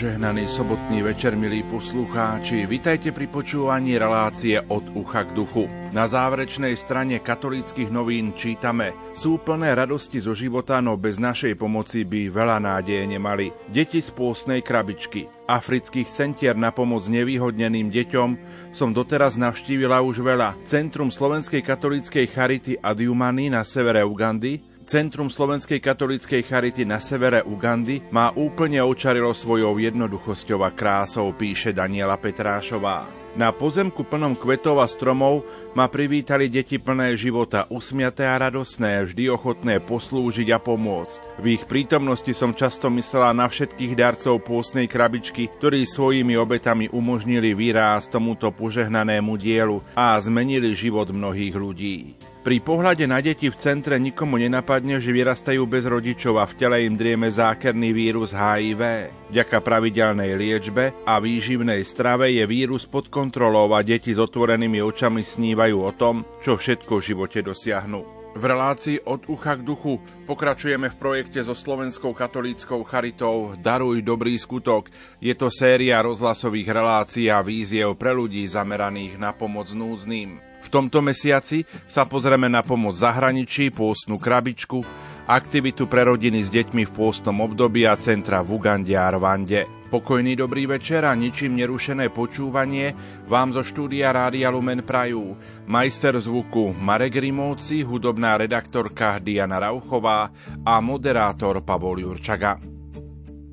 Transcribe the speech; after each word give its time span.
Požehnaný 0.00 0.48
sobotný 0.48 1.04
večer, 1.04 1.36
milí 1.36 1.60
poslucháči. 1.60 2.64
Vitajte 2.64 3.12
pri 3.12 3.28
počúvaní 3.28 4.00
relácie 4.00 4.56
od 4.56 4.80
ucha 4.96 5.28
k 5.28 5.36
duchu. 5.36 5.68
Na 5.92 6.08
záverečnej 6.08 6.72
strane 6.72 7.20
katolíckých 7.20 7.92
novín 7.92 8.32
čítame 8.32 8.96
Sú 9.12 9.36
plné 9.36 9.76
radosti 9.76 10.16
zo 10.16 10.32
života, 10.32 10.80
no 10.80 10.96
bez 10.96 11.20
našej 11.20 11.52
pomoci 11.52 12.08
by 12.08 12.32
veľa 12.32 12.64
nádeje 12.64 13.12
nemali. 13.12 13.52
Deti 13.68 14.00
z 14.00 14.08
pôsnej 14.16 14.64
krabičky. 14.64 15.28
Afrických 15.44 16.08
centier 16.08 16.56
na 16.56 16.72
pomoc 16.72 17.04
nevýhodneným 17.04 17.92
deťom 17.92 18.28
som 18.72 18.96
doteraz 18.96 19.36
navštívila 19.36 20.00
už 20.00 20.24
veľa. 20.24 20.64
Centrum 20.64 21.12
Slovenskej 21.12 21.60
katolíckej 21.60 22.24
charity 22.32 22.72
Adiumany 22.80 23.52
na 23.52 23.68
severe 23.68 24.00
Ugandy, 24.00 24.69
Centrum 24.90 25.30
Slovenskej 25.30 25.78
katolíckej 25.78 26.42
charity 26.42 26.82
na 26.82 26.98
severe 26.98 27.46
Ugandy 27.46 28.02
má 28.10 28.34
úplne 28.34 28.82
očarilo 28.82 29.30
svojou 29.30 29.78
jednoduchosťou 29.78 30.66
a 30.66 30.74
krásou, 30.74 31.30
píše 31.30 31.70
Daniela 31.70 32.18
Petrášová. 32.18 33.06
Na 33.38 33.54
pozemku 33.54 34.02
plnom 34.02 34.34
kvetov 34.34 34.82
a 34.82 34.90
stromov 34.90 35.46
ma 35.78 35.86
privítali 35.86 36.50
deti 36.50 36.82
plné 36.82 37.14
života, 37.14 37.70
usmiaté 37.70 38.26
a 38.26 38.34
radosné, 38.34 39.06
vždy 39.06 39.30
ochotné 39.30 39.78
poslúžiť 39.78 40.50
a 40.50 40.58
pomôcť. 40.58 41.38
V 41.38 41.54
ich 41.54 41.62
prítomnosti 41.70 42.34
som 42.34 42.50
často 42.50 42.90
myslela 42.90 43.30
na 43.30 43.46
všetkých 43.46 43.94
darcov 43.94 44.42
pôsnej 44.42 44.90
krabičky, 44.90 45.54
ktorí 45.54 45.86
svojimi 45.86 46.34
obetami 46.34 46.90
umožnili 46.90 47.54
výraz 47.54 48.10
tomuto 48.10 48.50
požehnanému 48.50 49.38
dielu 49.38 49.78
a 49.94 50.18
zmenili 50.18 50.74
život 50.74 51.14
mnohých 51.14 51.54
ľudí. 51.54 52.18
Pri 52.40 52.56
pohľade 52.56 53.04
na 53.04 53.20
deti 53.20 53.52
v 53.52 53.60
centre 53.60 54.00
nikomu 54.00 54.40
nenapadne, 54.40 54.96
že 54.96 55.12
vyrastajú 55.12 55.60
bez 55.68 55.84
rodičov 55.84 56.40
a 56.40 56.48
v 56.48 56.56
tele 56.56 56.88
im 56.88 56.96
drieme 56.96 57.28
zákerný 57.28 57.92
vírus 57.92 58.32
HIV. 58.32 59.12
Vďaka 59.28 59.60
pravidelnej 59.60 60.40
liečbe 60.40 60.96
a 61.04 61.20
výživnej 61.20 61.84
strave 61.84 62.32
je 62.32 62.40
vírus 62.48 62.88
pod 62.88 63.12
kontrolou 63.12 63.68
a 63.76 63.84
deti 63.84 64.16
s 64.16 64.20
otvorenými 64.24 64.80
očami 64.80 65.20
snívajú 65.20 65.84
o 65.84 65.92
tom, 65.92 66.24
čo 66.40 66.56
všetko 66.56 66.96
v 66.96 67.06
živote 67.12 67.44
dosiahnu. 67.44 68.00
V 68.32 68.44
relácii 68.46 69.04
od 69.04 69.28
ucha 69.28 69.60
k 69.60 69.66
duchu 69.66 70.00
pokračujeme 70.24 70.88
v 70.88 70.96
projekte 70.96 71.44
so 71.44 71.52
Slovenskou 71.52 72.16
katolíckou 72.16 72.80
charitou 72.88 73.52
Daruj 73.60 74.00
dobrý 74.00 74.40
skutok. 74.40 74.88
Je 75.20 75.36
to 75.36 75.52
séria 75.52 76.00
rozhlasových 76.00 76.72
relácií 76.72 77.28
a 77.28 77.44
víziev 77.44 78.00
pre 78.00 78.16
ľudí 78.16 78.48
zameraných 78.48 79.20
na 79.20 79.36
pomoc 79.36 79.68
núzným. 79.76 80.49
V 80.60 80.68
tomto 80.68 81.00
mesiaci 81.00 81.64
sa 81.88 82.06
pozrieme 82.06 82.46
na 82.46 82.60
pomoc 82.60 82.94
zahraničí, 82.94 83.72
pôstnu 83.74 84.20
krabičku, 84.20 84.84
aktivitu 85.30 85.86
pre 85.86 86.06
rodiny 86.06 86.42
s 86.42 86.50
deťmi 86.50 86.82
v 86.86 86.94
pôstnom 86.94 87.38
období 87.42 87.86
a 87.86 87.94
centra 87.98 88.42
v 88.42 88.58
Ugande 88.58 88.94
a 88.98 89.10
Rwande. 89.10 89.80
Pokojný 89.90 90.38
dobrý 90.38 90.70
večer 90.70 91.02
a 91.02 91.18
ničím 91.18 91.58
nerušené 91.58 92.14
počúvanie 92.14 92.94
vám 93.26 93.50
zo 93.50 93.66
štúdia 93.66 94.14
Rádia 94.14 94.46
Lumen 94.54 94.86
Prajú. 94.86 95.34
Majster 95.66 96.14
zvuku 96.14 96.70
Marek 96.78 97.18
Rimóci, 97.18 97.82
hudobná 97.82 98.38
redaktorka 98.38 99.18
Diana 99.18 99.58
Rauchová 99.58 100.30
a 100.62 100.78
moderátor 100.78 101.66
Pavol 101.66 102.06
Jurčaga. 102.06 102.62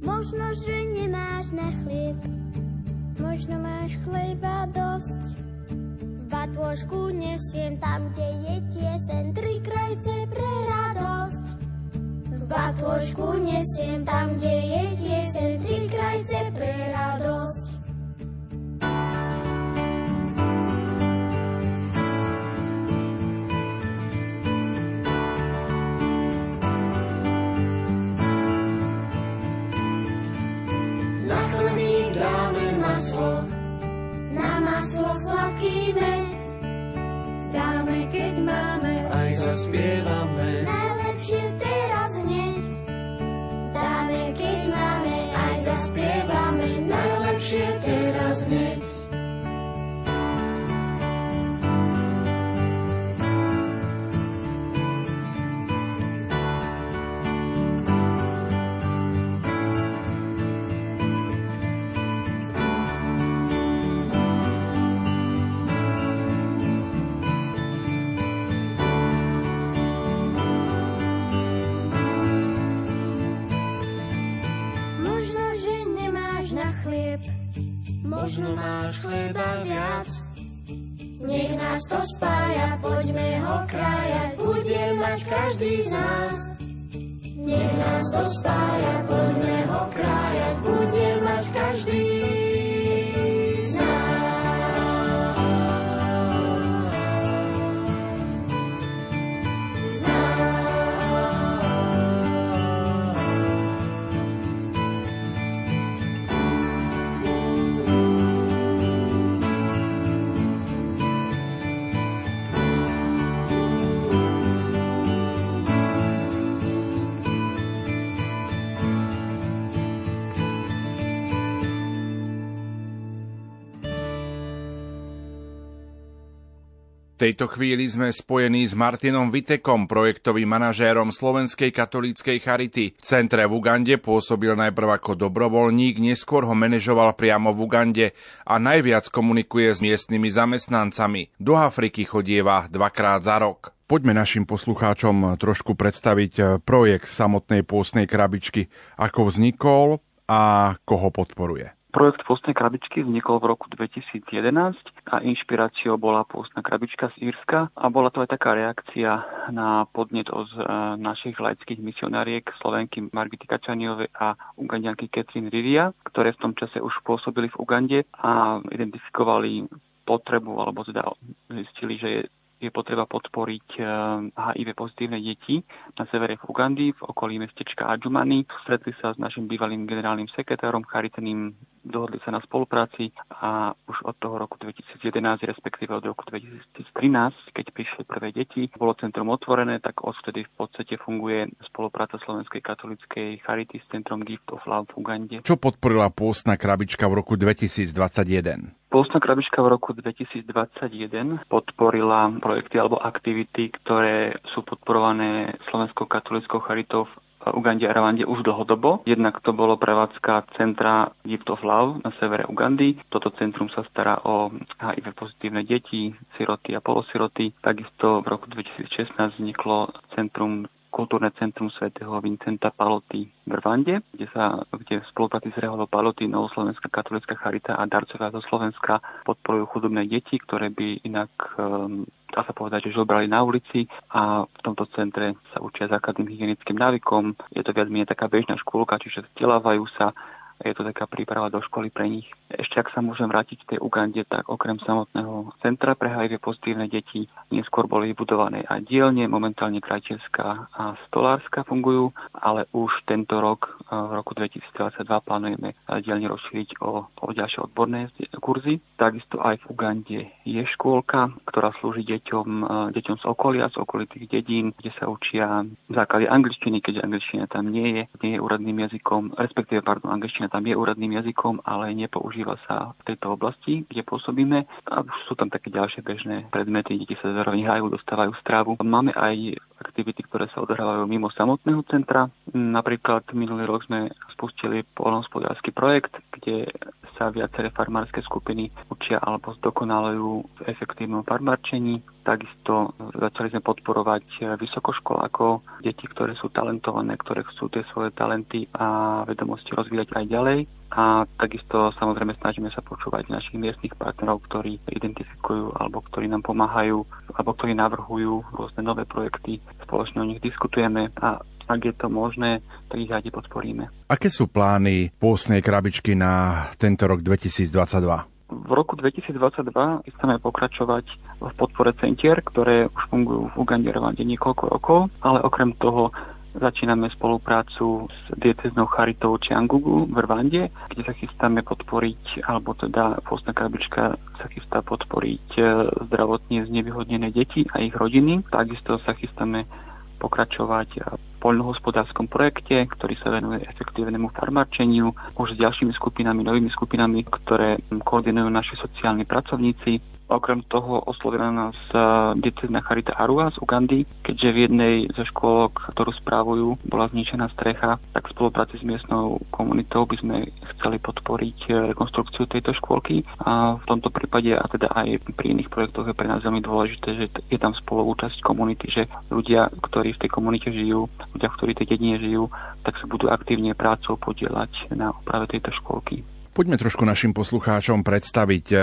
Možno, 0.06 0.46
že 0.62 0.78
nemáš 0.94 1.50
na 1.58 1.74
chlieb, 1.82 2.22
možno 3.18 3.58
máš 3.58 3.98
chleba 4.06 4.70
dosť, 4.70 5.42
batôžku 6.28 7.16
nesiem 7.16 7.80
tam, 7.80 8.12
kde 8.12 8.28
je 8.44 8.56
tiesen, 8.76 9.32
tri 9.32 9.64
krajce 9.64 10.16
pre 10.28 10.52
radosť. 10.68 11.46
V 12.36 12.42
batôžku 12.48 13.28
nesiem 13.40 14.04
tam, 14.04 14.36
kde 14.36 14.56
je 14.56 14.84
tiesen, 15.00 15.52
tri 15.64 15.80
krajce 15.88 16.40
pre 16.52 16.74
radosť. 16.92 17.66
Aj 39.58 40.37
tejto 127.18 127.50
chvíli 127.50 127.90
sme 127.90 128.14
spojení 128.14 128.64
s 128.64 128.78
Martinom 128.78 129.34
Vitekom, 129.34 129.90
projektovým 129.90 130.46
manažérom 130.46 131.10
Slovenskej 131.10 131.74
katolíckej 131.74 132.38
charity. 132.38 132.94
V 132.94 133.02
centre 133.02 133.44
v 133.50 133.58
Ugande 133.58 133.98
pôsobil 133.98 134.54
najprv 134.54 135.02
ako 135.02 135.18
dobrovoľník, 135.18 135.98
neskôr 135.98 136.46
ho 136.46 136.54
manažoval 136.54 137.18
priamo 137.18 137.52
v 137.52 137.60
Ugande 137.66 138.06
a 138.46 138.62
najviac 138.62 139.10
komunikuje 139.10 139.74
s 139.74 139.82
miestnymi 139.82 140.30
zamestnancami. 140.30 141.34
Do 141.42 141.58
Afriky 141.58 142.06
chodieva 142.06 142.70
dvakrát 142.70 143.26
za 143.26 143.42
rok. 143.42 143.74
Poďme 143.88 144.12
našim 144.12 144.44
poslucháčom 144.44 145.40
trošku 145.40 145.74
predstaviť 145.74 146.60
projekt 146.68 147.08
samotnej 147.08 147.64
pôstnej 147.64 148.04
krabičky, 148.04 148.68
ako 149.00 149.32
vznikol 149.32 150.04
a 150.28 150.76
koho 150.84 151.08
podporuje. 151.08 151.77
Projekt 151.88 152.28
Postnej 152.28 152.52
krabičky 152.52 153.00
vznikol 153.00 153.40
v 153.40 153.56
roku 153.56 153.72
2011 153.72 154.28
a 155.08 155.24
inšpiráciou 155.24 155.96
bola 155.96 156.28
Postná 156.28 156.60
krabička 156.60 157.16
z 157.16 157.32
Írska 157.32 157.72
a 157.72 157.86
bola 157.88 158.12
to 158.12 158.20
aj 158.20 158.36
taká 158.36 158.60
reakcia 158.60 159.24
na 159.56 159.88
podnet 159.96 160.28
od 160.28 160.52
e, 160.52 160.60
našich 161.00 161.40
laických 161.40 161.80
misionáriek 161.80 162.52
Slovenky 162.60 163.08
Margity 163.16 163.48
Kačaniove 163.48 164.12
a 164.20 164.36
Ugandianky 164.60 165.08
Catherine 165.08 165.48
Rivia, 165.48 165.96
ktoré 166.04 166.36
v 166.36 166.42
tom 166.44 166.54
čase 166.60 166.84
už 166.84 166.92
pôsobili 167.08 167.48
v 167.48 167.60
Ugande 167.64 168.00
a 168.20 168.60
identifikovali 168.68 169.72
potrebu 170.04 170.60
alebo 170.60 170.84
teda 170.84 171.08
zistili, 171.48 171.96
že 171.96 172.10
je 172.12 172.22
je 172.58 172.74
potreba 172.74 173.06
podporiť 173.06 173.78
HIV 174.34 174.70
pozitívne 174.74 175.22
deti 175.22 175.62
na 175.94 176.10
severe 176.10 176.38
Ugandy, 176.42 176.94
v 176.94 177.02
okolí 177.06 177.38
mestečka 177.38 177.86
Adjumani. 177.86 178.46
Stretli 178.66 178.94
sa 178.98 179.14
s 179.14 179.22
našim 179.22 179.46
bývalým 179.46 179.86
generálnym 179.86 180.30
sekretárom 180.34 180.82
charitatným 180.86 181.54
dohodli 181.88 182.20
sa 182.22 182.36
na 182.36 182.44
spolupráci 182.44 183.16
a 183.32 183.72
už 183.88 183.98
od 184.04 184.16
toho 184.20 184.36
roku 184.36 184.60
2011, 184.60 185.48
respektíve 185.48 185.96
od 185.96 186.04
roku 186.04 186.28
2013, 186.28 187.56
keď 187.56 187.66
prišli 187.72 188.04
prvé 188.04 188.36
deti, 188.36 188.68
bolo 188.76 188.94
centrum 189.00 189.32
otvorené, 189.32 189.80
tak 189.80 190.04
odvtedy 190.04 190.44
v 190.44 190.52
podstate 190.60 191.00
funguje 191.00 191.48
spolupráca 191.72 192.20
Slovenskej 192.20 192.60
katolíckej 192.60 193.40
Charity 193.40 193.80
s 193.80 193.88
centrom 193.88 194.22
Gift 194.28 194.52
of 194.52 194.68
Love 194.68 194.92
v 194.92 194.94
Ugande. 195.00 195.38
Čo 195.48 195.56
podporila 195.56 196.12
pôstna 196.12 196.60
krabička 196.60 197.08
v 197.08 197.24
roku 197.24 197.40
2021? 197.40 198.76
Pôstna 198.98 199.22
krabička 199.22 199.62
v 199.62 199.78
roku 199.78 199.94
2021 199.94 201.46
podporila 201.46 202.34
projekty 202.42 202.82
alebo 202.82 202.98
aktivity, 202.98 203.70
ktoré 203.70 204.42
sú 204.58 204.66
podporované 204.66 205.54
Slovenskou 205.70 206.10
katolickou 206.10 206.58
charitou 206.66 207.06
v 207.06 207.14
Ugande 207.54 207.86
a 207.86 207.94
Rwande 207.94 208.26
už 208.26 208.42
dlhodobo. 208.42 209.06
Jednak 209.06 209.38
to 209.46 209.54
bolo 209.54 209.78
prevádzka 209.78 210.50
centra 210.58 211.14
Gift 211.22 211.46
of 211.54 211.62
Love 211.62 212.02
na 212.02 212.10
severe 212.18 212.50
Ugandy. 212.50 212.98
Toto 213.14 213.30
centrum 213.38 213.70
sa 213.70 213.86
stará 213.86 214.18
o 214.26 214.50
HIV 214.82 215.14
pozitívne 215.14 215.62
deti, 215.62 216.18
siroty 216.34 216.74
a 216.74 216.82
polosiroty. 216.82 217.54
Takisto 217.62 218.26
v 218.26 218.34
roku 218.34 218.50
2016 218.50 219.14
vzniklo 219.38 219.94
centrum 220.18 220.66
kultúrne 220.98 221.30
centrum 221.38 221.70
svätého 221.70 222.10
Vincenta 222.26 222.74
Paloty 222.74 223.30
v 223.46 223.52
Rwande, 223.54 224.02
kde 224.10 224.26
sa 224.34 224.66
kde 224.74 225.06
v 225.06 225.10
spolupráci 225.14 225.54
s 225.54 225.62
Reholou 225.62 225.86
Palotinou 225.86 226.50
Slovenská 226.50 226.90
katolická 226.90 227.38
charita 227.38 227.78
a 227.78 227.86
darcovia 227.86 228.34
zo 228.34 228.42
Slovenska 228.50 228.98
podporujú 229.22 229.78
chudobné 229.78 230.10
deti, 230.10 230.42
ktoré 230.42 230.74
by 230.74 231.06
inak 231.06 231.30
um, 231.62 232.02
dá 232.34 232.42
sa 232.42 232.54
povedať, 232.58 232.90
že 232.90 232.98
žobrali 232.98 233.30
na 233.30 233.46
ulici 233.46 233.86
a 234.10 234.44
v 234.44 234.60
tomto 234.66 234.90
centre 234.98 235.38
sa 235.54 235.62
učia 235.62 235.86
základným 235.88 236.28
hygienickým 236.34 236.76
návykom. 236.76 237.38
Je 237.54 237.62
to 237.62 237.72
viac 237.72 237.88
menej 237.88 238.10
taká 238.10 238.26
bežná 238.28 238.58
škôlka, 238.58 239.00
čiže 239.00 239.24
vzdelávajú 239.32 239.86
sa 239.96 240.12
je 240.64 240.74
to 240.74 240.84
taká 240.84 241.06
príprava 241.06 241.54
do 241.54 241.62
školy 241.62 241.94
pre 241.94 242.10
nich. 242.10 242.28
Ešte 242.50 242.80
ak 242.80 242.94
sa 242.96 243.04
môžem 243.04 243.30
vrátiť 243.30 243.58
k 243.64 243.70
tej 243.76 243.80
Ugande, 243.84 244.24
tak 244.26 244.48
okrem 244.48 244.80
samotného 244.82 245.52
centra 245.62 245.94
pre 245.94 246.10
HIV 246.10 246.40
pozitívne 246.40 246.88
deti 246.88 247.28
neskôr 247.52 247.86
boli 247.86 248.12
vybudované 248.16 248.64
aj 248.66 248.88
dielne, 248.88 249.28
momentálne 249.28 249.84
krajčelská 249.84 250.72
a 250.74 250.96
stolárska 251.08 251.68
fungujú, 251.68 252.16
ale 252.34 252.66
už 252.74 253.04
tento 253.06 253.38
rok, 253.38 253.78
v 253.88 254.12
roku 254.16 254.36
2022 254.36 255.04
plánujeme 255.24 255.76
dielne 256.02 256.28
rozšíriť 256.32 256.82
o, 256.84 257.08
o 257.08 257.28
ďalšie 257.32 257.68
odborné 257.68 258.10
kurzy. 258.40 258.80
Takisto 258.96 259.44
aj 259.44 259.64
v 259.64 259.66
Ugande 259.72 260.22
je 260.48 260.64
škôlka, 260.64 261.36
ktorá 261.48 261.76
slúži 261.80 262.08
deťom, 262.08 262.48
deťom 262.96 263.16
z 263.22 263.26
okolia, 263.28 263.72
z 263.72 263.80
okolitých 263.80 264.26
dedín, 264.28 264.72
kde 264.76 264.92
sa 264.96 265.12
učia 265.12 265.68
základy 265.92 266.28
angličtiny, 266.28 266.80
keďže 266.80 267.04
angličtina 267.04 267.46
tam 267.48 267.70
nie 267.70 267.88
je, 267.92 268.04
nie 268.24 268.36
je 268.36 268.44
úradným 268.44 268.88
jazykom, 268.88 269.36
respektíve, 269.36 269.84
pardon, 269.84 270.16
angličtina 270.16 270.47
tam 270.48 270.64
je 270.66 270.76
úradným 270.76 271.20
jazykom, 271.20 271.64
ale 271.64 271.94
nepoužíva 271.94 272.60
sa 272.68 272.96
v 273.04 273.14
tejto 273.14 273.36
oblasti, 273.36 273.84
kde 273.88 274.04
pôsobíme. 274.04 274.68
A 274.92 274.96
sú 275.28 275.34
tam 275.36 275.48
také 275.52 275.72
ďalšie 275.72 276.02
bežné 276.04 276.48
predmety, 276.50 277.00
deti 277.00 277.16
sa 277.20 277.32
zároveň 277.32 277.68
hajú, 277.68 277.94
dostávajú 277.94 278.32
stravu. 278.42 278.76
Máme 278.82 279.12
aj 279.16 279.60
aktivity, 279.78 280.26
ktoré 280.26 280.50
sa 280.50 280.66
odohrávajú 280.66 281.06
mimo 281.06 281.30
samotného 281.30 281.86
centra. 281.86 282.28
Napríklad 282.54 283.30
minulý 283.38 283.70
rok 283.70 283.86
sme 283.86 284.10
spustili 284.34 284.82
polnohospodársky 284.98 285.70
projekt, 285.70 286.18
kde 286.34 286.70
sa 287.18 287.34
viaceré 287.34 287.74
farmárske 287.74 288.22
skupiny 288.22 288.70
učia 288.94 289.18
alebo 289.18 289.54
zdokonalujú 289.58 290.46
v 290.46 290.60
efektívnom 290.70 291.26
farmárčení. 291.26 292.02
Takisto 292.22 292.94
začali 293.18 293.50
sme 293.50 293.64
podporovať 293.64 294.58
vysokoškolákov, 294.60 295.82
deti, 295.82 296.06
ktoré 296.06 296.38
sú 296.38 296.54
talentované, 296.54 297.18
ktoré 297.18 297.42
chcú 297.48 297.72
tie 297.72 297.88
svoje 297.90 298.14
talenty 298.14 298.70
a 298.76 299.24
vedomosti 299.26 299.74
rozvíjať 299.74 300.14
aj 300.14 300.26
ďalej. 300.28 300.37
A 300.88 301.28
takisto 301.36 301.92
samozrejme 302.00 302.40
snažíme 302.40 302.72
sa 302.72 302.80
počúvať 302.80 303.28
našich 303.28 303.60
miestnych 303.60 303.92
partnerov, 304.00 304.40
ktorí 304.48 304.80
identifikujú 304.88 305.76
alebo 305.76 306.00
ktorí 306.00 306.32
nám 306.32 306.48
pomáhajú 306.48 307.04
alebo 307.36 307.52
ktorí 307.52 307.76
navrhujú 307.76 308.48
rôzne 308.56 308.82
nové 308.88 309.04
projekty. 309.04 309.60
Spoločne 309.84 310.24
o 310.24 310.30
nich 310.30 310.40
diskutujeme 310.40 311.12
a 311.20 311.44
ak 311.68 311.80
je 311.84 311.94
to 312.00 312.08
možné, 312.08 312.64
tak 312.88 312.98
ich 313.04 313.12
radi 313.12 313.28
podporíme. 313.28 313.92
Aké 314.08 314.32
sú 314.32 314.48
plány 314.48 315.12
pôstnej 315.20 315.60
krabičky 315.60 316.16
na 316.16 316.66
tento 316.80 317.04
rok 317.04 317.20
2022? 317.20 317.68
V 318.48 318.72
roku 318.72 318.96
2022 318.96 320.08
chceme 320.08 320.40
pokračovať 320.40 321.06
v 321.44 321.52
podpore 321.60 321.92
centier, 322.00 322.40
ktoré 322.40 322.88
už 322.88 323.04
fungujú 323.12 323.52
v 323.52 323.56
Ugande 323.60 323.92
Rwande 323.92 324.24
niekoľko 324.24 324.64
rokov, 324.72 325.00
ale 325.20 325.44
okrem 325.44 325.76
toho 325.76 326.16
začíname 326.58 327.10
spoluprácu 327.14 328.10
s 328.10 328.22
dieceznou 328.34 328.90
charitou 328.90 329.38
Čiangugu 329.38 330.10
v 330.10 330.18
Rwande, 330.18 330.64
kde 330.90 331.02
sa 331.06 331.14
chystáme 331.14 331.62
podporiť, 331.62 332.44
alebo 332.50 332.74
teda 332.74 333.22
postná 333.24 333.54
krabička 333.54 334.18
sa 334.18 334.46
chystá 334.50 334.82
podporiť 334.82 335.48
e, 335.58 335.62
zdravotne 336.10 336.66
znevýhodnené 336.66 337.30
deti 337.30 337.66
a 337.70 337.82
ich 337.82 337.94
rodiny. 337.94 338.42
Takisto 338.50 338.98
sa 339.06 339.14
chystáme 339.14 339.70
pokračovať 340.18 340.90
v 341.06 341.24
poľnohospodárskom 341.38 342.26
projekte, 342.26 342.90
ktorý 342.90 343.16
sa 343.22 343.30
venuje 343.30 343.62
efektívnemu 343.70 344.34
farmarčeniu, 344.34 345.14
už 345.38 345.54
s 345.54 345.62
ďalšími 345.62 345.94
skupinami, 345.94 346.42
novými 346.42 346.74
skupinami, 346.74 347.22
ktoré 347.30 347.78
koordinujú 348.02 348.50
naši 348.50 348.74
sociálni 348.82 349.24
pracovníci. 349.30 350.17
Okrem 350.28 350.60
toho 350.68 351.08
oslovila 351.08 351.48
nás 351.56 351.78
eh, 351.96 352.00
diecezna 352.44 352.84
Charita 352.84 353.16
Arua 353.16 353.48
z 353.56 353.64
Ugandy, 353.64 354.04
keďže 354.28 354.50
v 354.52 354.58
jednej 354.68 354.96
zo 355.16 355.24
škôlok, 355.24 355.96
ktorú 355.96 356.12
správujú, 356.20 356.68
bola 356.84 357.08
zničená 357.08 357.48
strecha, 357.56 357.96
tak 358.12 358.28
v 358.28 358.36
spolupráci 358.36 358.76
s 358.76 358.84
miestnou 358.84 359.40
komunitou 359.56 360.04
by 360.04 360.20
sme 360.20 360.38
chceli 360.76 361.00
podporiť 361.00 361.58
eh, 361.72 361.96
rekonstrukciu 361.96 362.44
tejto 362.44 362.76
škôlky 362.76 363.24
a 363.40 363.80
v 363.80 363.86
tomto 363.88 364.12
prípade 364.12 364.52
a 364.52 364.68
teda 364.68 364.92
aj 364.92 365.32
pri 365.32 365.56
iných 365.56 365.72
projektoch 365.72 366.12
je 366.12 366.20
pre 366.20 366.28
nás 366.28 366.44
veľmi 366.44 366.60
dôležité, 366.60 367.08
že 367.16 367.26
je 367.48 367.56
tam 367.56 367.72
spoluúčasť 367.72 368.44
komunity, 368.44 368.92
že 368.92 369.08
ľudia, 369.32 369.72
ktorí 369.80 370.12
v 370.12 370.28
tej 370.28 370.30
komunite 370.36 370.68
žijú, 370.76 371.08
ľudia, 371.40 371.50
ktorí 371.56 371.72
tej 371.72 371.96
dedine 371.96 372.20
žijú, 372.20 372.52
tak 372.84 373.00
sa 373.00 373.08
budú 373.08 373.32
aktívne 373.32 373.72
prácou 373.72 374.20
podielať 374.20 374.92
na 374.92 375.16
oprave 375.16 375.48
tejto 375.48 375.72
škôlky. 375.72 376.28
Poďme 376.58 376.74
trošku 376.74 377.06
našim 377.06 377.38
poslucháčom 377.38 378.02
predstaviť 378.02 378.66
e, 378.74 378.78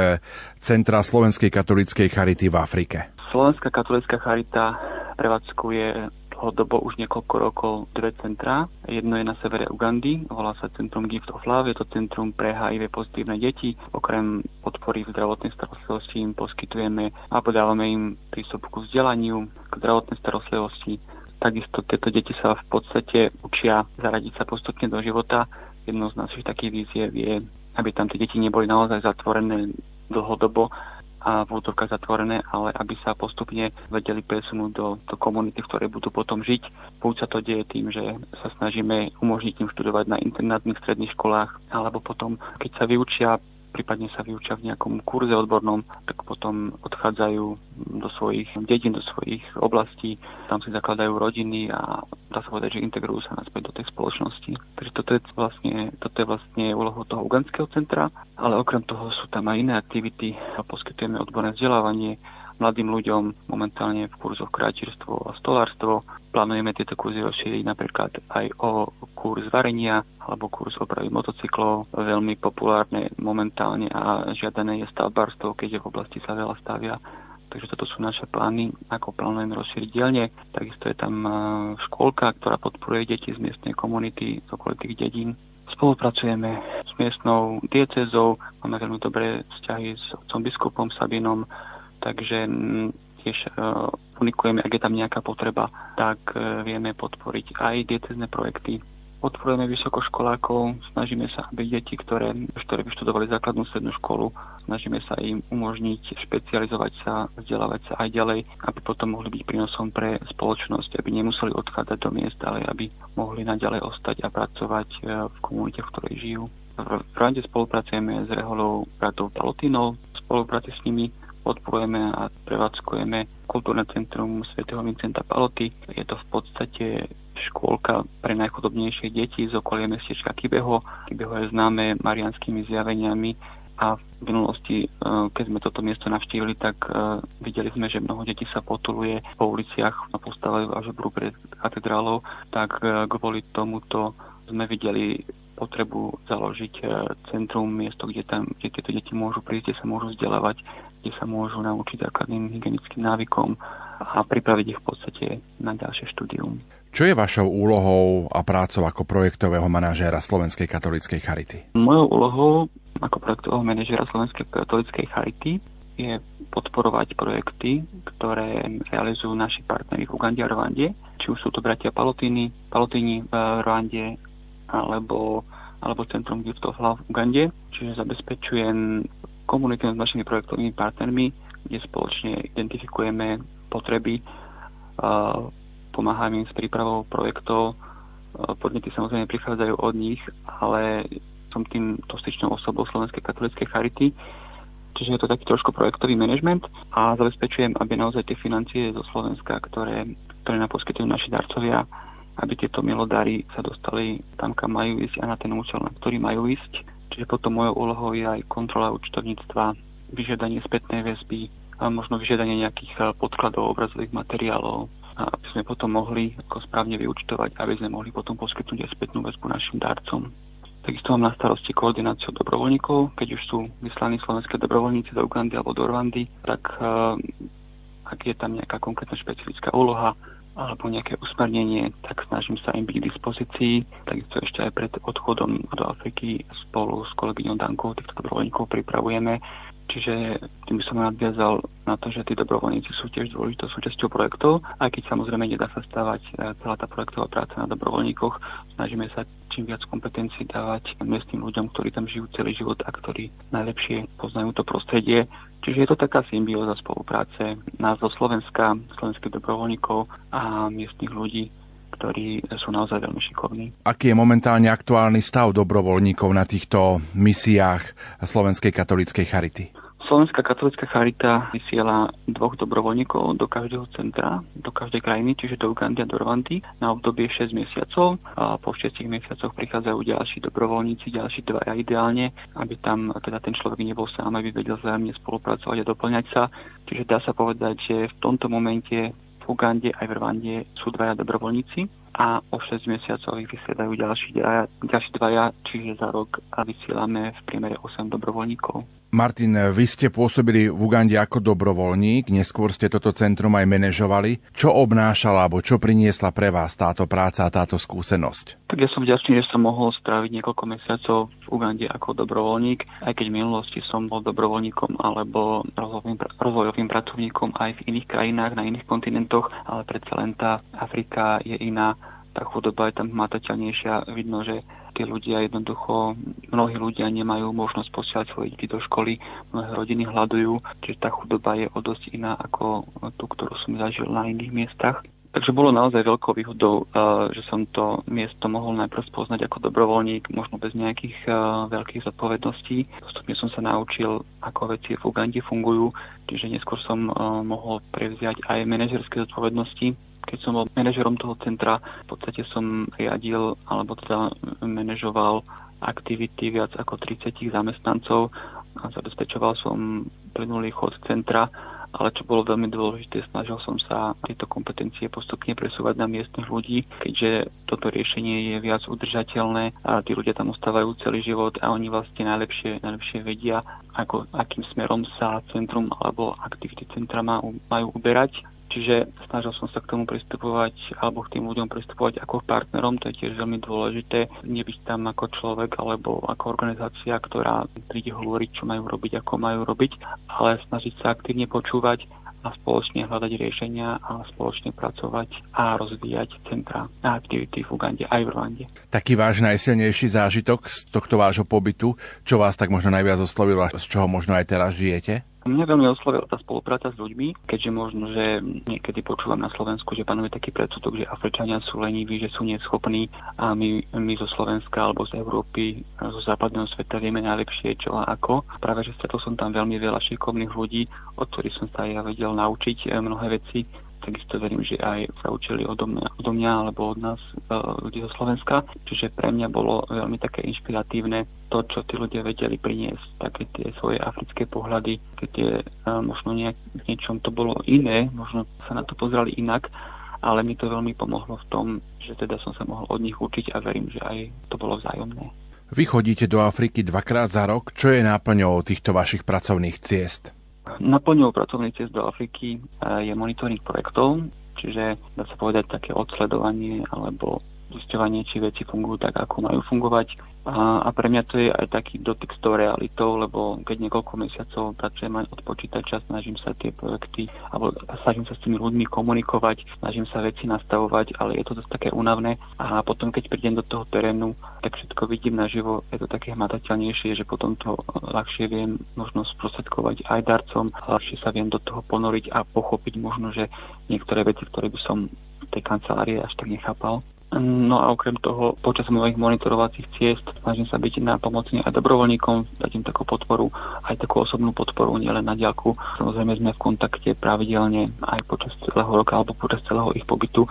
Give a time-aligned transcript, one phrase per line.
[0.63, 3.11] Centra Slovenskej katolíckej charity v Afrike.
[3.35, 4.79] Slovenská katolická charita
[5.19, 6.07] prevádzkuje
[6.39, 8.71] dlhodobo už niekoľko rokov dve centrá.
[8.87, 12.55] Jedno je na severe Ugandy, volá sa Centrum Gift of Love, je to centrum pre
[12.55, 13.75] HIV pozitívne deti.
[13.91, 20.23] Okrem podpory v zdravotnej starostlivosti im poskytujeme a podávame im prístup ku vzdelaniu, k zdravotnej
[20.23, 21.03] starostlivosti.
[21.43, 25.51] Takisto tieto deti sa v podstate učia zaradiť sa postupne do života.
[25.91, 27.43] Jednou z našich takých víziev je
[27.77, 29.75] aby tam tie deti neboli naozaj zatvorené
[30.11, 30.71] dlhodobo
[31.25, 35.89] a v útorkách zatvorené, ale aby sa postupne vedeli presunúť do, do komunity, v ktorej
[35.89, 36.69] budú potom žiť.
[37.01, 38.05] Buď sa to deje tým, že
[38.45, 43.41] sa snažíme umožniť im študovať na internátnych stredných školách, alebo potom, keď sa vyučia
[43.75, 47.45] prípadne sa vyučia v nejakom kurze odbornom, tak potom odchádzajú
[47.99, 50.15] do svojich dedín, do svojich oblastí,
[50.47, 54.53] tam si zakladajú rodiny a dá sa povedať, že integrujú sa naspäť do tej spoločnosti.
[54.79, 59.27] Takže toto je vlastne, toto je vlastne úlohou toho Ugandského centra, ale okrem toho sú
[59.27, 62.23] tam aj iné aktivity a poskytujeme odborné vzdelávanie,
[62.65, 66.01] mladým ľuďom momentálne v kurzoch kráčerstvo a stolárstvo.
[66.33, 71.93] Plánujeme tieto kurzy rozšíriť napríklad aj o kurz varenia alebo kurz opravy motocyklov.
[71.93, 76.97] Veľmi populárne momentálne a žiadané je stavbárstvo, keďže v oblasti sa veľa stavia
[77.55, 80.27] takže toto sú naše plány, ako plánujeme rozšíriť dielne.
[80.51, 81.23] Takisto je tam
[81.87, 85.39] škôlka, ktorá podporuje deti z miestnej komunity, z okolitých dedín.
[85.71, 86.51] Spolupracujeme
[86.83, 91.47] s miestnou diecezou, máme veľmi dobré vzťahy s otcom biskupom Sabinom,
[92.05, 92.89] Takže mm,
[93.25, 93.49] tiež
[94.21, 96.21] unikujeme, ak je tam nejaká potreba, tak
[96.69, 98.85] vieme podporiť aj diecezne projekty,
[99.25, 102.37] podporujeme vysokoškolákov, snažíme sa, aby deti, ktoré,
[102.69, 104.29] ktoré vyštudovali základnú strednú školu,
[104.69, 109.97] snažíme sa im umožniť špecializovať sa, vzdelávať sa aj ďalej, aby potom mohli byť prínosom
[109.97, 115.01] pre spoločnosť, aby nemuseli odchádzať do miest, ale aby mohli naďalej ostať a pracovať e,
[115.33, 116.45] v komunite, v ktorej žijú.
[116.77, 121.09] V rande spolupracujeme s reholou bratov Palotinov, v spolupráci s nimi
[121.45, 125.69] podporujeme a prevádzkujeme kultúrne centrum svätého Vincenta Paloty.
[125.93, 126.87] Je to v podstate
[127.37, 130.81] škôlka pre najchudobnejšie deti z okolia mestečka Kybeho.
[131.13, 133.37] Kybeho je známe marianskými zjaveniami
[133.75, 134.89] a v minulosti, e,
[135.35, 139.51] keď sme toto miesto navštívili, tak e, videli sme, že mnoho detí sa potuluje po
[139.51, 142.23] uliciach a postávajú až brú pred katedrálou,
[142.55, 144.15] tak e, kvôli tomuto
[144.47, 145.19] sme videli
[145.55, 146.75] potrebu založiť
[147.31, 150.61] centrum, miesto, kde, tam, kde tieto deti môžu prísť, kde sa môžu vzdelávať,
[151.01, 153.57] kde sa môžu naučiť základným hygienickým návykom
[154.03, 155.27] a pripraviť ich v podstate
[155.63, 156.59] na ďalšie štúdium.
[156.95, 161.59] Čo je vašou úlohou a prácou ako projektového manažéra Slovenskej katolíckej charity?
[161.75, 162.55] Mojou úlohou
[163.03, 165.59] ako projektového manažéra Slovenskej katolíckej charity
[165.99, 166.23] je
[166.55, 167.83] podporovať projekty,
[168.15, 173.27] ktoré realizujú naši partnery v Ugande a Rwande, či už sú to bratia Palotini, Palotini
[173.27, 173.33] v
[173.63, 174.19] Rwande
[174.69, 175.45] alebo,
[175.81, 179.05] alebo Centrum Gift of Love v Ugande, čiže zabezpečujem
[179.45, 181.33] komunikujem s našimi projektovými partnermi,
[181.69, 185.53] kde spoločne identifikujeme potreby uh,
[185.95, 187.79] pomáham im s prípravou projektov.
[188.35, 191.07] Podnety samozrejme prichádzajú od nich, ale
[191.55, 194.11] som tým dostyčnou osobou Slovenskej katolíckej charity,
[194.99, 199.63] čiže je to taký trošku projektový manažment a zabezpečujem, aby naozaj tie financie zo Slovenska,
[199.71, 201.87] ktoré, ktoré nám poskytujú naši darcovia,
[202.35, 206.19] aby tieto milodary sa dostali tam, kam majú ísť a na ten účel, na ktorý
[206.19, 206.83] majú ísť.
[207.15, 209.79] Čiže potom mojou úlohou je aj kontrola účtovníctva,
[210.11, 211.47] vyžiadanie spätnej väzby,
[211.79, 214.87] a možno vyžiadanie nejakých e, podkladov, obrazových materiálov,
[215.19, 219.47] aby sme potom mohli ako správne vyučtovať, aby sme mohli potom poskytnúť aj spätnú väzbu
[219.51, 220.31] našim darcom.
[220.85, 225.73] Takisto mám na starosti koordináciu dobrovoľníkov, keď už sú vyslaní slovenské dobrovoľníci do Ugandy alebo
[225.73, 227.17] do Rwandy, tak uh,
[228.05, 230.13] ak je tam nejaká konkrétna špecifická úloha
[230.55, 233.75] alebo nejaké usmernenie, tak snažím sa im byť k dispozícii.
[234.07, 239.43] Takisto ešte aj pred odchodom do Afriky spolu s kolegyňou Dankou týchto dobrovoľníkov pripravujeme
[239.85, 244.65] Čiže tým by som nadviazal na to, že tí dobrovoľníci sú tiež dôležitou súčasťou projektov,
[244.81, 246.33] aj keď samozrejme nedá sa stávať e,
[246.65, 248.35] celá tá projektová práca na dobrovoľníkoch.
[248.81, 253.31] Snažíme sa čím viac kompetencií dávať miestnym ľuďom, ktorí tam žijú celý život a ktorí
[253.55, 255.31] najlepšie poznajú to prostredie.
[255.63, 261.53] Čiže je to taká symbióza spolupráce nás zo Slovenska, slovenských dobrovoľníkov a miestnych ľudí,
[261.95, 263.67] ktorí sú naozaj veľmi šikovní.
[263.87, 267.95] Aký je momentálne aktuálny stav dobrovoľníkov na týchto misiách
[268.27, 269.74] Slovenskej katolíckej charity?
[270.05, 276.05] Slovenská katolická charita vysiela dvoch dobrovoľníkov do každého centra, do každej krajiny, čiže do Ugandy
[276.05, 278.21] a do Rwandy na obdobie 6 mesiacov.
[278.37, 283.81] A po 6 mesiacoch prichádzajú ďalší dobrovoľníci, ďalší dvaja ideálne, aby tam teda ten človek
[283.81, 286.53] nebol sám, aby vedel vzájomne spolupracovať a doplňať sa.
[286.85, 291.17] Čiže dá sa povedať, že v tomto momente v Ugande aj v Rwande sú dvaja
[291.17, 296.63] dobrovoľníci a o 6 mesiacov ich vysiedajú ďalší dvaja, ďalší dvaja, čiže za rok a
[296.63, 299.05] vysielame v priemere 8 dobrovoľníkov.
[299.15, 304.43] Martin, vy ste pôsobili v Ugande ako dobrovoľník, neskôr ste toto centrum aj manažovali.
[304.51, 308.67] Čo obnášala alebo čo priniesla pre vás táto práca a táto skúsenosť?
[308.67, 313.15] Tak ja som vďačný, že som mohol stráviť niekoľko mesiacov v Ugande ako dobrovoľník, aj
[313.15, 318.67] keď v minulosti som bol dobrovoľníkom alebo rozvojovým, rozvojovým pracovníkom aj v iných krajinách, na
[318.67, 321.95] iných kontinentoch, ale predsa len tá Afrika je iná
[322.35, 324.11] tá chudoba je tam hmatateľnejšia.
[324.11, 326.19] Vidno, že tí ľudia jednoducho,
[326.51, 329.23] mnohí ľudia nemajú možnosť posielať svoje deti do školy,
[329.55, 332.87] mnohé rodiny hľadujú, čiže tá chudoba je o dosť iná ako
[333.19, 335.03] tú, ktorú som zažil na iných miestach.
[335.35, 336.87] Takže bolo naozaj veľkou výhodou,
[337.35, 341.27] že som to miesto mohol najprv spoznať ako dobrovoľník, možno bez nejakých
[341.75, 342.87] veľkých zodpovedností.
[343.03, 345.91] Postupne som sa naučil, ako veci v Ugande fungujú,
[346.31, 347.11] čiže neskôr som
[347.43, 353.55] mohol prevziať aj manažerské zodpovednosti keď som bol manažerom toho centra, v podstate som riadil
[353.69, 354.33] alebo teda
[354.65, 355.45] manažoval
[355.85, 358.33] aktivity viac ako 30 zamestnancov
[358.81, 361.47] a zabezpečoval som plynulý chod centra,
[361.95, 366.83] ale čo bolo veľmi dôležité, snažil som sa tieto kompetencie postupne presúvať na miestnych ľudí,
[366.99, 371.87] keďže toto riešenie je viac udržateľné a tí ľudia tam ostávajú celý život a oni
[371.87, 373.63] vlastne najlepšie, najlepšie vedia,
[373.95, 377.55] ako, akým smerom sa centrum alebo aktivity centra majú,
[377.95, 378.43] uberať
[378.75, 383.15] Čiže snažil som sa k tomu pristupovať alebo k tým ľuďom pristupovať ako partnerom, to
[383.15, 384.27] je tiež veľmi dôležité.
[384.43, 389.63] Nebyť tam ako človek alebo ako organizácia, ktorá príde hovoriť, čo majú robiť, ako majú
[389.63, 389.95] robiť,
[390.27, 392.03] ale snažiť sa aktívne počúvať
[392.45, 398.21] a spoločne hľadať riešenia a spoločne pracovať a rozvíjať centra a aktivity v Ugande aj
[398.21, 398.65] v Rwande.
[398.93, 403.87] Taký váš najsilnejší zážitok z tohto vášho pobytu, čo vás tak možno najviac oslovilo, z
[403.89, 405.25] čoho možno aj teraz žijete?
[405.45, 410.09] Mňa veľmi oslovila tá spolupráca s ľuďmi, keďže možno, že niekedy počúvam na Slovensku, že
[410.09, 414.89] panuje taký predsudok, že Afričania sú leniví, že sú neschopní a my, my zo Slovenska
[414.89, 418.41] alebo z Európy, zo západného sveta vieme najlepšie čo a ako.
[418.57, 420.89] Práve, že stretol som tam veľmi veľa šikovných ľudí,
[421.21, 425.33] od ktorých som sa ja vedel naučiť eh, mnohé veci takisto verím, že aj sa
[425.33, 428.69] učili odo mňa, odo mňa alebo od nás e, ľudí zo Slovenska.
[428.85, 433.73] Čiže pre mňa bolo veľmi také inšpiratívne to, čo tí ľudia vedeli priniesť, také tie
[433.81, 435.65] svoje africké pohľady, keď tie e,
[436.05, 439.73] možno nejak, v niečom to bolo iné, možno sa na to pozerali inak,
[440.21, 441.67] ale mi to veľmi pomohlo v tom,
[442.01, 444.19] že teda som sa mohol od nich učiť a verím, že aj
[444.53, 445.33] to bolo vzájomné.
[445.75, 447.73] Vy chodíte do Afriky dvakrát za rok.
[447.73, 450.44] Čo je náplňou týchto vašich pracovných ciest?
[450.81, 452.57] Naplňou pracovnej cest do Afriky
[453.05, 454.25] je monitoring projektov,
[454.57, 457.45] čiže dá sa povedať také odsledovanie alebo
[457.79, 460.35] zisťovanie, či veci fungujú tak, ako majú fungovať.
[460.45, 464.13] A, a pre mňa to je aj taký dotyk s tou realitou, lebo keď niekoľko
[464.21, 467.73] mesiacov pracujem aj od počítača, snažím sa tie projekty, alebo
[468.05, 471.89] snažím sa s tými ľuďmi komunikovať, snažím sa veci nastavovať, ale je to dosť také
[471.97, 472.37] únavné.
[472.61, 477.17] A potom, keď prídem do toho terénu, tak všetko vidím naživo, je to také hmatateľnejšie,
[477.17, 482.29] že potom to ľahšie viem možno sprostredkovať aj darcom, ľahšie sa viem do toho ponoriť
[482.37, 483.49] a pochopiť možno, že
[483.89, 485.09] niektoré veci, ktoré by som
[485.55, 487.01] tej kancelárii až tak nechápal.
[487.35, 492.63] No a okrem toho, počas mojich monitorovacích ciest snažím sa byť na pomocný aj dobrovoľníkom,
[492.63, 493.51] dať im takú podporu,
[493.83, 495.75] aj takú osobnú podporu, nielen na diálku.
[495.99, 500.47] Samozrejme sme v kontakte pravidelne aj počas celého roka alebo počas celého ich pobytu,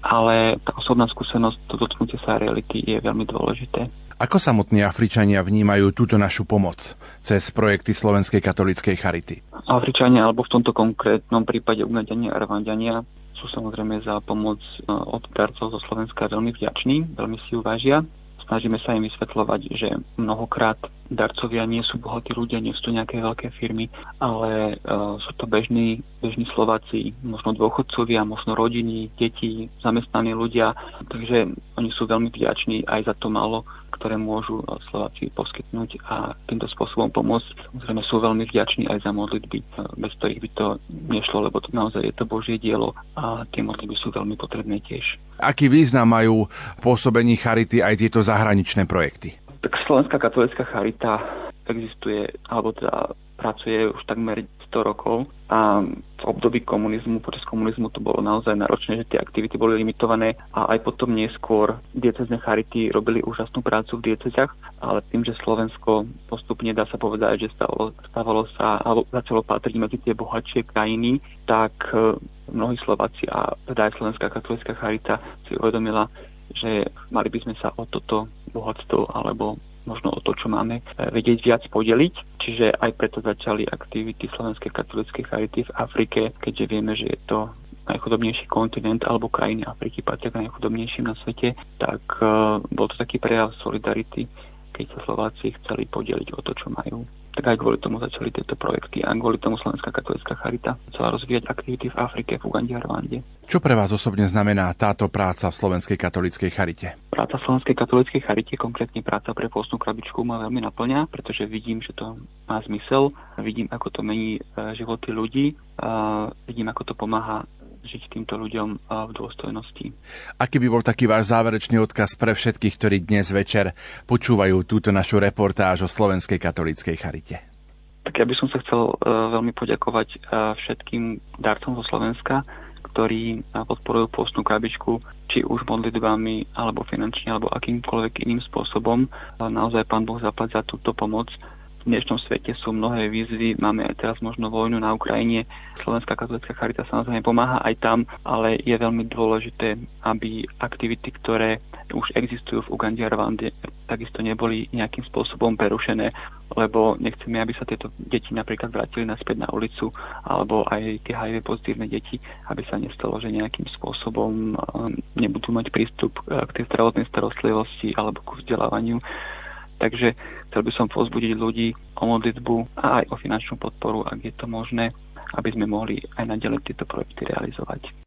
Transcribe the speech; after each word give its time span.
ale 0.00 0.56
tá 0.64 0.72
osobná 0.80 1.04
skúsenosť, 1.12 1.58
to 1.68 1.76
dotknutie 1.76 2.16
sa 2.24 2.40
reality 2.40 2.80
je 2.80 3.00
veľmi 3.04 3.28
dôležité. 3.28 3.88
Ako 4.14 4.38
samotní 4.38 4.86
Afričania 4.86 5.42
vnímajú 5.42 5.90
túto 5.90 6.14
našu 6.14 6.46
pomoc 6.46 6.94
cez 7.18 7.50
projekty 7.50 7.92
Slovenskej 7.92 8.38
katolíckej 8.38 8.94
charity? 8.94 9.42
Afričania, 9.66 10.22
alebo 10.22 10.46
v 10.46 10.52
tomto 10.54 10.70
konkrétnom 10.70 11.42
prípade 11.42 11.82
Ugnadiania 11.82 12.30
a 12.30 12.38
Rwandania, 12.38 13.02
sú 13.44 13.52
samozrejme 13.52 14.00
za 14.00 14.24
pomoc 14.24 14.64
e, 14.64 14.88
od 14.88 15.20
darcov 15.36 15.76
zo 15.76 15.80
Slovenska 15.84 16.32
veľmi 16.32 16.56
vďační, 16.56 17.12
veľmi 17.12 17.36
si 17.44 17.52
ju 17.52 17.60
vážia. 17.60 18.00
Snažíme 18.48 18.76
sa 18.80 18.96
im 18.96 19.04
vysvetľovať, 19.08 19.60
že 19.72 19.88
mnohokrát 20.20 20.76
darcovia 21.08 21.64
nie 21.64 21.80
sú 21.80 21.96
bohatí 21.96 22.36
ľudia, 22.36 22.60
nie 22.60 22.76
sú 22.76 22.88
to 22.88 22.96
nejaké 22.96 23.20
veľké 23.20 23.48
firmy, 23.56 23.88
ale 24.20 24.76
uh, 24.84 25.16
sú 25.16 25.32
to 25.40 25.48
bežní, 25.48 26.04
bežní 26.20 26.44
Slováci, 26.52 27.16
možno 27.24 27.56
dôchodcovia, 27.56 28.20
možno 28.28 28.52
rodiny, 28.52 29.08
deti, 29.16 29.72
zamestnaní 29.80 30.36
ľudia. 30.36 30.76
Takže 31.08 31.56
oni 31.80 31.90
sú 31.96 32.04
veľmi 32.04 32.28
vďační 32.28 32.84
aj 32.84 33.08
za 33.08 33.14
to 33.16 33.32
málo, 33.32 33.64
ktoré 33.94 34.18
môžu 34.18 34.60
Slováci 34.90 35.30
poskytnúť 35.30 36.02
a 36.10 36.34
týmto 36.50 36.66
spôsobom 36.66 37.08
pomôcť. 37.14 37.70
Samozrejme 37.70 38.02
sú 38.04 38.16
veľmi 38.18 38.44
vďační 38.50 38.90
aj 38.90 39.06
za 39.06 39.12
modlitby, 39.14 39.58
bez 39.98 40.12
ktorých 40.18 40.40
by 40.42 40.48
to 40.58 40.66
nešlo, 40.90 41.46
lebo 41.46 41.62
to 41.62 41.70
naozaj 41.70 42.02
je 42.02 42.14
to 42.14 42.26
Božie 42.26 42.58
dielo 42.58 42.92
a 43.14 43.46
tie 43.54 43.62
modlitby 43.62 43.94
sú 43.94 44.10
veľmi 44.10 44.34
potrebné 44.34 44.82
tiež. 44.82 45.16
Aký 45.38 45.70
význam 45.70 46.10
majú 46.10 46.50
pôsobení 46.82 47.38
Charity 47.38 47.80
aj 47.80 47.94
tieto 48.02 48.20
zahraničné 48.20 48.84
projekty? 48.84 49.38
Tak 49.64 49.80
Slovenská 49.88 50.20
katolická 50.20 50.68
charita 50.68 51.24
existuje, 51.64 52.28
alebo 52.52 52.76
teda 52.76 53.16
pracuje 53.40 53.88
už 53.88 54.00
takmer 54.04 54.44
100 54.74 54.82
rokov 54.82 55.30
a 55.46 55.86
v 55.86 56.22
období 56.26 56.66
komunizmu, 56.66 57.22
počas 57.22 57.46
komunizmu 57.46 57.94
to 57.94 58.02
bolo 58.02 58.18
naozaj 58.18 58.58
náročné, 58.58 59.06
že 59.06 59.14
tie 59.14 59.22
aktivity 59.22 59.54
boli 59.54 59.78
limitované 59.78 60.34
a 60.50 60.74
aj 60.74 60.82
potom 60.82 61.14
neskôr 61.14 61.78
diecezne 61.94 62.42
charity 62.42 62.90
robili 62.90 63.22
úžasnú 63.22 63.62
prácu 63.62 64.02
v 64.02 64.10
dieceziach, 64.10 64.50
ale 64.82 65.06
tým, 65.14 65.22
že 65.22 65.38
Slovensko 65.38 66.10
postupne 66.26 66.74
dá 66.74 66.88
sa 66.90 66.98
povedať, 66.98 67.46
že 67.46 67.54
stávalo, 67.54 67.94
stávalo 68.10 68.42
sa 68.58 68.82
alebo 68.82 69.06
začalo 69.14 69.46
patriť 69.46 69.76
medzi 69.78 70.02
tie 70.02 70.16
bohatšie 70.16 70.66
krajiny, 70.66 71.22
tak 71.46 71.94
e, 71.94 72.18
mnohí 72.50 72.74
Slováci 72.82 73.30
a 73.30 73.54
teda 73.70 73.86
aj 73.86 73.94
Slovenská 74.00 74.26
katolická 74.32 74.74
charita 74.74 75.22
si 75.46 75.54
uvedomila, 75.54 76.10
že 76.50 76.88
mali 77.14 77.28
by 77.30 77.38
sme 77.46 77.54
sa 77.60 77.70
o 77.78 77.84
toto 77.86 78.26
bohatstvo 78.50 79.12
alebo 79.12 79.60
možno 79.84 80.12
o 80.12 80.20
to, 80.20 80.32
čo 80.36 80.48
máme, 80.48 80.80
e, 80.80 80.82
vedieť 81.12 81.38
viac 81.44 81.62
podeliť. 81.68 82.14
Čiže 82.40 82.66
aj 82.76 82.90
preto 82.96 83.24
začali 83.24 83.68
aktivity 83.68 84.28
Slovenskej 84.32 84.72
katolíckej 84.72 85.24
charity 85.24 85.60
v 85.64 85.74
Afrike, 85.76 86.20
keďže 86.40 86.64
vieme, 86.68 86.92
že 86.92 87.08
je 87.08 87.20
to 87.28 87.38
najchudobnejší 87.84 88.48
kontinent 88.48 89.04
alebo 89.04 89.28
krajiny 89.28 89.64
Afriky 89.68 90.00
patria 90.00 90.32
k 90.32 90.48
najchudobnejším 90.48 91.04
na 91.04 91.14
svete, 91.20 91.52
tak 91.76 92.00
uh, 92.24 92.56
bol 92.72 92.88
to 92.88 92.96
taký 92.96 93.20
prejav 93.20 93.52
solidarity, 93.60 94.24
keď 94.74 94.98
sa 94.98 95.00
Slováci 95.06 95.54
chceli 95.62 95.86
podeliť 95.86 96.34
o 96.34 96.40
to, 96.42 96.50
čo 96.58 96.68
majú 96.74 97.06
tak 97.34 97.50
aj 97.50 97.56
kvôli 97.58 97.78
tomu 97.82 97.98
začali 97.98 98.30
tieto 98.30 98.54
projekty 98.54 99.02
a 99.02 99.10
kvôli 99.18 99.42
tomu 99.42 99.58
Slovenská 99.58 99.90
katolická 99.90 100.38
charita 100.38 100.78
chcela 100.94 101.10
rozvíjať 101.18 101.50
aktivity 101.50 101.90
v 101.90 101.96
Afrike, 101.98 102.38
v 102.38 102.46
Ugande 102.46 102.78
a 102.78 102.80
Rwande. 102.80 103.18
Čo 103.50 103.58
pre 103.58 103.74
vás 103.74 103.90
osobne 103.90 104.24
znamená 104.30 104.70
táto 104.78 105.10
práca 105.10 105.50
v 105.50 105.58
Slovenskej 105.58 105.98
katolíckej 105.98 106.50
charite? 106.54 106.94
Práca 107.10 107.36
v 107.36 107.44
Slovenskej 107.44 107.74
katolíckej 107.74 108.22
charite, 108.22 108.54
konkrétne 108.54 109.02
práca 109.02 109.34
pre 109.34 109.50
postnú 109.50 109.82
krabičku 109.82 110.22
ma 110.22 110.40
veľmi 110.46 110.62
naplňa, 110.62 111.10
pretože 111.10 111.44
vidím, 111.50 111.82
že 111.82 111.90
to 111.92 112.16
má 112.46 112.62
zmysel, 112.62 113.10
vidím, 113.42 113.66
ako 113.68 113.90
to 113.90 114.00
mení 114.06 114.38
e, 114.38 114.40
životy 114.78 115.10
ľudí, 115.10 115.58
vidím, 116.46 116.70
ako 116.70 116.82
to 116.86 116.94
pomáha 116.94 117.42
žiť 117.84 118.02
týmto 118.10 118.40
ľuďom 118.40 118.68
v 118.88 119.12
dôstojnosti. 119.12 119.92
Aký 120.40 120.56
by 120.58 120.68
bol 120.72 120.82
taký 120.82 121.04
váš 121.04 121.30
záverečný 121.30 121.78
odkaz 121.78 122.16
pre 122.16 122.32
všetkých, 122.32 122.74
ktorí 122.80 122.96
dnes 123.04 123.28
večer 123.30 123.76
počúvajú 124.08 124.64
túto 124.64 124.88
našu 124.90 125.20
reportáž 125.20 125.84
o 125.84 125.88
Slovenskej 125.88 126.40
katolíckej 126.40 126.96
charite? 126.96 127.36
Tak 128.04 128.20
ja 128.20 128.28
by 128.28 128.34
som 128.36 128.52
sa 128.52 128.60
chcel 128.60 128.92
uh, 128.92 128.96
veľmi 129.32 129.56
poďakovať 129.56 130.08
uh, 130.28 130.52
všetkým 130.60 131.24
darcom 131.40 131.72
zo 131.80 131.84
Slovenska, 131.88 132.44
ktorí 132.92 133.40
uh, 133.40 133.64
podporujú 133.64 134.12
postnú 134.12 134.44
krabičku, 134.44 135.00
či 135.32 135.40
už 135.40 135.64
modlitbami, 135.64 136.52
alebo 136.52 136.84
finančne, 136.84 137.32
alebo 137.32 137.48
akýmkoľvek 137.48 138.28
iným 138.28 138.44
spôsobom. 138.44 139.08
Naozaj 139.40 139.88
Pán 139.88 140.04
Boh 140.04 140.20
zaplať 140.20 140.60
za 140.60 140.62
túto 140.68 140.92
pomoc 140.92 141.32
dnešnom 141.84 142.16
svete 142.16 142.56
sú 142.56 142.72
mnohé 142.72 143.12
výzvy, 143.12 143.60
máme 143.60 143.84
aj 143.84 144.00
teraz 144.00 144.16
možno 144.24 144.48
vojnu 144.48 144.80
na 144.80 144.96
Ukrajine. 144.96 145.44
Slovenská 145.84 146.16
katolická 146.16 146.56
charita 146.56 146.88
samozrejme 146.88 147.20
pomáha 147.20 147.60
aj 147.60 147.74
tam, 147.84 147.98
ale 148.24 148.56
je 148.64 148.72
veľmi 148.72 149.04
dôležité, 149.12 149.76
aby 150.08 150.48
aktivity, 150.64 151.12
ktoré 151.20 151.60
už 151.92 152.16
existujú 152.16 152.64
v 152.64 152.72
Ugande 152.72 153.04
a 153.04 153.12
Rwande, 153.12 153.52
takisto 153.84 154.24
neboli 154.24 154.72
nejakým 154.72 155.04
spôsobom 155.04 155.60
prerušené, 155.60 156.08
lebo 156.56 156.96
nechceme, 156.96 157.36
aby 157.36 157.52
sa 157.52 157.68
tieto 157.68 157.92
deti 158.00 158.32
napríklad 158.32 158.72
vrátili 158.72 159.04
naspäť 159.04 159.44
na 159.44 159.48
ulicu, 159.52 159.92
alebo 160.24 160.64
aj 160.72 161.04
tie 161.04 161.12
HIV 161.12 161.44
pozitívne 161.44 161.86
deti, 161.86 162.16
aby 162.48 162.64
sa 162.64 162.80
nestalo, 162.80 163.20
že 163.20 163.28
nejakým 163.28 163.68
spôsobom 163.76 164.56
um, 164.56 164.92
nebudú 165.14 165.52
mať 165.52 165.68
prístup 165.68 166.16
k 166.24 166.50
tej 166.56 166.64
zdravotnej 166.72 167.04
starostlivosti 167.12 167.92
alebo 167.94 168.24
ku 168.24 168.40
vzdelávaniu 168.40 168.98
Takže 169.78 170.14
chcel 170.50 170.62
by 170.62 170.72
som 170.72 170.86
pozbudiť 170.86 171.32
ľudí 171.34 171.74
o 171.98 172.04
modlitbu 172.06 172.78
a 172.78 173.02
aj 173.02 173.04
o 173.10 173.16
finančnú 173.18 173.58
podporu, 173.58 174.06
ak 174.06 174.22
je 174.22 174.34
to 174.34 174.46
možné, 174.46 174.94
aby 175.34 175.48
sme 175.50 175.66
mohli 175.66 175.98
aj 176.18 176.24
naďalej 176.30 176.60
tieto 176.62 176.86
projekty 176.86 177.26
realizovať. 177.26 178.04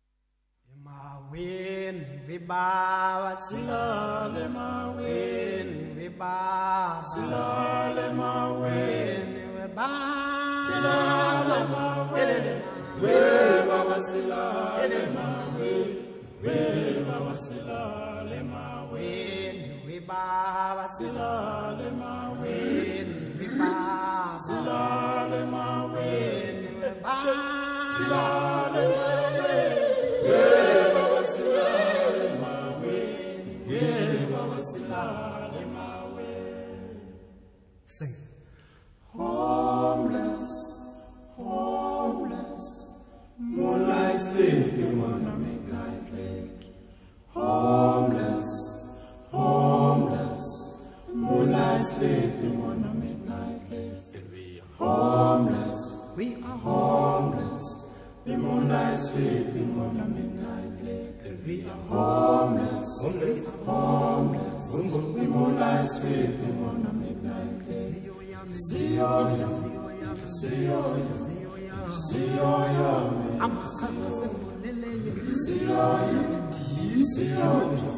Sing 37.83 38.15
Homeless, 39.13 40.55
homeless 41.35 42.85
Moonlight 43.39 44.19
sleep, 44.19 44.77
you 44.77 44.89
wanna 45.01 45.37
lake 46.13 46.71
Homeless. 47.33 48.66
Sleeping 51.79 52.61
on 52.63 52.83
a 52.83 52.93
midnight 52.93 53.61
cliff. 53.69 54.01
And 54.15 54.31
we 54.31 54.61
are 54.61 54.77
homeless. 54.77 56.11
We 56.15 56.35
are 56.43 56.57
homeless. 56.57 57.65
The 58.25 58.37
moonlight 58.37 58.99
sleeping 58.99 59.79
on 59.79 59.99
a 59.99 60.05
midnight 60.07 60.81
cliff. 60.81 61.25
And 61.25 61.45
we 61.45 61.65
are 61.65 61.77
homeless. 61.87 62.99
Homeless. 62.99 63.47
are 63.47 63.65
Homeless. 63.65 64.71
The 64.71 65.23
moonlight 65.23 65.87
sleeping 65.89 66.65
on 66.65 66.85
a 66.85 66.93
midnight 66.93 67.65
cliff. 67.65 68.55
See 68.69 68.95
your 68.95 69.31
yum. 69.37 70.27
See 70.41 70.65
your 70.65 70.97
yum. 70.97 71.27
See 72.09 72.27
your 72.35 72.71
yum. 72.71 73.37
I'm 73.39 73.53
Siyoya, 75.47 76.51
Siyoya, 76.51 77.03
Siyoya, 77.13 77.96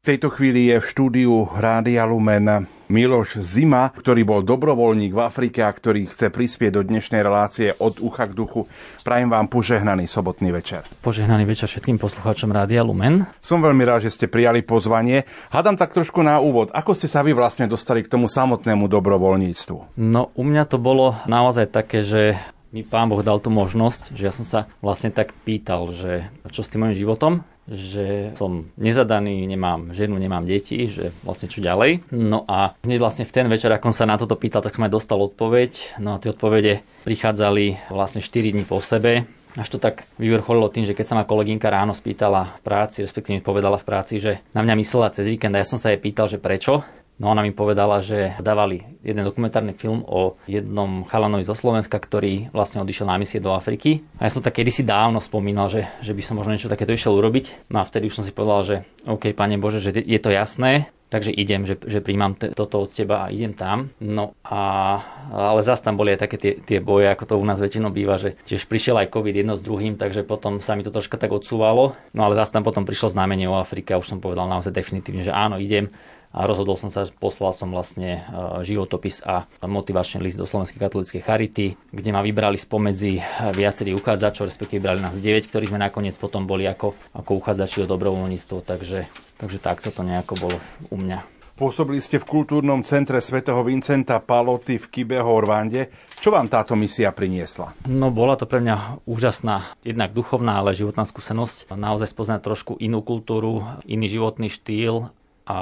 V 0.04 0.12
tejto 0.12 0.36
chvíli 0.36 0.68
je 0.68 0.84
v 0.84 0.90
štúdiu 0.92 1.48
Rádia 1.56 2.04
Lumen 2.04 2.68
Miloš 2.92 3.40
Zima, 3.40 3.88
ktorý 3.88 4.28
bol 4.28 4.44
dobrovoľník 4.44 5.16
v 5.16 5.24
Afrike 5.24 5.64
a 5.64 5.72
ktorý 5.72 6.12
chce 6.12 6.28
prispieť 6.28 6.76
do 6.76 6.84
dnešnej 6.84 7.24
relácie 7.24 7.72
od 7.80 8.04
ucha 8.04 8.28
k 8.28 8.36
duchu. 8.36 8.68
Prajem 9.08 9.32
vám 9.32 9.48
požehnaný 9.48 10.12
sobotný 10.12 10.52
večer. 10.52 10.84
Požehnaný 11.00 11.48
večer 11.48 11.72
všetkým 11.72 12.04
poslucháčom 12.04 12.52
Rádia 12.52 12.84
Lumen. 12.84 13.24
Som 13.40 13.64
veľmi 13.64 13.88
rád, 13.88 14.12
že 14.12 14.12
ste 14.12 14.28
prijali 14.28 14.60
pozvanie. 14.60 15.24
Hadám 15.56 15.80
tak 15.80 15.96
trošku 15.96 16.20
na 16.20 16.44
úvod. 16.44 16.68
Ako 16.76 17.00
ste 17.00 17.08
sa 17.08 17.24
vy 17.24 17.32
vlastne 17.32 17.72
dostali 17.72 18.04
k 18.04 18.12
tomu 18.12 18.28
samotnému 18.28 18.92
dobrovoľníctvu? 18.92 19.96
No, 19.96 20.36
u 20.36 20.44
mňa 20.44 20.68
to 20.68 20.76
bolo 20.84 21.16
naozaj 21.32 21.72
také, 21.72 22.04
že 22.04 22.44
mi 22.74 22.82
pán 22.82 23.06
Boh 23.08 23.22
dal 23.22 23.38
tú 23.38 23.54
možnosť, 23.54 24.18
že 24.18 24.24
ja 24.26 24.34
som 24.34 24.44
sa 24.44 24.66
vlastne 24.82 25.14
tak 25.14 25.38
pýtal, 25.46 25.94
že 25.94 26.28
čo 26.50 26.66
s 26.66 26.74
tým 26.74 26.90
mojim 26.90 26.98
životom, 26.98 27.46
že 27.70 28.36
som 28.36 28.68
nezadaný, 28.76 29.48
nemám 29.48 29.96
ženu, 29.96 30.20
nemám 30.20 30.44
deti, 30.44 30.90
že 30.90 31.16
vlastne 31.24 31.48
čo 31.48 31.64
ďalej. 31.64 32.12
No 32.12 32.44
a 32.44 32.76
hneď 32.84 33.00
vlastne 33.00 33.24
v 33.24 33.32
ten 33.32 33.48
večer, 33.48 33.72
ako 33.72 33.94
som 33.94 34.04
sa 34.04 34.10
na 34.10 34.20
toto 34.20 34.36
pýtal, 34.36 34.66
tak 34.66 34.76
som 34.76 34.84
aj 34.84 34.92
dostal 34.92 35.22
odpoveď. 35.22 36.02
No 36.02 36.18
a 36.18 36.20
tie 36.20 36.34
odpovede 36.34 36.84
prichádzali 37.08 37.94
vlastne 37.94 38.20
4 38.20 38.52
dní 38.52 38.66
po 38.68 38.84
sebe. 38.84 39.30
Až 39.54 39.70
to 39.70 39.78
tak 39.78 40.10
vyvrcholilo 40.18 40.74
tým, 40.74 40.90
že 40.90 40.98
keď 40.98 41.06
sa 41.06 41.16
ma 41.16 41.30
kolegynka 41.30 41.70
ráno 41.70 41.94
spýtala 41.94 42.58
v 42.58 42.62
práci, 42.66 43.06
respektíve 43.06 43.46
povedala 43.46 43.78
v 43.78 43.86
práci, 43.86 44.18
že 44.18 44.42
na 44.50 44.66
mňa 44.66 44.82
myslela 44.82 45.14
cez 45.14 45.30
víkend 45.30 45.54
a 45.54 45.62
ja 45.62 45.70
som 45.70 45.78
sa 45.78 45.94
jej 45.94 46.02
pýtal, 46.02 46.26
že 46.26 46.42
prečo, 46.42 46.82
No 47.24 47.32
ona 47.32 47.40
mi 47.40 47.56
povedala, 47.56 48.04
že 48.04 48.36
dávali 48.44 48.84
jeden 49.00 49.24
dokumentárny 49.24 49.72
film 49.72 50.04
o 50.04 50.36
jednom 50.44 51.08
chalanovi 51.08 51.48
zo 51.48 51.56
Slovenska, 51.56 51.96
ktorý 51.96 52.52
vlastne 52.52 52.84
odišiel 52.84 53.08
na 53.08 53.16
misie 53.16 53.40
do 53.40 53.56
Afriky. 53.56 54.04
A 54.20 54.28
ja 54.28 54.34
som 54.36 54.44
tak 54.44 54.60
kedysi 54.60 54.84
dávno 54.84 55.24
spomínal, 55.24 55.72
že, 55.72 55.88
že 56.04 56.12
by 56.12 56.20
som 56.20 56.36
možno 56.36 56.52
niečo 56.52 56.68
takéto 56.68 56.92
išiel 56.92 57.16
urobiť. 57.16 57.72
No 57.72 57.80
a 57.80 57.88
vtedy 57.88 58.12
už 58.12 58.20
som 58.20 58.28
si 58.28 58.36
povedal, 58.36 58.62
že 58.68 58.76
OK, 59.08 59.32
pane 59.32 59.56
Bože, 59.56 59.80
že 59.80 59.96
je 59.96 60.20
to 60.20 60.36
jasné, 60.36 60.92
takže 61.08 61.32
idem, 61.32 61.64
že, 61.64 61.80
že 61.80 62.04
príjmam 62.04 62.36
te, 62.36 62.52
toto 62.52 62.84
od 62.84 62.92
teba 62.92 63.24
a 63.24 63.32
idem 63.32 63.56
tam. 63.56 63.96
No 64.04 64.36
a, 64.44 65.00
ale 65.32 65.64
zase 65.64 65.80
tam 65.80 65.96
boli 65.96 66.12
aj 66.12 66.28
také 66.28 66.36
tie, 66.36 66.60
tie 66.60 66.84
boje, 66.84 67.08
ako 67.08 67.24
to 67.24 67.40
u 67.40 67.46
nás 67.48 67.56
väčšinou 67.56 67.88
býva, 67.88 68.20
že 68.20 68.36
tiež 68.44 68.68
prišiel 68.68 69.00
aj 69.00 69.16
COVID 69.16 69.32
jedno 69.32 69.56
s 69.56 69.64
druhým, 69.64 69.96
takže 69.96 70.28
potom 70.28 70.60
sa 70.60 70.76
mi 70.76 70.84
to 70.84 70.92
troška 70.92 71.16
tak 71.16 71.32
odsúvalo. 71.32 71.96
No 72.12 72.28
ale 72.28 72.36
zase 72.36 72.52
tam 72.52 72.68
potom 72.68 72.84
prišlo 72.84 73.16
znamenie 73.16 73.48
o 73.48 73.56
Afrike 73.56 73.96
a 73.96 74.02
už 74.04 74.12
som 74.12 74.20
povedal 74.20 74.44
naozaj 74.52 74.76
definitívne, 74.76 75.24
že 75.24 75.32
áno, 75.32 75.56
idem 75.56 75.88
a 76.34 76.50
rozhodol 76.50 76.76
som 76.82 76.90
sa, 76.90 77.06
poslal 77.06 77.54
som 77.54 77.70
vlastne 77.70 78.26
e, 78.26 78.66
životopis 78.66 79.22
a 79.22 79.46
motivačný 79.62 80.26
list 80.26 80.42
do 80.42 80.50
Slovenskej 80.50 80.82
katolíckej 80.82 81.22
charity, 81.22 81.78
kde 81.94 82.10
ma 82.10 82.26
vybrali 82.26 82.58
spomedzi 82.58 83.22
viacerých 83.54 84.02
uchádzačov, 84.02 84.50
respektíve 84.50 84.82
vybrali 84.82 85.06
nás 85.06 85.16
9, 85.22 85.48
ktorí 85.48 85.70
sme 85.70 85.78
nakoniec 85.78 86.18
potom 86.18 86.50
boli 86.50 86.66
ako, 86.66 86.98
ako 87.14 87.32
uchádzači 87.38 87.86
o 87.86 87.90
dobrovoľníctvo, 87.90 88.66
takže, 88.66 89.06
takže 89.38 89.58
takto 89.62 89.94
to 89.94 90.02
nejako 90.02 90.34
bolo 90.42 90.58
u 90.90 90.98
mňa. 90.98 91.34
Pôsobili 91.54 92.02
ste 92.02 92.18
v 92.18 92.26
kultúrnom 92.26 92.82
centre 92.82 93.22
svätého 93.22 93.62
Vincenta 93.62 94.18
Paloty 94.18 94.82
v 94.82 94.90
Kibeho 94.90 95.30
Orvande. 95.30 95.94
Čo 96.18 96.34
vám 96.34 96.50
táto 96.50 96.74
misia 96.74 97.14
priniesla? 97.14 97.78
No 97.86 98.10
bola 98.10 98.34
to 98.34 98.50
pre 98.50 98.58
mňa 98.58 99.06
úžasná, 99.06 99.78
jednak 99.86 100.18
duchovná, 100.18 100.58
ale 100.58 100.74
životná 100.74 101.06
skúsenosť. 101.06 101.70
Naozaj 101.70 102.10
spoznať 102.10 102.42
trošku 102.42 102.74
inú 102.82 103.06
kultúru, 103.06 103.70
iný 103.86 104.10
životný 104.10 104.50
štýl 104.50 105.14
a 105.44 105.60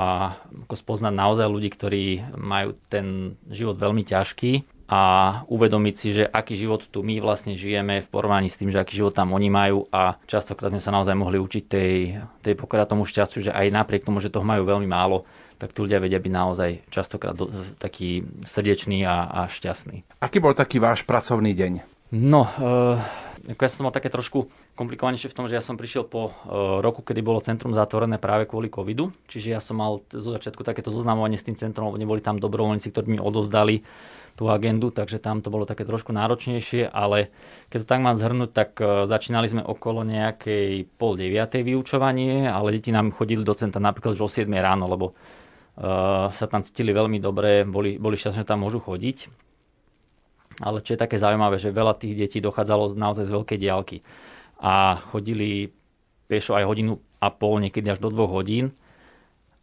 ako 0.69 0.75
spoznať 0.77 1.13
naozaj 1.13 1.47
ľudí, 1.49 1.69
ktorí 1.73 2.03
majú 2.37 2.77
ten 2.89 3.37
život 3.49 3.81
veľmi 3.81 4.05
ťažký 4.05 4.85
a 4.91 5.01
uvedomiť 5.47 5.95
si, 5.95 6.07
že 6.11 6.23
aký 6.27 6.59
život 6.59 6.83
tu 6.83 6.99
my 6.99 7.23
vlastne 7.23 7.55
žijeme 7.55 8.03
v 8.03 8.11
porovnaní 8.11 8.51
s 8.51 8.59
tým, 8.59 8.75
že 8.75 8.77
aký 8.83 8.99
život 8.99 9.15
tam 9.15 9.31
oni 9.31 9.47
majú 9.47 9.87
a 9.87 10.19
častokrát 10.27 10.67
sme 10.67 10.83
sa 10.83 10.91
naozaj 10.91 11.15
mohli 11.15 11.39
učiť 11.39 11.63
tej, 11.63 12.19
tej 12.43 12.53
pokoja 12.59 12.83
tomu 12.83 13.07
šťastiu, 13.07 13.49
že 13.49 13.55
aj 13.55 13.71
napriek 13.71 14.03
tomu, 14.03 14.19
že 14.19 14.27
toho 14.27 14.43
majú 14.43 14.67
veľmi 14.67 14.85
málo, 14.91 15.23
tak 15.55 15.71
tí 15.71 15.79
ľudia 15.79 16.03
vedia 16.03 16.19
byť 16.19 16.33
naozaj 16.35 16.71
častokrát 16.91 17.37
do, 17.37 17.47
taký 17.79 18.27
srdečný 18.43 19.07
a, 19.07 19.31
a 19.31 19.41
šťastný. 19.47 20.03
Aký 20.19 20.43
bol 20.43 20.51
taký 20.51 20.83
váš 20.83 21.07
pracovný 21.07 21.55
deň? 21.55 21.73
No, 22.11 22.51
e- 22.59 23.21
ja 23.47 23.69
som 23.71 23.87
mal 23.87 23.95
také 23.95 24.11
trošku 24.11 24.51
komplikovanejšie 24.81 25.29
v 25.29 25.37
tom, 25.37 25.45
že 25.45 25.53
ja 25.53 25.61
som 25.61 25.77
prišiel 25.77 26.09
po 26.09 26.33
e, 26.33 26.81
roku, 26.81 27.05
kedy 27.05 27.21
bolo 27.21 27.37
centrum 27.45 27.77
zatvorené 27.77 28.17
práve 28.17 28.49
kvôli 28.49 28.73
covidu. 28.73 29.13
Čiže 29.29 29.47
ja 29.53 29.61
som 29.61 29.77
mal 29.77 30.01
zo 30.09 30.33
začiatku 30.33 30.65
takéto 30.65 30.89
zoznamovanie 30.89 31.37
s 31.37 31.45
tým 31.45 31.53
centrom, 31.53 31.93
neboli 31.93 32.25
tam 32.25 32.41
dobrovoľníci, 32.41 32.89
ktorí 32.89 33.13
mi 33.13 33.19
odozdali 33.21 33.85
tú 34.33 34.49
agendu, 34.49 34.89
takže 34.89 35.21
tam 35.21 35.45
to 35.45 35.53
bolo 35.53 35.69
také 35.69 35.85
trošku 35.85 36.09
náročnejšie, 36.09 36.89
ale 36.89 37.29
keď 37.69 37.77
to 37.83 37.87
tak 37.93 38.01
mám 38.01 38.17
zhrnúť, 38.17 38.49
tak 38.49 38.69
e, 38.81 39.05
začínali 39.05 39.45
sme 39.45 39.61
okolo 39.61 40.01
nejakej 40.01 40.89
pol 40.97 41.13
deviatej 41.13 41.61
vyučovanie, 41.61 42.49
ale 42.49 42.73
deti 42.73 42.89
nám 42.89 43.13
chodili 43.13 43.45
do 43.45 43.53
centra 43.53 43.77
napríklad 43.77 44.17
už 44.17 44.25
o 44.25 44.29
7 44.33 44.49
ráno, 44.57 44.89
lebo 44.89 45.13
uh, 45.13 46.33
sa 46.33 46.45
tam 46.49 46.65
cítili 46.65 46.89
veľmi 46.89 47.21
dobre, 47.21 47.67
boli, 47.69 48.01
boli 48.01 48.17
šťastní, 48.17 48.41
že 48.41 48.49
tam 48.49 48.65
môžu 48.65 48.81
chodiť 48.81 49.29
ale 50.61 50.85
čo 50.85 50.93
je 50.93 50.99
také 50.99 51.17
zaujímavé, 51.17 51.57
že 51.57 51.73
veľa 51.73 51.97
tých 51.97 52.13
detí 52.13 52.37
dochádzalo 52.37 52.93
naozaj 52.93 53.25
z 53.25 53.33
veľkej 53.33 53.57
diálky 53.57 53.97
a 54.61 55.01
chodili 55.09 55.73
pešo 56.29 56.53
aj 56.53 56.69
hodinu 56.69 57.01
a 57.17 57.33
pol, 57.33 57.57
niekedy 57.59 57.89
až 57.89 57.99
do 57.99 58.13
dvoch 58.13 58.29
hodín. 58.29 58.77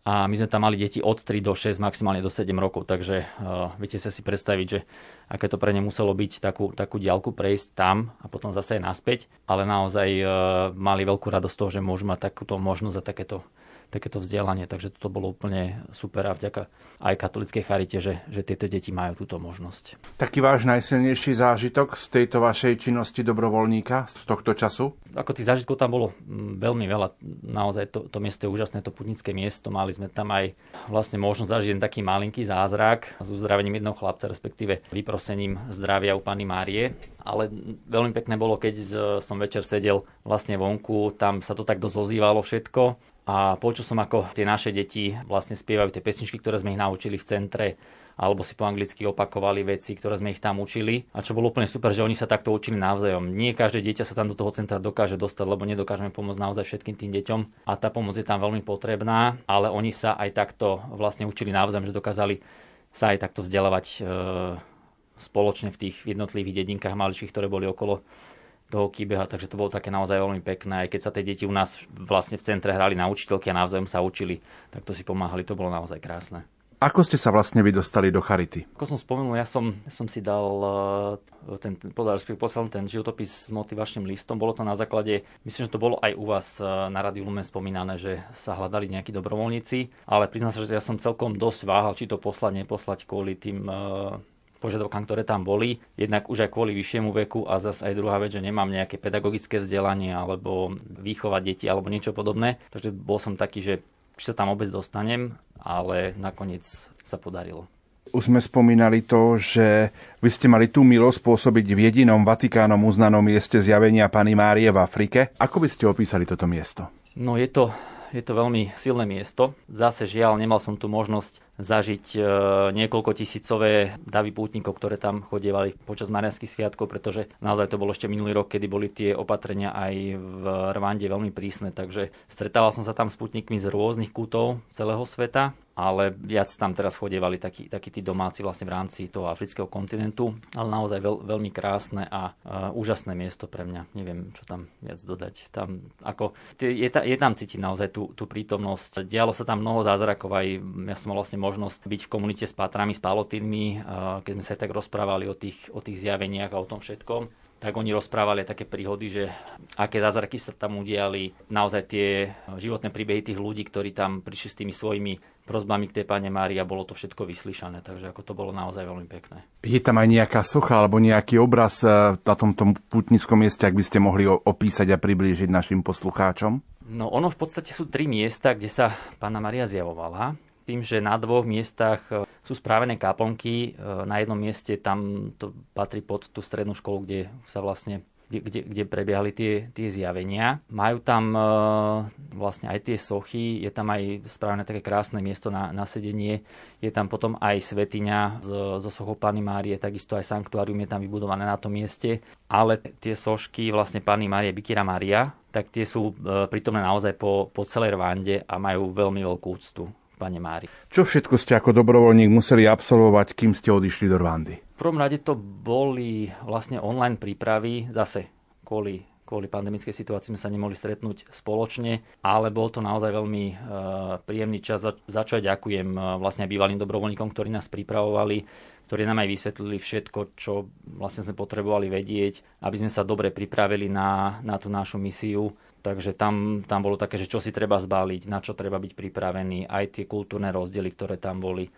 A 0.08 0.24
my 0.24 0.40
sme 0.40 0.48
tam 0.48 0.64
mali 0.64 0.80
deti 0.80 1.04
od 1.04 1.20
3 1.20 1.44
do 1.44 1.52
6, 1.52 1.76
maximálne 1.76 2.24
do 2.24 2.32
7 2.32 2.48
rokov, 2.56 2.88
takže 2.88 3.28
uh, 3.28 3.76
viete 3.76 4.00
sa 4.00 4.08
si 4.08 4.24
predstaviť, 4.24 4.66
že 4.66 4.88
aké 5.28 5.52
to 5.52 5.60
pre 5.60 5.68
ne 5.76 5.84
muselo 5.84 6.16
byť 6.16 6.40
takú, 6.40 6.72
takú 6.72 6.96
diálku 6.96 7.36
prejsť 7.36 7.76
tam 7.76 8.16
a 8.24 8.26
potom 8.32 8.56
zase 8.56 8.80
naspäť, 8.80 9.28
ale 9.44 9.68
naozaj 9.68 10.08
uh, 10.24 10.30
mali 10.72 11.04
veľkú 11.04 11.28
radosť 11.28 11.56
toho, 11.60 11.70
že 11.76 11.84
môžu 11.84 12.08
mať 12.08 12.32
takúto 12.32 12.56
možnosť 12.56 12.96
a 12.96 13.04
takéto 13.04 13.44
takéto 13.88 14.20
vzdelanie, 14.20 14.68
takže 14.68 14.92
toto 14.92 15.08
bolo 15.08 15.32
úplne 15.32 15.84
super 15.96 16.28
a 16.28 16.36
vďaka 16.36 16.68
aj 16.98 17.14
katolickej 17.14 17.62
charite, 17.62 17.98
že, 18.02 18.20
že 18.28 18.42
tieto 18.42 18.66
deti 18.66 18.90
majú 18.90 19.24
túto 19.24 19.38
možnosť. 19.38 19.96
Taký 20.18 20.42
váš 20.42 20.66
najsilnejší 20.66 21.38
zážitok 21.38 21.94
z 21.94 22.06
tejto 22.10 22.42
vašej 22.42 22.90
činnosti 22.90 23.22
dobrovoľníka 23.22 24.10
z 24.10 24.22
tohto 24.26 24.52
času? 24.52 24.98
Ako 25.14 25.30
tých 25.32 25.46
zážitkov 25.46 25.78
tam 25.78 25.94
bolo 25.94 26.12
mm, 26.26 26.58
veľmi 26.58 26.84
veľa. 26.90 27.08
Naozaj 27.46 27.84
to, 27.94 28.00
to 28.10 28.18
miesto 28.18 28.44
je 28.44 28.52
úžasné, 28.52 28.82
to 28.82 28.90
putnické 28.90 29.30
miesto. 29.30 29.70
Mali 29.70 29.94
sme 29.94 30.10
tam 30.10 30.34
aj 30.34 30.58
vlastne 30.90 31.22
možnosť 31.22 31.50
zažiť 31.50 31.78
taký 31.78 32.00
malinký 32.02 32.42
zázrak 32.44 33.14
s 33.22 33.28
uzdravením 33.30 33.78
jedného 33.78 33.94
chlapca, 33.94 34.26
respektíve 34.26 34.82
vyprosením 34.90 35.70
zdravia 35.70 36.18
u 36.18 36.20
pani 36.20 36.44
Márie. 36.44 36.98
Ale 37.22 37.46
veľmi 37.86 38.10
pekné 38.10 38.34
bolo, 38.40 38.58
keď 38.58 38.74
som 39.22 39.38
večer 39.38 39.62
sedel 39.62 40.02
vlastne 40.26 40.58
vonku, 40.58 41.14
tam 41.14 41.44
sa 41.44 41.54
to 41.54 41.62
tak 41.62 41.78
dosť 41.78 41.96
ozývalo 42.08 42.40
všetko 42.42 43.07
a 43.28 43.60
počul 43.60 43.84
som, 43.84 44.00
ako 44.00 44.32
tie 44.32 44.48
naše 44.48 44.72
deti 44.72 45.12
vlastne 45.28 45.52
spievajú 45.52 45.92
tie 45.92 46.00
pesničky, 46.00 46.40
ktoré 46.40 46.64
sme 46.64 46.72
ich 46.72 46.80
naučili 46.80 47.20
v 47.20 47.28
centre 47.28 47.66
alebo 48.18 48.42
si 48.42 48.58
po 48.58 48.66
anglicky 48.66 49.06
opakovali 49.06 49.62
veci, 49.62 49.94
ktoré 49.94 50.18
sme 50.18 50.34
ich 50.34 50.42
tam 50.42 50.58
učili. 50.58 51.06
A 51.14 51.22
čo 51.22 51.38
bolo 51.38 51.54
úplne 51.54 51.70
super, 51.70 51.94
že 51.94 52.02
oni 52.02 52.18
sa 52.18 52.26
takto 52.26 52.50
učili 52.50 52.74
navzájom. 52.74 53.30
Nie 53.30 53.54
každé 53.54 53.78
dieťa 53.78 54.02
sa 54.02 54.18
tam 54.18 54.26
do 54.26 54.34
toho 54.34 54.50
centra 54.50 54.82
dokáže 54.82 55.14
dostať, 55.14 55.46
lebo 55.46 55.62
nedokážeme 55.62 56.10
pomôcť 56.10 56.42
naozaj 56.42 56.64
všetkým 56.66 56.98
tým 56.98 57.14
deťom 57.14 57.70
a 57.70 57.72
tá 57.78 57.94
pomoc 57.94 58.18
je 58.18 58.26
tam 58.26 58.42
veľmi 58.42 58.66
potrebná, 58.66 59.38
ale 59.46 59.70
oni 59.70 59.94
sa 59.94 60.18
aj 60.18 60.34
takto 60.34 60.82
vlastne 60.98 61.30
učili 61.30 61.54
navzájom, 61.54 61.86
že 61.86 61.94
dokázali 61.94 62.42
sa 62.90 63.14
aj 63.14 63.22
takto 63.22 63.46
vzdelávať 63.46 63.86
e, 63.86 63.98
spoločne 65.22 65.70
v 65.70 65.78
tých 65.78 65.96
jednotlivých 66.02 66.66
dedinkách 66.66 66.98
maličkých, 66.98 67.30
ktoré 67.30 67.46
boli 67.46 67.70
okolo 67.70 68.02
toho 68.68 68.92
kýbeha, 68.92 69.24
takže 69.24 69.48
to 69.48 69.56
bolo 69.56 69.72
také 69.72 69.88
naozaj 69.88 70.20
veľmi 70.20 70.44
pekné. 70.44 70.84
Aj 70.84 70.88
keď 70.88 71.00
sa 71.00 71.10
tie 71.12 71.24
deti 71.24 71.48
u 71.48 71.52
nás 71.52 71.80
vlastne 71.88 72.36
v 72.36 72.44
centre 72.44 72.72
hrali 72.72 72.92
na 72.92 73.08
učiteľky 73.08 73.48
a 73.48 73.56
navzájom 73.56 73.88
sa 73.88 74.04
učili, 74.04 74.44
tak 74.68 74.84
to 74.84 74.92
si 74.92 75.02
pomáhali, 75.02 75.44
to 75.44 75.56
bolo 75.56 75.72
naozaj 75.72 75.96
krásne. 75.98 76.44
Ako 76.78 77.02
ste 77.02 77.18
sa 77.18 77.34
vlastne 77.34 77.58
vy 77.58 77.74
dostali 77.74 78.14
do 78.14 78.22
Charity? 78.22 78.62
Ako 78.78 78.94
som 78.94 78.94
spomenul, 78.94 79.34
ja 79.34 79.42
som, 79.42 79.74
som 79.90 80.06
si 80.06 80.22
dal 80.22 80.46
eh, 81.50 81.58
ten, 81.58 81.74
podal, 81.74 82.22
poslal 82.38 82.70
ten 82.70 82.86
životopis 82.86 83.50
s 83.50 83.50
motivačným 83.50 84.06
listom. 84.06 84.38
Bolo 84.38 84.54
to 84.54 84.62
na 84.62 84.78
základe, 84.78 85.26
myslím, 85.42 85.66
že 85.66 85.74
to 85.74 85.82
bolo 85.82 85.98
aj 85.98 86.14
u 86.14 86.24
vás 86.30 86.46
eh, 86.62 86.70
na 86.70 87.02
Radiu 87.02 87.26
Lumen 87.26 87.42
spomínané, 87.42 87.98
že 87.98 88.22
sa 88.38 88.54
hľadali 88.54 88.94
nejakí 88.94 89.10
dobrovoľníci, 89.10 90.06
ale 90.06 90.30
priznám 90.30 90.54
sa, 90.54 90.62
že 90.62 90.78
ja 90.78 90.84
som 90.84 91.02
celkom 91.02 91.34
dosť 91.34 91.66
váhal, 91.66 91.98
či 91.98 92.06
to 92.06 92.14
poslať, 92.14 92.62
neposlať 92.62 93.10
kvôli 93.10 93.34
tým 93.34 93.66
eh, 93.66 93.74
požiadavkám, 94.58 95.06
ktoré 95.06 95.22
tam 95.22 95.46
boli. 95.46 95.78
Jednak 95.94 96.26
už 96.26 96.46
aj 96.46 96.50
kvôli 96.52 96.74
vyššiemu 96.74 97.10
veku 97.14 97.46
a 97.46 97.62
zase 97.62 97.86
aj 97.88 97.98
druhá 97.98 98.18
vec, 98.18 98.34
že 98.34 98.44
nemám 98.44 98.68
nejaké 98.68 98.98
pedagogické 98.98 99.62
vzdelanie 99.62 100.12
alebo 100.12 100.74
výchovať 100.84 101.42
deti 101.42 101.66
alebo 101.70 101.88
niečo 101.88 102.10
podobné. 102.12 102.58
Takže 102.74 102.90
bol 102.92 103.22
som 103.22 103.38
taký, 103.38 103.62
že 103.62 103.74
či 104.18 104.24
sa 104.30 104.34
tam 104.34 104.50
vôbec 104.50 104.68
dostanem, 104.68 105.38
ale 105.62 106.12
nakoniec 106.18 106.66
sa 107.06 107.16
podarilo. 107.16 107.70
Už 108.08 108.32
sme 108.32 108.40
spomínali 108.40 109.04
to, 109.04 109.36
že 109.36 109.92
vy 110.24 110.30
ste 110.32 110.48
mali 110.48 110.72
tú 110.72 110.80
milosť 110.80 111.20
pôsobiť 111.20 111.66
v 111.76 111.82
jedinom 111.92 112.24
Vatikánom 112.24 112.80
uznanom 112.88 113.20
mieste 113.20 113.60
zjavenia 113.60 114.08
Pany 114.08 114.32
Márie 114.32 114.72
v 114.72 114.80
Afrike. 114.80 115.36
Ako 115.36 115.60
by 115.60 115.68
ste 115.68 115.84
opísali 115.84 116.24
toto 116.24 116.48
miesto? 116.48 116.88
No 117.20 117.36
je 117.36 117.52
to 117.52 117.68
je 118.12 118.22
to 118.24 118.32
veľmi 118.32 118.72
silné 118.78 119.04
miesto. 119.04 119.52
Zase 119.68 120.08
žiaľ, 120.08 120.40
nemal 120.40 120.58
som 120.58 120.80
tu 120.80 120.88
možnosť 120.88 121.44
zažiť 121.58 122.04
e, 122.14 122.20
niekoľko 122.72 123.10
tisícové 123.18 123.98
davy 124.06 124.30
pútnikov, 124.30 124.78
ktoré 124.78 124.94
tam 124.94 125.26
chodievali 125.26 125.74
počas 125.84 126.06
Marianských 126.08 126.48
sviatkov, 126.48 126.86
pretože 126.86 127.26
naozaj 127.42 127.74
to 127.74 127.80
bolo 127.80 127.90
ešte 127.90 128.06
minulý 128.06 128.38
rok, 128.38 128.48
kedy 128.54 128.66
boli 128.70 128.88
tie 128.88 129.12
opatrenia 129.12 129.74
aj 129.74 129.94
v 130.16 130.44
Rwande 130.78 131.06
veľmi 131.10 131.34
prísne. 131.34 131.74
Takže 131.74 132.14
stretával 132.30 132.70
som 132.70 132.86
sa 132.86 132.94
tam 132.94 133.10
s 133.10 133.18
pútnikmi 133.18 133.58
z 133.58 133.66
rôznych 133.68 134.14
kútov 134.14 134.62
celého 134.70 135.02
sveta 135.04 135.52
ale 135.78 136.10
viac 136.10 136.50
tam 136.58 136.74
teraz 136.74 136.98
chodievali 136.98 137.38
takí, 137.38 137.70
takí 137.70 137.94
tí 137.94 138.02
domáci 138.02 138.42
vlastne 138.42 138.66
v 138.66 138.74
rámci 138.74 139.06
toho 139.06 139.30
afrického 139.30 139.70
kontinentu, 139.70 140.34
ale 140.58 140.66
naozaj 140.66 140.98
veľ, 140.98 141.16
veľmi 141.22 141.54
krásne 141.54 142.02
a 142.02 142.34
uh, 142.34 142.74
úžasné 142.74 143.14
miesto 143.14 143.46
pre 143.46 143.62
mňa. 143.62 143.94
Neviem, 143.94 144.34
čo 144.34 144.42
tam 144.42 144.66
viac 144.82 144.98
dodať. 144.98 145.54
Tam, 145.54 145.86
ako, 146.02 146.34
je, 146.58 146.90
je 146.90 147.16
tam 147.16 147.38
cítiť 147.38 147.62
naozaj 147.62 147.94
tú, 147.94 148.10
tú 148.18 148.26
prítomnosť. 148.26 149.06
Dialo 149.06 149.30
sa 149.30 149.46
tam 149.46 149.62
mnoho 149.62 149.86
zázrakov, 149.86 150.34
aj 150.34 150.58
ja 150.90 150.96
som 150.98 151.14
mal 151.14 151.22
vlastne 151.22 151.38
možnosť 151.38 151.86
byť 151.86 152.00
v 152.04 152.10
komunite 152.10 152.50
s 152.50 152.54
pátrami, 152.58 152.98
s 152.98 153.00
palotínmi, 153.00 153.78
uh, 153.78 154.18
keď 154.26 154.32
sme 154.34 154.42
sa 154.42 154.52
aj 154.58 154.60
tak 154.66 154.74
rozprávali 154.74 155.30
o 155.30 155.38
tých, 155.38 155.70
o 155.70 155.78
tých 155.78 156.02
zjaveniach 156.02 156.50
a 156.50 156.58
o 156.58 156.66
tom 156.66 156.82
všetkom 156.82 157.48
tak 157.58 157.74
oni 157.74 157.90
rozprávali 157.90 158.46
také 158.46 158.62
príhody, 158.62 159.10
že 159.10 159.24
aké 159.74 159.98
zázraky 159.98 160.38
sa 160.38 160.54
tam 160.54 160.78
udiali, 160.78 161.34
naozaj 161.50 161.82
tie 161.90 162.30
životné 162.54 162.94
príbehy 162.94 163.26
tých 163.26 163.38
ľudí, 163.38 163.66
ktorí 163.66 163.90
tam 163.90 164.22
prišli 164.22 164.48
s 164.48 164.58
tými 164.62 164.70
svojimi 164.70 165.12
prozbami 165.48 165.88
k 165.88 166.00
tej 166.00 166.04
Pane 166.04 166.28
Márii 166.28 166.60
a 166.60 166.68
bolo 166.68 166.84
to 166.84 166.92
všetko 166.92 167.24
vyslyšané, 167.24 167.80
takže 167.80 168.12
ako 168.12 168.20
to 168.20 168.36
bolo 168.36 168.52
naozaj 168.52 168.84
veľmi 168.84 169.08
pekné. 169.08 169.40
Je 169.64 169.80
tam 169.80 169.96
aj 169.96 170.08
nejaká 170.12 170.44
socha 170.44 170.76
alebo 170.76 171.00
nejaký 171.00 171.40
obraz 171.40 171.80
eh, 171.80 172.12
na 172.20 172.34
tomto 172.36 172.76
putnickom 172.92 173.40
mieste, 173.40 173.64
ak 173.64 173.72
by 173.72 173.84
ste 173.84 173.98
mohli 174.04 174.28
opísať 174.28 174.92
a 174.92 175.00
priblížiť 175.00 175.48
našim 175.48 175.80
poslucháčom? 175.80 176.60
No 176.92 177.08
ono 177.08 177.32
v 177.32 177.40
podstate 177.40 177.72
sú 177.72 177.88
tri 177.88 178.04
miesta, 178.04 178.52
kde 178.52 178.68
sa 178.68 178.92
Pána 179.16 179.40
Maria 179.40 179.64
zjavovala 179.64 180.36
tým, 180.68 180.84
že 180.84 181.00
na 181.00 181.16
dvoch 181.16 181.48
miestach 181.48 182.04
e, 182.12 182.28
sú 182.44 182.52
správené 182.52 183.00
kaplnky. 183.00 183.72
E, 183.72 183.80
na 184.04 184.20
jednom 184.20 184.36
mieste 184.36 184.76
tam 184.76 185.32
to 185.40 185.56
patrí 185.72 186.04
pod 186.04 186.28
tú 186.28 186.44
strednú 186.44 186.76
školu, 186.76 187.08
kde 187.08 187.20
sa 187.48 187.64
vlastne 187.64 188.04
kde, 188.28 188.60
kde 188.60 188.82
prebiehali 188.84 189.32
tie, 189.32 189.72
tie 189.72 189.88
zjavenia. 189.88 190.60
Majú 190.68 191.00
tam 191.00 191.32
e, 191.32 191.40
vlastne 192.36 192.68
aj 192.68 192.84
tie 192.84 192.96
sochy, 193.00 193.64
je 193.64 193.72
tam 193.72 193.88
aj 193.88 194.28
správne 194.28 194.68
také 194.68 194.84
krásne 194.84 195.24
miesto 195.24 195.48
na, 195.48 195.72
na 195.72 195.88
sedenie, 195.88 196.44
je 196.84 196.92
tam 196.92 197.08
potom 197.08 197.40
aj 197.40 197.64
svetiňa 197.64 198.44
zo, 198.44 198.60
zo 198.84 198.90
sochou 198.92 199.16
Pany 199.16 199.40
Márie, 199.40 199.80
takisto 199.80 200.14
aj 200.14 200.28
sanktuárium 200.28 200.84
je 200.84 200.88
tam 200.92 201.00
vybudované 201.00 201.48
na 201.48 201.56
tom 201.56 201.72
mieste, 201.72 202.20
ale 202.52 202.78
tie 203.00 203.16
sošky 203.16 203.72
vlastne 203.72 204.04
Pany 204.04 204.28
Márie, 204.28 204.52
Bikira 204.52 204.84
Maria, 204.84 205.32
tak 205.48 205.72
tie 205.72 205.88
sú 205.88 206.12
e, 206.12 206.44
prítomné 206.52 206.84
naozaj 206.84 207.16
po, 207.16 207.48
po 207.48 207.64
celej 207.64 207.96
Rwande 207.96 208.44
a 208.44 208.60
majú 208.60 208.92
veľmi 208.92 209.24
veľkú 209.24 209.48
úctu 209.56 209.88
pane 210.18 210.42
Mári. 210.42 210.66
Čo 210.90 211.06
všetko 211.06 211.38
ste 211.38 211.54
ako 211.54 211.70
dobrovoľník 211.70 212.28
museli 212.28 212.66
absolvovať, 212.66 213.38
kým 213.38 213.54
ste 213.54 213.70
odišli 213.70 214.10
do 214.10 214.18
Rwandy? 214.18 214.54
V 214.58 214.76
prvom 214.76 214.98
rade 214.98 215.22
to 215.22 215.38
boli 215.38 216.28
vlastne 216.42 216.82
online 216.82 217.16
prípravy, 217.16 217.88
zase 217.94 218.26
kvôli 218.66 219.06
kvôli 219.28 219.44
pandemickej 219.44 219.92
situácii 219.92 220.32
sme 220.32 220.40
sa 220.40 220.48
nemohli 220.48 220.72
stretnúť 220.72 221.28
spoločne, 221.28 222.00
ale 222.24 222.48
bol 222.48 222.72
to 222.72 222.80
naozaj 222.80 223.12
veľmi 223.12 223.44
e, 223.52 223.54
príjemný 224.24 224.64
čas, 224.64 224.80
za, 224.80 224.96
za 225.04 225.22
čo 225.28 225.36
aj 225.36 225.44
ďakujem 225.44 225.84
e, 225.92 226.00
vlastne 226.16 226.48
bývalým 226.48 226.80
dobrovoľníkom, 226.80 227.28
ktorí 227.36 227.52
nás 227.52 227.68
pripravovali, 227.68 228.48
ktorí 228.88 229.04
nám 229.04 229.20
aj 229.20 229.28
vysvetlili 229.28 229.76
všetko, 229.76 230.32
čo 230.32 230.72
vlastne 230.96 231.28
sme 231.28 231.36
potrebovali 231.36 231.92
vedieť, 231.92 232.64
aby 232.64 232.80
sme 232.80 232.88
sa 232.88 233.04
dobre 233.04 233.28
pripravili 233.28 233.92
na, 233.92 234.40
na 234.40 234.56
tú 234.56 234.72
našu 234.72 234.96
misiu 234.96 235.52
Takže 235.78 236.18
tam, 236.18 236.66
tam 236.66 236.80
bolo 236.82 236.98
také, 236.98 237.16
že 237.22 237.30
čo 237.30 237.38
si 237.38 237.54
treba 237.54 237.78
zbaliť, 237.78 238.26
na 238.26 238.42
čo 238.42 238.58
treba 238.58 238.82
byť 238.82 238.92
pripravený, 238.98 239.70
aj 239.70 239.84
tie 239.94 240.04
kultúrne 240.10 240.50
rozdiely, 240.50 240.90
ktoré 240.90 241.16
tam 241.22 241.38
boli. 241.38 241.70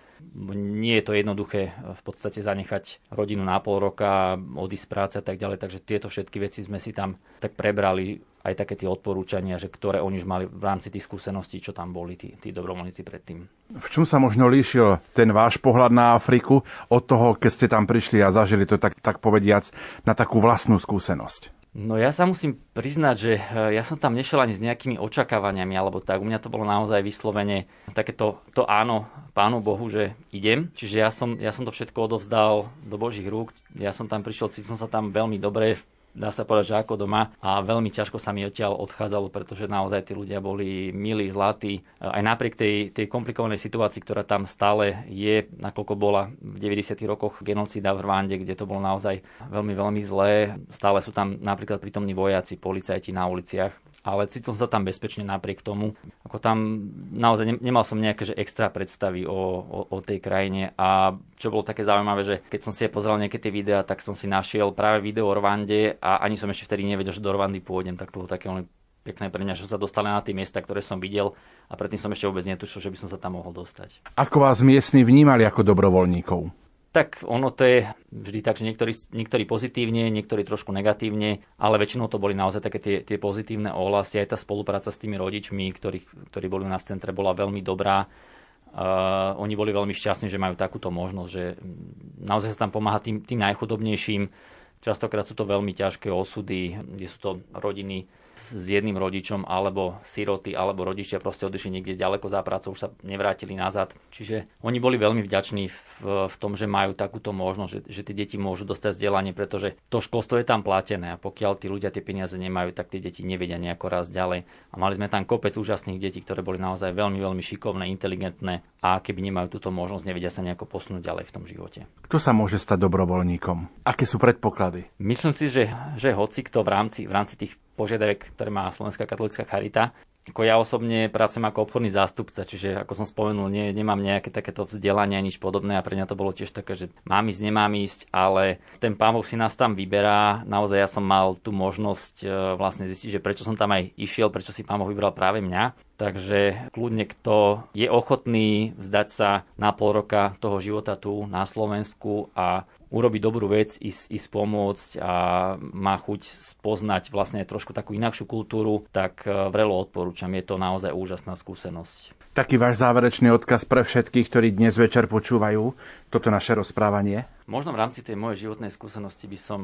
Nie 0.57 1.01
je 1.01 1.05
to 1.05 1.13
jednoduché 1.13 1.77
v 1.77 2.03
podstate 2.05 2.41
zanechať 2.41 3.13
rodinu 3.13 3.45
na 3.45 3.61
pol 3.61 3.77
roka, 3.81 4.41
odísť 4.41 4.85
z 4.85 4.91
práce 4.91 5.15
a 5.21 5.25
tak 5.25 5.37
ďalej, 5.37 5.61
takže 5.61 5.85
tieto 5.85 6.09
všetky 6.09 6.41
veci 6.41 6.65
sme 6.65 6.81
si 6.81 6.97
tam 6.97 7.21
tak 7.41 7.53
prebrali, 7.57 8.21
aj 8.41 8.57
také 8.57 8.73
tie 8.73 8.89
odporúčania, 8.89 9.61
že 9.61 9.69
ktoré 9.69 10.01
oni 10.01 10.17
už 10.17 10.27
mali 10.27 10.45
v 10.49 10.65
rámci 10.65 10.89
tých 10.89 11.05
skúseností, 11.05 11.61
čo 11.61 11.77
tam 11.77 11.93
boli 11.93 12.17
tí, 12.17 12.33
tí 12.41 12.57
dobrovoľníci 12.57 13.05
predtým. 13.05 13.45
V 13.77 13.89
čom 13.93 14.09
sa 14.09 14.17
možno 14.17 14.49
líšil 14.49 14.97
ten 15.13 15.29
váš 15.29 15.61
pohľad 15.61 15.93
na 15.93 16.17
Afriku 16.17 16.65
od 16.89 17.03
toho, 17.05 17.37
keď 17.37 17.51
ste 17.53 17.67
tam 17.69 17.85
prišli 17.85 18.25
a 18.25 18.33
zažili 18.33 18.65
to 18.65 18.81
tak, 18.81 18.97
tak 19.05 19.21
povediac 19.21 19.69
na 20.09 20.17
takú 20.17 20.41
vlastnú 20.41 20.81
skúsenosť? 20.81 21.60
No 21.71 21.95
ja 21.95 22.11
sa 22.11 22.27
musím 22.27 22.59
priznať, 22.75 23.15
že 23.15 23.33
eh, 23.39 23.79
ja 23.79 23.87
som 23.87 23.95
tam 23.95 24.19
nešiel 24.19 24.43
ani 24.43 24.59
s 24.59 24.65
nejakými 24.65 24.99
očakávaniami, 24.99 25.71
alebo 25.79 26.03
tak. 26.03 26.19
U 26.19 26.27
mňa 26.27 26.43
to 26.43 26.51
bolo 26.51 26.67
naozaj 26.67 26.99
vyslovene 26.99 27.71
takéto 27.95 28.43
to 28.59 28.67
áno 28.67 29.07
Pánu 29.39 29.63
Bohu, 29.63 29.87
že 29.87 30.19
idem. 30.35 30.75
Čiže 30.75 30.97
ja 30.99 31.15
som, 31.15 31.39
ja 31.39 31.55
som 31.55 31.63
to 31.63 31.71
všetko 31.71 32.11
odovzdal 32.11 32.75
do 32.83 32.97
Božích 32.99 33.31
rúk. 33.31 33.55
Ja 33.79 33.95
som 33.95 34.11
tam 34.11 34.27
prišiel, 34.27 34.51
cítil 34.51 34.75
som 34.75 34.83
sa 34.83 34.91
tam 34.91 35.15
veľmi 35.15 35.39
dobre. 35.39 35.79
Dá 36.15 36.35
sa 36.35 36.43
povedať, 36.43 36.75
že 36.75 36.81
ako 36.83 37.07
doma 37.07 37.31
a 37.39 37.63
veľmi 37.63 37.91
ťažko 37.91 38.19
sa 38.19 38.35
mi 38.35 38.43
odtiaľ 38.43 38.79
odchádzalo, 38.79 39.31
pretože 39.31 39.71
naozaj 39.71 40.11
tí 40.11 40.13
ľudia 40.15 40.43
boli 40.43 40.91
milí, 40.91 41.31
zlatí. 41.31 41.83
Aj 42.03 42.21
napriek 42.21 42.59
tej, 42.59 42.91
tej 42.91 43.07
komplikovanej 43.07 43.63
situácii, 43.63 44.03
ktorá 44.03 44.27
tam 44.27 44.45
stále 44.45 45.07
je, 45.07 45.47
nakoľko 45.59 45.95
bola 45.95 46.31
v 46.43 46.59
90. 46.59 46.99
rokoch 47.07 47.43
genocída 47.43 47.95
v 47.95 48.03
Rwande, 48.03 48.37
kde 48.39 48.59
to 48.59 48.67
bolo 48.67 48.83
naozaj 48.83 49.23
veľmi, 49.51 49.75
veľmi 49.75 50.03
zlé. 50.03 50.59
Stále 50.75 51.01
sú 51.05 51.15
tam 51.15 51.39
napríklad 51.39 51.79
prítomní 51.79 52.13
vojaci, 52.13 52.59
policajti 52.59 53.15
na 53.15 53.31
uliciach 53.31 53.91
ale 54.01 54.33
cítil 54.33 54.57
som 54.57 54.65
sa 54.65 54.73
tam 54.73 54.89
bezpečne 54.89 55.25
napriek 55.29 55.61
tomu. 55.61 55.93
Ako 56.25 56.41
tam 56.41 56.89
naozaj 57.13 57.61
nemal 57.61 57.85
som 57.85 58.01
nejaké 58.01 58.33
že 58.33 58.35
extra 58.37 58.73
predstavy 58.73 59.29
o, 59.29 59.61
o, 59.61 59.79
o 59.93 59.97
tej 60.01 60.25
krajine 60.25 60.73
a 60.81 61.17
čo 61.37 61.53
bolo 61.53 61.65
také 61.65 61.85
zaujímavé, 61.85 62.23
že 62.25 62.37
keď 62.49 62.61
som 62.65 62.73
si 62.73 62.89
pozeral 62.89 63.21
nejaké 63.21 63.37
tie 63.37 63.53
videá, 63.53 63.85
tak 63.85 64.01
som 64.01 64.17
si 64.17 64.25
našiel 64.25 64.73
práve 64.73 65.05
video 65.05 65.29
o 65.29 65.37
Rwande 65.37 66.00
a 66.01 66.25
ani 66.25 66.41
som 66.41 66.49
ešte 66.49 66.67
vtedy 66.67 66.89
nevedel, 66.89 67.13
že 67.13 67.23
do 67.23 67.31
Rwandy 67.31 67.61
pôjdem, 67.61 67.95
tak 68.01 68.11
to 68.11 68.25
bolo 68.25 68.29
také 68.33 68.49
veľmi 68.49 68.65
pekné 69.01 69.33
pre 69.33 69.41
mňa, 69.45 69.57
že 69.57 69.69
sa 69.69 69.81
dostali 69.81 70.13
na 70.13 70.21
tie 70.21 70.37
miesta, 70.37 70.61
ktoré 70.61 70.85
som 70.85 71.01
videl 71.01 71.33
a 71.69 71.77
predtým 71.77 72.01
som 72.01 72.13
ešte 72.13 72.29
vôbec 72.29 72.45
netušil, 72.45 72.85
že 72.85 72.93
by 72.93 72.99
som 73.01 73.09
sa 73.09 73.17
tam 73.21 73.41
mohol 73.41 73.53
dostať. 73.53 74.05
Ako 74.17 74.45
vás 74.45 74.61
miestni 74.61 75.05
vnímali 75.05 75.45
ako 75.49 75.65
dobrovoľníkov? 75.65 76.53
Tak 76.91 77.23
ono 77.23 77.55
to 77.55 77.63
je 77.63 77.87
vždy 78.11 78.41
tak, 78.43 78.59
že 78.59 78.67
niektorí, 78.67 78.93
niektorí 79.15 79.47
pozitívne, 79.47 80.11
niektorí 80.11 80.43
trošku 80.43 80.75
negatívne, 80.75 81.39
ale 81.55 81.79
väčšinou 81.79 82.11
to 82.11 82.19
boli 82.19 82.35
naozaj 82.35 82.67
také 82.67 82.83
tie, 82.83 82.97
tie 83.07 83.15
pozitívne 83.15 83.71
ohlasy. 83.71 84.19
Aj 84.19 84.35
tá 84.35 84.37
spolupráca 84.37 84.91
s 84.91 84.99
tými 84.99 85.15
rodičmi, 85.15 85.71
ktorí, 85.71 86.03
ktorí 86.35 86.47
boli 86.51 86.67
u 86.67 86.71
nás 86.73 86.83
v 86.83 86.91
centre, 86.91 87.15
bola 87.15 87.31
veľmi 87.31 87.63
dobrá. 87.63 88.11
Uh, 88.71 89.39
oni 89.39 89.55
boli 89.55 89.71
veľmi 89.71 89.95
šťastní, 89.95 90.27
že 90.31 90.43
majú 90.43 90.59
takúto 90.59 90.91
možnosť, 90.91 91.31
že 91.31 91.59
naozaj 92.27 92.59
sa 92.59 92.67
tam 92.67 92.75
pomáha 92.75 92.99
tým, 92.99 93.23
tým 93.23 93.39
najchudobnejším. 93.39 94.27
Častokrát 94.81 95.29
sú 95.29 95.37
to 95.37 95.45
veľmi 95.45 95.77
ťažké 95.77 96.09
osudy, 96.09 96.81
kde 96.81 97.07
sú 97.07 97.19
to 97.21 97.31
rodiny 97.53 98.09
s 98.49 98.65
jedným 98.65 98.97
rodičom, 98.97 99.45
alebo 99.45 100.01
siroty, 100.09 100.57
alebo 100.57 100.89
rodičia 100.89 101.21
proste 101.21 101.45
odišli 101.45 101.79
niekde 101.79 102.01
ďaleko 102.01 102.27
za 102.33 102.41
prácu, 102.41 102.73
už 102.73 102.81
sa 102.81 102.89
nevrátili 103.05 103.53
nazad. 103.53 103.93
Čiže 104.11 104.49
oni 104.65 104.79
boli 104.81 104.97
veľmi 104.97 105.21
vďační 105.21 105.69
v, 105.69 105.79
v 106.29 106.37
tom, 106.41 106.57
že 106.57 106.65
majú 106.65 106.97
takúto 106.97 107.31
možnosť, 107.37 107.71
že, 107.71 107.81
že 107.89 108.03
tie 108.07 108.15
deti 108.17 108.37
môžu 108.41 108.65
dostať 108.65 108.97
vzdelanie, 108.97 109.33
pretože 109.37 109.77
to 109.93 110.01
školstvo 110.01 110.41
je 110.41 110.49
tam 110.49 110.65
platené 110.65 111.15
a 111.15 111.21
pokiaľ 111.21 111.53
tí 111.61 111.69
ľudia 111.69 111.93
tie 111.93 112.01
peniaze 112.01 112.35
nemajú, 112.35 112.73
tak 112.73 112.91
tie 112.91 113.05
deti 113.05 113.23
nevedia 113.23 113.61
nejako 113.61 113.87
raz 113.93 114.07
ďalej. 114.09 114.49
A 114.73 114.75
mali 114.81 114.97
sme 114.97 115.13
tam 115.13 115.29
kopec 115.29 115.55
úžasných 115.55 116.01
detí, 116.01 116.25
ktoré 116.25 116.41
boli 116.41 116.57
naozaj 116.57 116.97
veľmi, 116.97 117.21
veľmi 117.21 117.43
šikovné, 117.45 117.87
inteligentné 117.93 118.65
a 118.81 118.99
keby 118.99 119.21
nemajú 119.29 119.61
túto 119.61 119.69
možnosť, 119.69 120.09
nevedia 120.09 120.33
sa 120.33 120.41
nejako 120.41 120.65
posunúť 120.65 121.05
ďalej 121.05 121.25
v 121.29 121.35
tom 121.35 121.45
živote. 121.45 121.81
Kto 122.07 122.17
sa 122.17 122.33
môže 122.33 122.57
stať 122.57 122.89
dobrovoľníkom? 122.89 123.85
Aké 123.85 124.09
sú 124.09 124.17
predpoklady? 124.17 124.89
Myslím 124.97 125.37
si, 125.37 125.53
že, 125.53 125.69
že 126.01 126.17
hoci 126.17 126.41
kto 126.41 126.65
v 126.65 126.73
rámci, 126.73 127.01
v 127.05 127.13
rámci 127.13 127.37
tých 127.37 127.53
požiadavek, 127.81 128.37
ktoré 128.37 128.53
má 128.53 128.69
Slovenská 128.69 129.09
katolická 129.09 129.49
charita. 129.49 129.97
Ako 130.29 130.45
ja 130.45 130.61
osobne 130.61 131.09
pracujem 131.09 131.49
ako 131.49 131.65
obchodný 131.65 131.91
zástupca, 131.91 132.45
čiže 132.45 132.85
ako 132.85 132.93
som 132.93 133.07
spomenul, 133.09 133.49
nie, 133.49 133.73
nemám 133.73 133.99
nejaké 133.99 134.29
takéto 134.29 134.69
vzdelanie, 134.69 135.17
nič 135.17 135.41
podobné 135.41 135.81
a 135.81 135.83
pre 135.83 135.97
mňa 135.97 136.07
to 136.07 136.15
bolo 136.15 136.37
tiež 136.37 136.53
také, 136.53 136.77
že 136.77 136.93
mám 137.09 137.25
ísť, 137.33 137.41
nemám 137.41 137.73
ísť, 137.73 138.01
ale 138.13 138.61
ten 138.79 138.93
pán 138.93 139.17
Boh 139.17 139.25
si 139.25 139.41
nás 139.41 139.57
tam 139.57 139.73
vyberá. 139.73 140.45
Naozaj 140.45 140.79
ja 140.79 140.89
som 140.93 141.03
mal 141.03 141.41
tú 141.41 141.57
možnosť 141.57 142.15
e, 142.21 142.29
vlastne 142.61 142.85
zistiť, 142.87 143.17
že 143.17 143.25
prečo 143.25 143.49
som 143.49 143.57
tam 143.57 143.73
aj 143.73 143.97
išiel, 143.97 144.29
prečo 144.29 144.53
si 144.53 144.61
pán 144.61 144.79
Boh 144.79 144.93
vybral 144.93 145.17
práve 145.17 145.41
mňa. 145.41 145.73
Takže 145.97 146.73
kľudne, 146.77 147.09
kto 147.09 147.67
je 147.73 147.89
ochotný 147.89 148.77
vzdať 148.77 149.09
sa 149.09 149.49
na 149.57 149.73
pol 149.73 150.05
roka 150.05 150.37
toho 150.39 150.61
života 150.61 151.01
tu 151.01 151.25
na 151.27 151.49
Slovensku 151.49 152.29
a 152.37 152.69
urobiť 152.91 153.21
dobrú 153.23 153.47
vec, 153.47 153.79
ísť, 153.79 154.11
ísť 154.11 154.27
pomôcť 154.35 154.89
a 154.99 155.13
má 155.59 155.95
chuť 155.97 156.27
spoznať 156.59 157.15
vlastne 157.15 157.47
trošku 157.47 157.71
takú 157.71 157.95
inakšiu 157.95 158.27
kultúru, 158.27 158.85
tak 158.91 159.23
e, 159.25 159.31
vrelo 159.55 159.79
odporúčam. 159.79 160.35
Je 160.35 160.43
to 160.43 160.59
naozaj 160.59 160.91
úžasná 160.91 161.39
skúsenosť. 161.39 162.19
Taký 162.35 162.63
váš 162.63 162.79
záverečný 162.79 163.31
odkaz 163.35 163.67
pre 163.67 163.83
všetkých, 163.83 164.27
ktorí 164.31 164.49
dnes 164.55 164.79
večer 164.79 165.11
počúvajú 165.11 165.75
toto 166.15 166.29
naše 166.31 166.55
rozprávanie? 166.55 167.27
Možno 167.51 167.75
v 167.75 167.81
rámci 167.83 168.07
tej 168.07 168.15
mojej 168.15 168.47
životnej 168.47 168.71
skúsenosti 168.71 169.27
by 169.27 169.39
som 169.39 169.61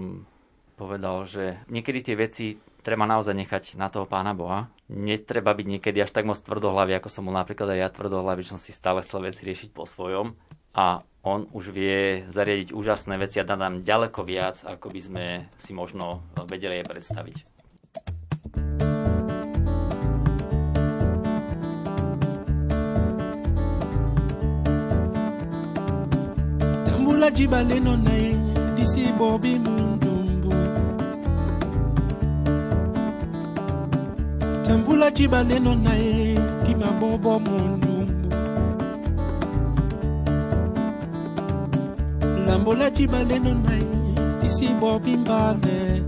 povedal, 0.74 1.26
že 1.26 1.62
niekedy 1.70 2.02
tie 2.02 2.16
veci 2.18 2.46
treba 2.86 3.08
naozaj 3.08 3.34
nechať 3.34 3.64
na 3.74 3.90
toho 3.90 4.06
pána 4.06 4.34
Boha. 4.34 4.70
Netreba 4.86 5.50
byť 5.50 5.66
niekedy 5.66 5.98
až 5.98 6.14
tak 6.14 6.28
moc 6.28 6.38
tvrdohlavý, 6.38 6.94
ako 6.98 7.10
som 7.10 7.26
bol 7.26 7.34
napríklad 7.34 7.74
aj 7.74 7.78
ja 7.82 7.88
tvrdohlavý, 7.90 8.46
že 8.46 8.54
som 8.54 8.60
si 8.62 8.70
stále 8.70 9.02
chcel 9.02 9.26
veci 9.26 9.42
riešiť 9.42 9.74
po 9.74 9.88
svojom. 9.88 10.38
A 10.76 11.00
on 11.24 11.48
už 11.56 11.72
vie 11.72 12.28
zariadiť 12.28 12.76
úžasné 12.76 13.16
veci 13.16 13.40
a 13.40 13.48
dá 13.48 13.56
nám 13.56 13.80
ďaleko 13.80 14.20
viac, 14.28 14.60
ako 14.60 14.92
by 14.92 15.00
sme 15.00 15.24
si 15.56 15.72
možno 15.72 16.20
vedeli 16.44 16.84
aj 16.84 16.86
predstaviť. 16.92 17.36
Tambula 26.84 27.32
jibale 27.32 27.80
no 27.80 27.96
nae 27.96 28.36
disi 28.76 29.08
bobi 29.16 29.56
mundumbu 29.56 30.52
Tambula 34.60 35.08
jibale 35.08 35.56
no 35.56 35.72
nae 35.72 36.36
kima 36.68 36.92
bobo 37.00 37.40
mundu 37.40 37.95
lambola 42.46 42.90
cibaleno 42.90 43.54
na 43.54 43.74
ye 43.74 44.14
tisimbobi 44.40 45.16
mbale 45.16 46.02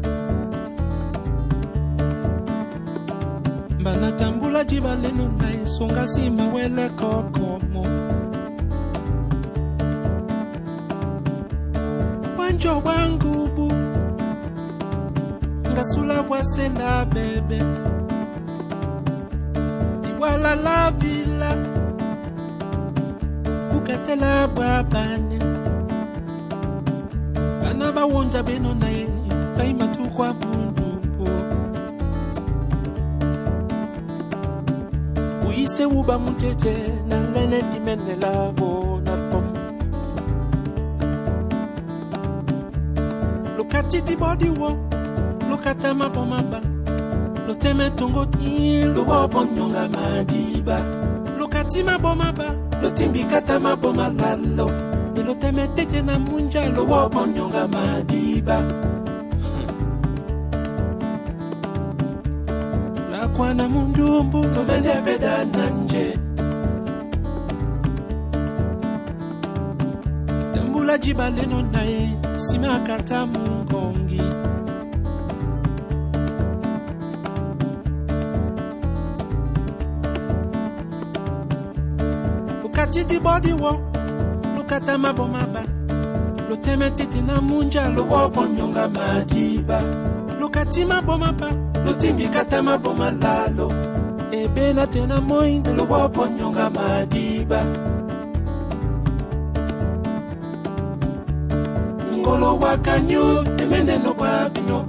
banatambula 3.82 4.64
cibaleno 4.64 5.28
na 5.38 5.50
ye 5.50 5.66
songa 5.66 6.02
nsima 6.02 6.44
wele 6.54 6.88
kokomo. 6.88 7.82
Bwanjo 12.36 12.80
bwa 12.80 13.08
ngubu 13.08 13.72
ngasula 15.72 16.22
bwa 16.22 16.44
sena 16.44 17.04
bebe. 17.04 17.58
Tibwala 20.02 20.54
labila 20.54 21.50
kukatela 23.70 24.48
bwa 24.48 24.82
banya 24.82 25.47
bawonja 27.98 28.42
beno 28.42 28.74
na 28.74 28.88
ye 28.88 29.06
bayima 29.56 29.88
tukwa 29.88 30.32
mundumpo 30.32 31.26
uyise 35.48 35.84
wuba 35.84 36.18
mutete 36.18 36.74
nangane 37.08 37.62
ndimene 37.62 38.16
labo 38.22 39.00
napom 39.04 39.44
lukati 43.56 44.00
dibodiwo 44.00 44.78
lukata 45.50 45.94
mabomaba 45.94 46.60
loteme 47.48 47.90
tongo 47.90 48.26
lubobo 48.94 49.44
nyonga 49.44 49.88
madiba. 49.88 50.80
Lukati 51.38 51.82
mabomaba 51.82 52.54
lotimbikata 52.82 53.60
maboma 53.60 54.08
lalo. 54.08 54.87
loteme 55.28 55.68
tete 55.74 56.02
na 56.02 56.18
munja 56.18 56.68
lowo 56.74 57.08
monyonga 57.12 57.68
madiba. 57.68 58.62
Nakwana 63.10 63.68
mundumbu 63.68 64.38
nomendebeda 64.44 65.44
nanje 65.44 66.18
tambula 70.52 70.98
jiba 70.98 71.30
leno 71.30 71.62
naye 71.62 72.16
simakata 72.36 73.26
munkongi 73.26 74.22
okati 82.64 83.20
bodi 83.20 83.52
wo 83.52 83.87
lokata 84.68 84.98
mabomaba 84.98 85.62
loteme 86.50 86.90
tete 86.90 87.22
na 87.22 87.40
munja 87.40 87.88
lowobo 87.88 88.46
nyonga 88.46 88.88
madiba 88.88 89.82
lokati 90.40 90.84
mabomaba 90.84 91.52
lotimbikata 91.86 92.62
maboma 92.62 93.10
lalo. 93.10 93.72
Ebela 94.30 94.86
te 94.86 95.06
na 95.06 95.20
lowobo 95.76 96.26
nyonga 96.26 96.70
madiba 96.70 97.64
ngolo 102.18 102.58
wakanyo 102.58 103.44
emeneno 103.56 104.14
bwa 104.14 104.50
bino 104.50 104.84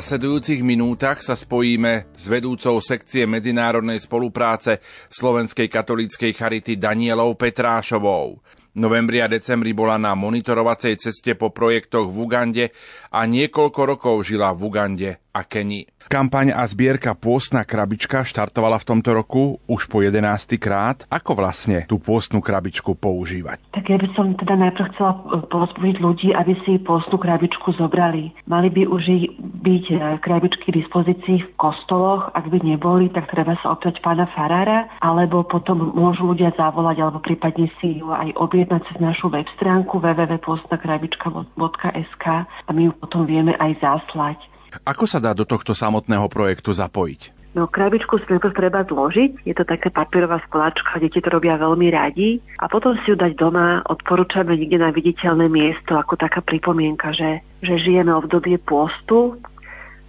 nasledujúcich 0.00 0.64
minútach 0.64 1.20
sa 1.20 1.36
spojíme 1.36 2.08
s 2.16 2.24
vedúcou 2.24 2.80
sekcie 2.80 3.28
medzinárodnej 3.28 4.00
spolupráce 4.00 4.80
Slovenskej 5.12 5.68
katolíckej 5.68 6.32
charity 6.32 6.80
Danielou 6.80 7.36
Petrášovou. 7.36 8.40
Novembri 8.80 9.20
a 9.20 9.28
decembri 9.28 9.76
bola 9.76 10.00
na 10.00 10.16
monitorovacej 10.16 10.96
ceste 10.96 11.36
po 11.36 11.52
projektoch 11.52 12.08
v 12.08 12.16
Ugande 12.16 12.64
a 13.12 13.28
niekoľko 13.28 13.80
rokov 13.84 14.24
žila 14.24 14.56
v 14.56 14.60
Ugande 14.72 15.10
a 15.30 15.46
Kenii. 15.46 15.86
Kampaň 16.10 16.50
a 16.50 16.66
zbierka 16.66 17.14
Pôstna 17.14 17.62
krabička 17.62 18.26
štartovala 18.26 18.82
v 18.82 18.88
tomto 18.88 19.14
roku 19.14 19.62
už 19.70 19.86
po 19.86 20.02
11. 20.02 20.58
krát. 20.58 21.06
Ako 21.06 21.38
vlastne 21.38 21.86
tú 21.86 22.02
pôstnu 22.02 22.42
krabičku 22.42 22.98
používať? 22.98 23.62
Tak 23.70 23.86
ja 23.86 23.94
by 23.94 24.10
som 24.18 24.34
teda 24.34 24.58
najprv 24.58 24.90
chcela 24.90 25.14
povzbudiť 25.46 26.02
ľudí, 26.02 26.34
aby 26.34 26.58
si 26.66 26.82
pôstnu 26.82 27.14
krabičku 27.14 27.78
zobrali. 27.78 28.34
Mali 28.50 28.74
by 28.74 28.90
už 28.90 29.30
byť 29.38 29.84
e, 29.94 30.18
krabičky 30.18 30.74
v 30.74 30.82
dispozícii 30.82 31.46
v 31.46 31.54
kostoloch. 31.54 32.34
Ak 32.34 32.50
by 32.50 32.66
neboli, 32.66 33.06
tak 33.14 33.30
treba 33.30 33.54
sa 33.62 33.78
opýtať 33.78 34.02
pána 34.02 34.26
Farára, 34.34 34.90
alebo 34.98 35.46
potom 35.46 35.94
môžu 35.94 36.34
ľudia 36.34 36.50
zavolať, 36.58 37.06
alebo 37.06 37.22
prípadne 37.22 37.70
si 37.78 38.02
ju 38.02 38.10
aj 38.10 38.34
objednať 38.34 38.82
cez 38.90 38.98
našu 38.98 39.30
web 39.30 39.46
stránku 39.54 40.02
www.postnakrabička.sk 40.02 42.26
a 42.42 42.70
my 42.74 42.90
ju 42.90 42.98
potom 42.98 43.30
vieme 43.30 43.54
aj 43.62 43.78
zaslať. 43.78 44.50
Ako 44.86 45.04
sa 45.04 45.18
dá 45.18 45.34
do 45.34 45.42
tohto 45.42 45.74
samotného 45.74 46.26
projektu 46.30 46.70
zapojiť? 46.70 47.40
No, 47.50 47.66
krabičku 47.66 48.22
si 48.22 48.30
najprv 48.30 48.54
treba 48.54 48.86
zložiť. 48.86 49.42
Je 49.42 49.54
to 49.58 49.66
taká 49.66 49.90
papierová 49.90 50.38
skláčka, 50.46 51.02
deti 51.02 51.18
to 51.18 51.34
robia 51.34 51.58
veľmi 51.58 51.90
radi. 51.90 52.38
A 52.62 52.70
potom 52.70 52.94
si 53.02 53.10
ju 53.10 53.18
dať 53.18 53.34
doma. 53.34 53.82
Odporúčame 53.90 54.54
niekde 54.54 54.78
na 54.78 54.94
viditeľné 54.94 55.50
miesto, 55.50 55.98
ako 55.98 56.14
taká 56.14 56.46
pripomienka, 56.46 57.10
že, 57.10 57.42
že 57.58 57.74
žijeme 57.74 58.14
obdobie 58.14 58.54
postu 58.62 59.42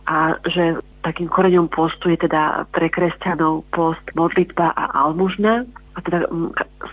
a 0.06 0.38
že 0.46 0.86
takým 1.02 1.28
koreňom 1.28 1.68
postu 1.68 2.14
je 2.14 2.30
teda 2.30 2.70
pre 2.70 2.88
kresťanov 2.88 3.66
post, 3.74 4.02
modlitba 4.14 4.74
a 4.74 5.06
almužna. 5.06 5.66
A 5.92 6.00
teda 6.00 6.24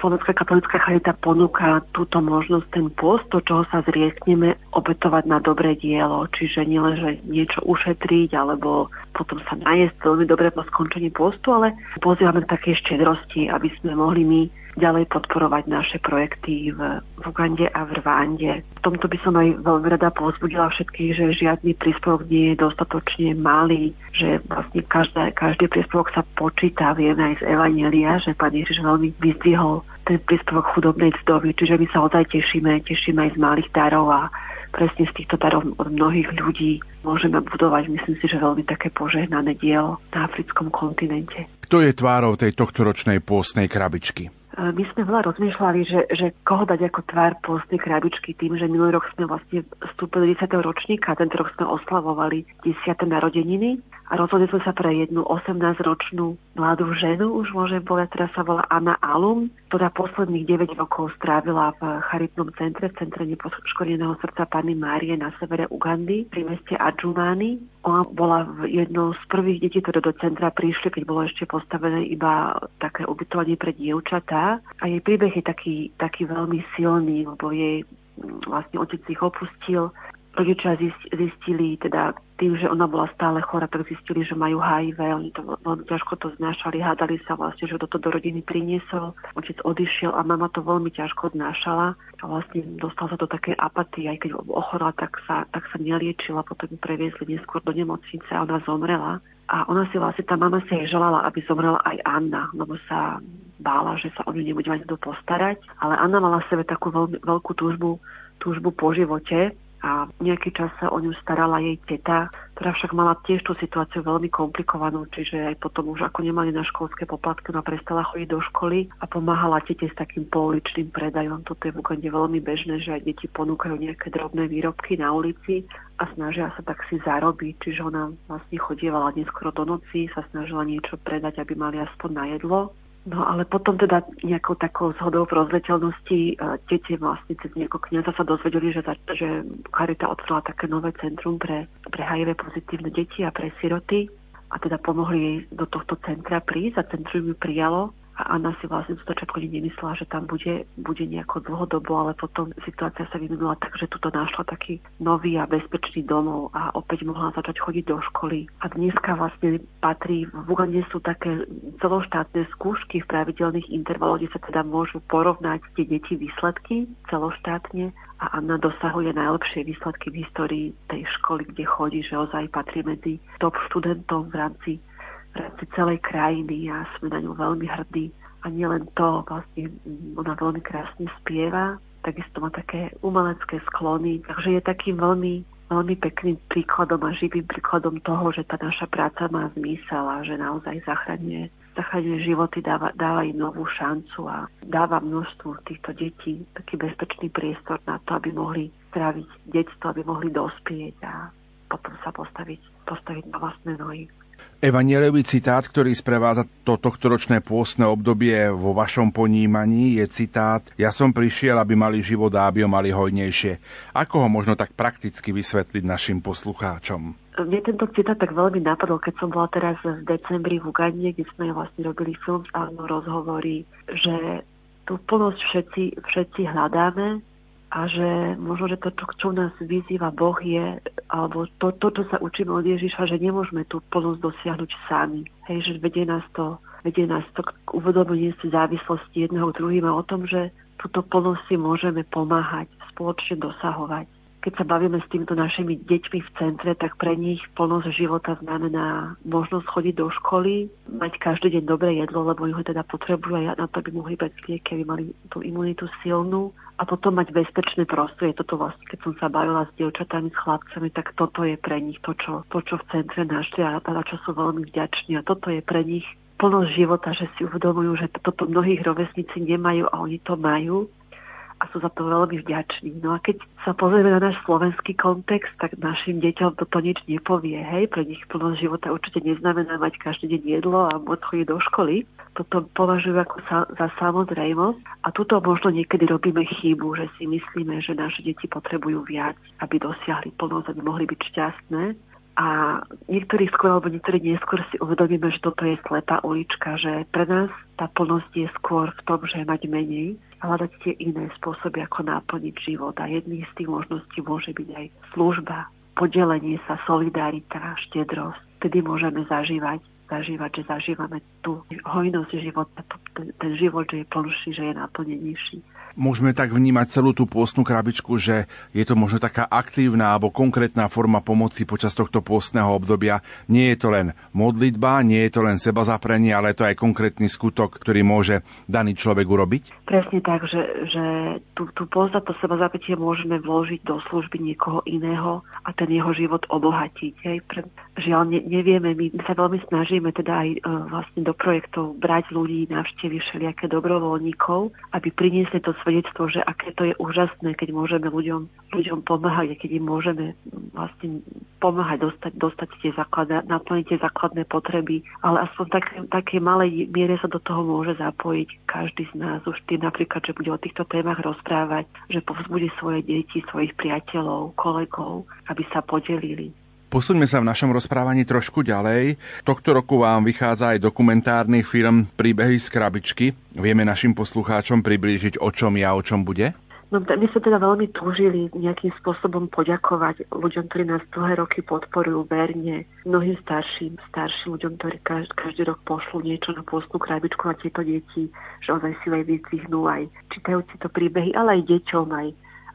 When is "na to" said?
197.87-198.19, 253.59-253.83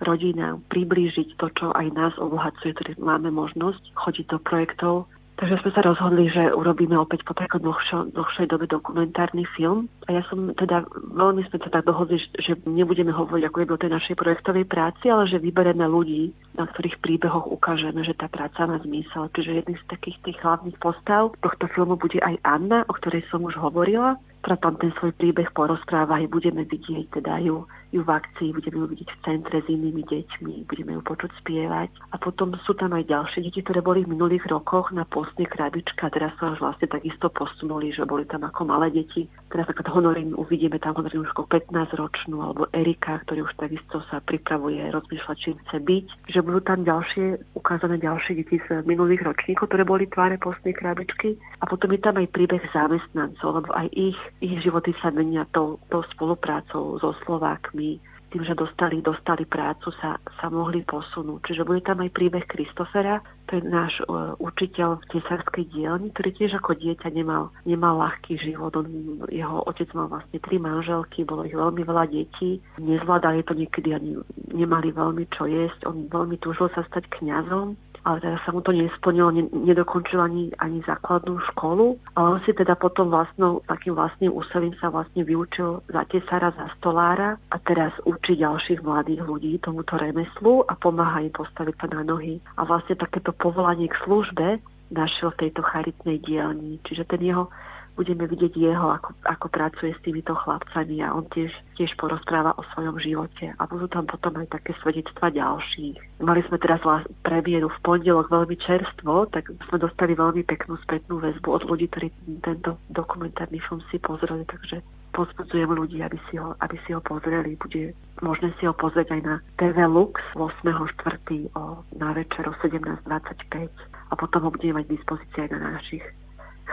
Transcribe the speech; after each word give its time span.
rodinám 0.04 0.62
priblížiť 0.70 1.40
to, 1.40 1.48
čo 1.56 1.66
aj 1.72 1.88
nás 1.96 2.14
obohacuje, 2.20 2.76
ktorý 2.76 3.00
máme 3.00 3.32
možnosť 3.32 3.96
chodiť 3.96 4.26
do 4.30 4.38
projektov. 4.40 4.96
Takže 5.34 5.66
sme 5.66 5.72
sa 5.74 5.82
rozhodli, 5.82 6.30
že 6.30 6.54
urobíme 6.54 6.94
opäť 6.94 7.26
po 7.26 7.34
takom 7.34 7.66
dlhšo, 7.66 8.14
dlhšej 8.14 8.54
dobe 8.54 8.70
dokumentárny 8.70 9.50
film. 9.58 9.90
A 10.06 10.14
ja 10.14 10.24
som 10.30 10.54
teda, 10.54 10.86
veľmi 10.94 11.42
sme 11.50 11.58
sa 11.58 11.74
tak 11.74 11.90
dohodli, 11.90 12.22
že 12.38 12.54
nebudeme 12.70 13.10
hovoriť 13.10 13.44
ako 13.50 13.58
o 13.66 13.82
tej 13.82 13.92
našej 13.98 14.14
projektovej 14.14 14.70
práci, 14.70 15.10
ale 15.10 15.26
že 15.26 15.42
vybereme 15.42 15.90
ľudí, 15.90 16.30
na 16.54 16.70
ktorých 16.70 17.02
príbehoch 17.02 17.50
ukážeme, 17.50 18.06
že 18.06 18.14
tá 18.14 18.30
práca 18.30 18.70
má 18.70 18.78
zmysel. 18.86 19.26
Čiže 19.34 19.66
jedný 19.66 19.76
z 19.82 19.90
takých 19.90 20.22
tých 20.22 20.38
hlavných 20.46 20.78
postav 20.78 21.34
tohto 21.42 21.66
filmu 21.74 21.98
bude 21.98 22.22
aj 22.22 22.38
Anna, 22.46 22.86
o 22.86 22.94
ktorej 22.94 23.26
som 23.34 23.42
už 23.42 23.58
hovorila 23.58 24.22
tam 24.44 24.76
ten 24.76 24.92
svoj 25.00 25.16
príbeh 25.16 25.48
porozpráva 25.56 26.20
aj 26.20 26.28
budeme 26.28 26.68
vidieť 26.68 27.16
teda 27.16 27.40
ju, 27.40 27.64
ju 27.96 28.02
v 28.04 28.10
akcii, 28.10 28.52
budeme 28.52 28.84
ju 28.84 28.88
vidieť 28.92 29.10
v 29.14 29.22
centre 29.24 29.58
s 29.62 29.68
inými 29.70 30.04
deťmi, 30.04 30.68
budeme 30.68 31.00
ju 31.00 31.02
počuť 31.06 31.32
spievať. 31.40 31.90
A 32.12 32.20
potom 32.20 32.58
sú 32.68 32.76
tam 32.76 32.92
aj 32.92 33.08
ďalšie 33.08 33.46
deti, 33.48 33.62
ktoré 33.62 33.80
boli 33.80 34.04
v 34.04 34.12
minulých 34.18 34.50
rokoch 34.52 34.92
na 34.92 35.06
postnej 35.06 35.48
krabičke 35.48 36.04
a 36.04 36.12
teraz 36.12 36.36
sa 36.42 36.52
už 36.52 36.60
vlastne 36.60 36.92
takisto 36.92 37.30
posunuli, 37.30 37.96
že 37.96 38.04
boli 38.04 38.26
tam 38.28 38.44
ako 38.44 38.68
malé 38.68 38.92
deti. 38.92 39.30
Teraz 39.54 39.70
ako 39.70 39.86
honorím, 39.94 40.34
uvidíme 40.36 40.82
tam 40.82 40.98
honorím 40.98 41.24
už 41.24 41.32
ako 41.38 41.46
15 41.48 42.02
ročnú 42.02 42.42
alebo 42.42 42.66
Erika, 42.74 43.22
ktorý 43.24 43.46
už 43.46 43.54
takisto 43.56 44.02
sa 44.10 44.20
pripravuje 44.20 44.82
rozmýšľať, 44.90 45.38
čím 45.38 45.56
chce 45.70 45.78
byť. 45.80 46.06
Že 46.34 46.40
budú 46.44 46.60
tam 46.66 46.82
ďalšie 46.82 47.56
ukázané 47.56 48.02
ďalšie 48.02 48.42
deti 48.42 48.58
z 48.60 48.82
minulých 48.90 49.22
ročníkov, 49.22 49.70
ktoré 49.70 49.86
boli 49.86 50.10
tváre 50.10 50.42
postnej 50.42 50.74
krabičky. 50.74 51.38
A 51.62 51.70
potom 51.70 51.94
je 51.94 52.02
tam 52.02 52.18
aj 52.18 52.28
príbeh 52.34 52.64
zamestnancov, 52.74 53.62
lebo 53.62 53.70
aj 53.72 53.88
ich 53.94 54.18
ich 54.42 54.60
životy 54.64 54.96
sa 55.02 55.14
menia 55.14 55.46
tou, 55.52 55.78
tou 55.92 56.02
spoluprácou 56.16 56.98
so 57.00 57.12
Slovákmi, 57.26 58.02
tým, 58.34 58.42
že 58.42 58.58
dostali, 58.58 58.98
dostali 58.98 59.46
prácu, 59.46 59.94
sa, 60.02 60.18
sa 60.42 60.50
mohli 60.50 60.82
posunúť. 60.82 61.46
Čiže 61.46 61.70
bude 61.70 61.86
tam 61.86 62.02
aj 62.02 62.10
príbeh 62.18 62.50
Kristofera, 62.50 63.22
to 63.46 63.62
je 63.62 63.70
náš 63.70 64.02
uh, 64.10 64.34
učiteľ 64.42 64.98
v 64.98 65.10
tesárskej 65.14 65.70
dielni, 65.70 66.10
ktorý 66.10 66.34
tiež 66.34 66.58
ako 66.58 66.74
dieťa 66.74 67.14
nemal, 67.14 67.54
nemal 67.70 68.02
ľahký 68.02 68.42
život. 68.42 68.74
On, 68.74 68.90
jeho 69.30 69.62
otec 69.70 69.94
mal 69.94 70.10
vlastne 70.10 70.42
tri 70.42 70.58
manželky, 70.58 71.22
bolo 71.22 71.46
ich 71.46 71.54
veľmi 71.54 71.86
veľa 71.86 72.10
detí, 72.10 72.58
nezvládali 72.82 73.46
to 73.46 73.54
niekedy 73.54 73.94
ani 73.94 74.18
nemali 74.50 74.90
veľmi 74.90 75.30
čo 75.30 75.46
jesť. 75.46 75.86
On 75.86 76.10
veľmi 76.10 76.42
túžil 76.42 76.74
sa 76.74 76.82
stať 76.90 77.06
kňazom, 77.14 77.78
ale 78.04 78.20
teda 78.20 78.38
sa 78.44 78.52
mu 78.52 78.60
to 78.60 78.76
nesplnilo, 78.76 79.32
ne, 79.32 79.44
nedokončil 79.52 80.20
ani, 80.20 80.52
ani 80.60 80.84
základnú 80.84 81.40
školu, 81.52 81.96
ale 82.20 82.28
on 82.38 82.40
si 82.44 82.52
teda 82.52 82.76
potom 82.76 83.10
vlastnou, 83.10 83.64
takým 83.66 83.96
vlastným 83.96 84.36
úsilím 84.36 84.76
sa 84.78 84.92
vlastne 84.92 85.24
vyučil 85.24 85.80
za 85.88 86.04
tesára, 86.08 86.52
za 86.56 86.68
stolára 86.80 87.40
a 87.50 87.58
teraz 87.64 87.96
učí 88.04 88.36
ďalších 88.40 88.84
mladých 88.84 89.24
ľudí 89.24 89.52
tomuto 89.64 89.96
remeslu 89.96 90.68
a 90.68 90.76
pomáha 90.76 91.24
im 91.24 91.32
postaviť 91.32 91.76
sa 91.80 91.88
na 91.96 92.04
nohy. 92.04 92.44
A 92.60 92.68
vlastne 92.68 93.00
takéto 93.00 93.32
povolanie 93.32 93.88
k 93.88 94.00
službe 94.04 94.60
našiel 94.94 95.34
v 95.34 95.48
tejto 95.48 95.66
charitnej 95.66 96.22
dielni. 96.22 96.78
Čiže 96.86 97.10
ten 97.10 97.24
jeho 97.24 97.50
budeme 97.94 98.26
vidieť 98.26 98.54
jeho, 98.58 98.94
ako, 98.94 99.14
ako 99.26 99.48
pracuje 99.50 99.94
s 99.94 100.04
týmito 100.04 100.34
chlapcami 100.34 101.06
a 101.06 101.14
on 101.14 101.26
tiež, 101.30 101.54
tiež 101.78 101.94
porozpráva 101.98 102.58
o 102.58 102.66
svojom 102.74 102.98
živote. 102.98 103.54
A 103.58 103.64
budú 103.70 103.86
tam 103.90 104.10
potom 104.10 104.34
aj 104.42 104.50
také 104.54 104.74
svedectva 104.82 105.30
ďalších. 105.30 106.22
Mali 106.22 106.42
sme 106.50 106.58
teraz 106.58 106.82
premiéru 107.22 107.70
v 107.70 107.82
pondelok 107.86 108.30
veľmi 108.34 108.58
čerstvo, 108.58 109.30
tak 109.30 109.54
sme 109.70 109.78
dostali 109.78 110.18
veľmi 110.18 110.42
peknú 110.46 110.78
spätnú 110.82 111.22
väzbu 111.22 111.50
od 111.50 111.64
ľudí, 111.70 111.86
ktorí 111.94 112.08
tento 112.42 112.82
dokumentárny 112.90 113.62
film 113.62 113.82
si 113.94 114.02
pozreli, 114.02 114.44
takže 114.50 114.82
pozbudzujem 115.14 115.70
ľudí, 115.70 116.02
aby 116.02 116.18
si, 116.28 116.42
ho, 116.42 116.58
aby 116.58 116.76
si 116.84 116.98
ho 116.98 117.00
pozreli. 117.00 117.54
Bude 117.56 117.94
možné 118.26 118.50
si 118.58 118.66
ho 118.66 118.74
pozrieť 118.74 119.14
aj 119.14 119.22
na 119.22 119.36
TV 119.62 119.86
Lux 119.86 120.18
8.4. 120.34 121.54
o, 121.54 121.86
na 122.02 122.10
večer 122.18 122.50
o 122.50 122.54
17.25 122.58 123.70
a 124.10 124.14
potom 124.18 124.50
ho 124.50 124.50
budeme 124.50 124.82
mať 124.82 124.90
dispozícii 124.90 125.46
aj 125.46 125.50
na 125.54 125.78
našich 125.78 126.04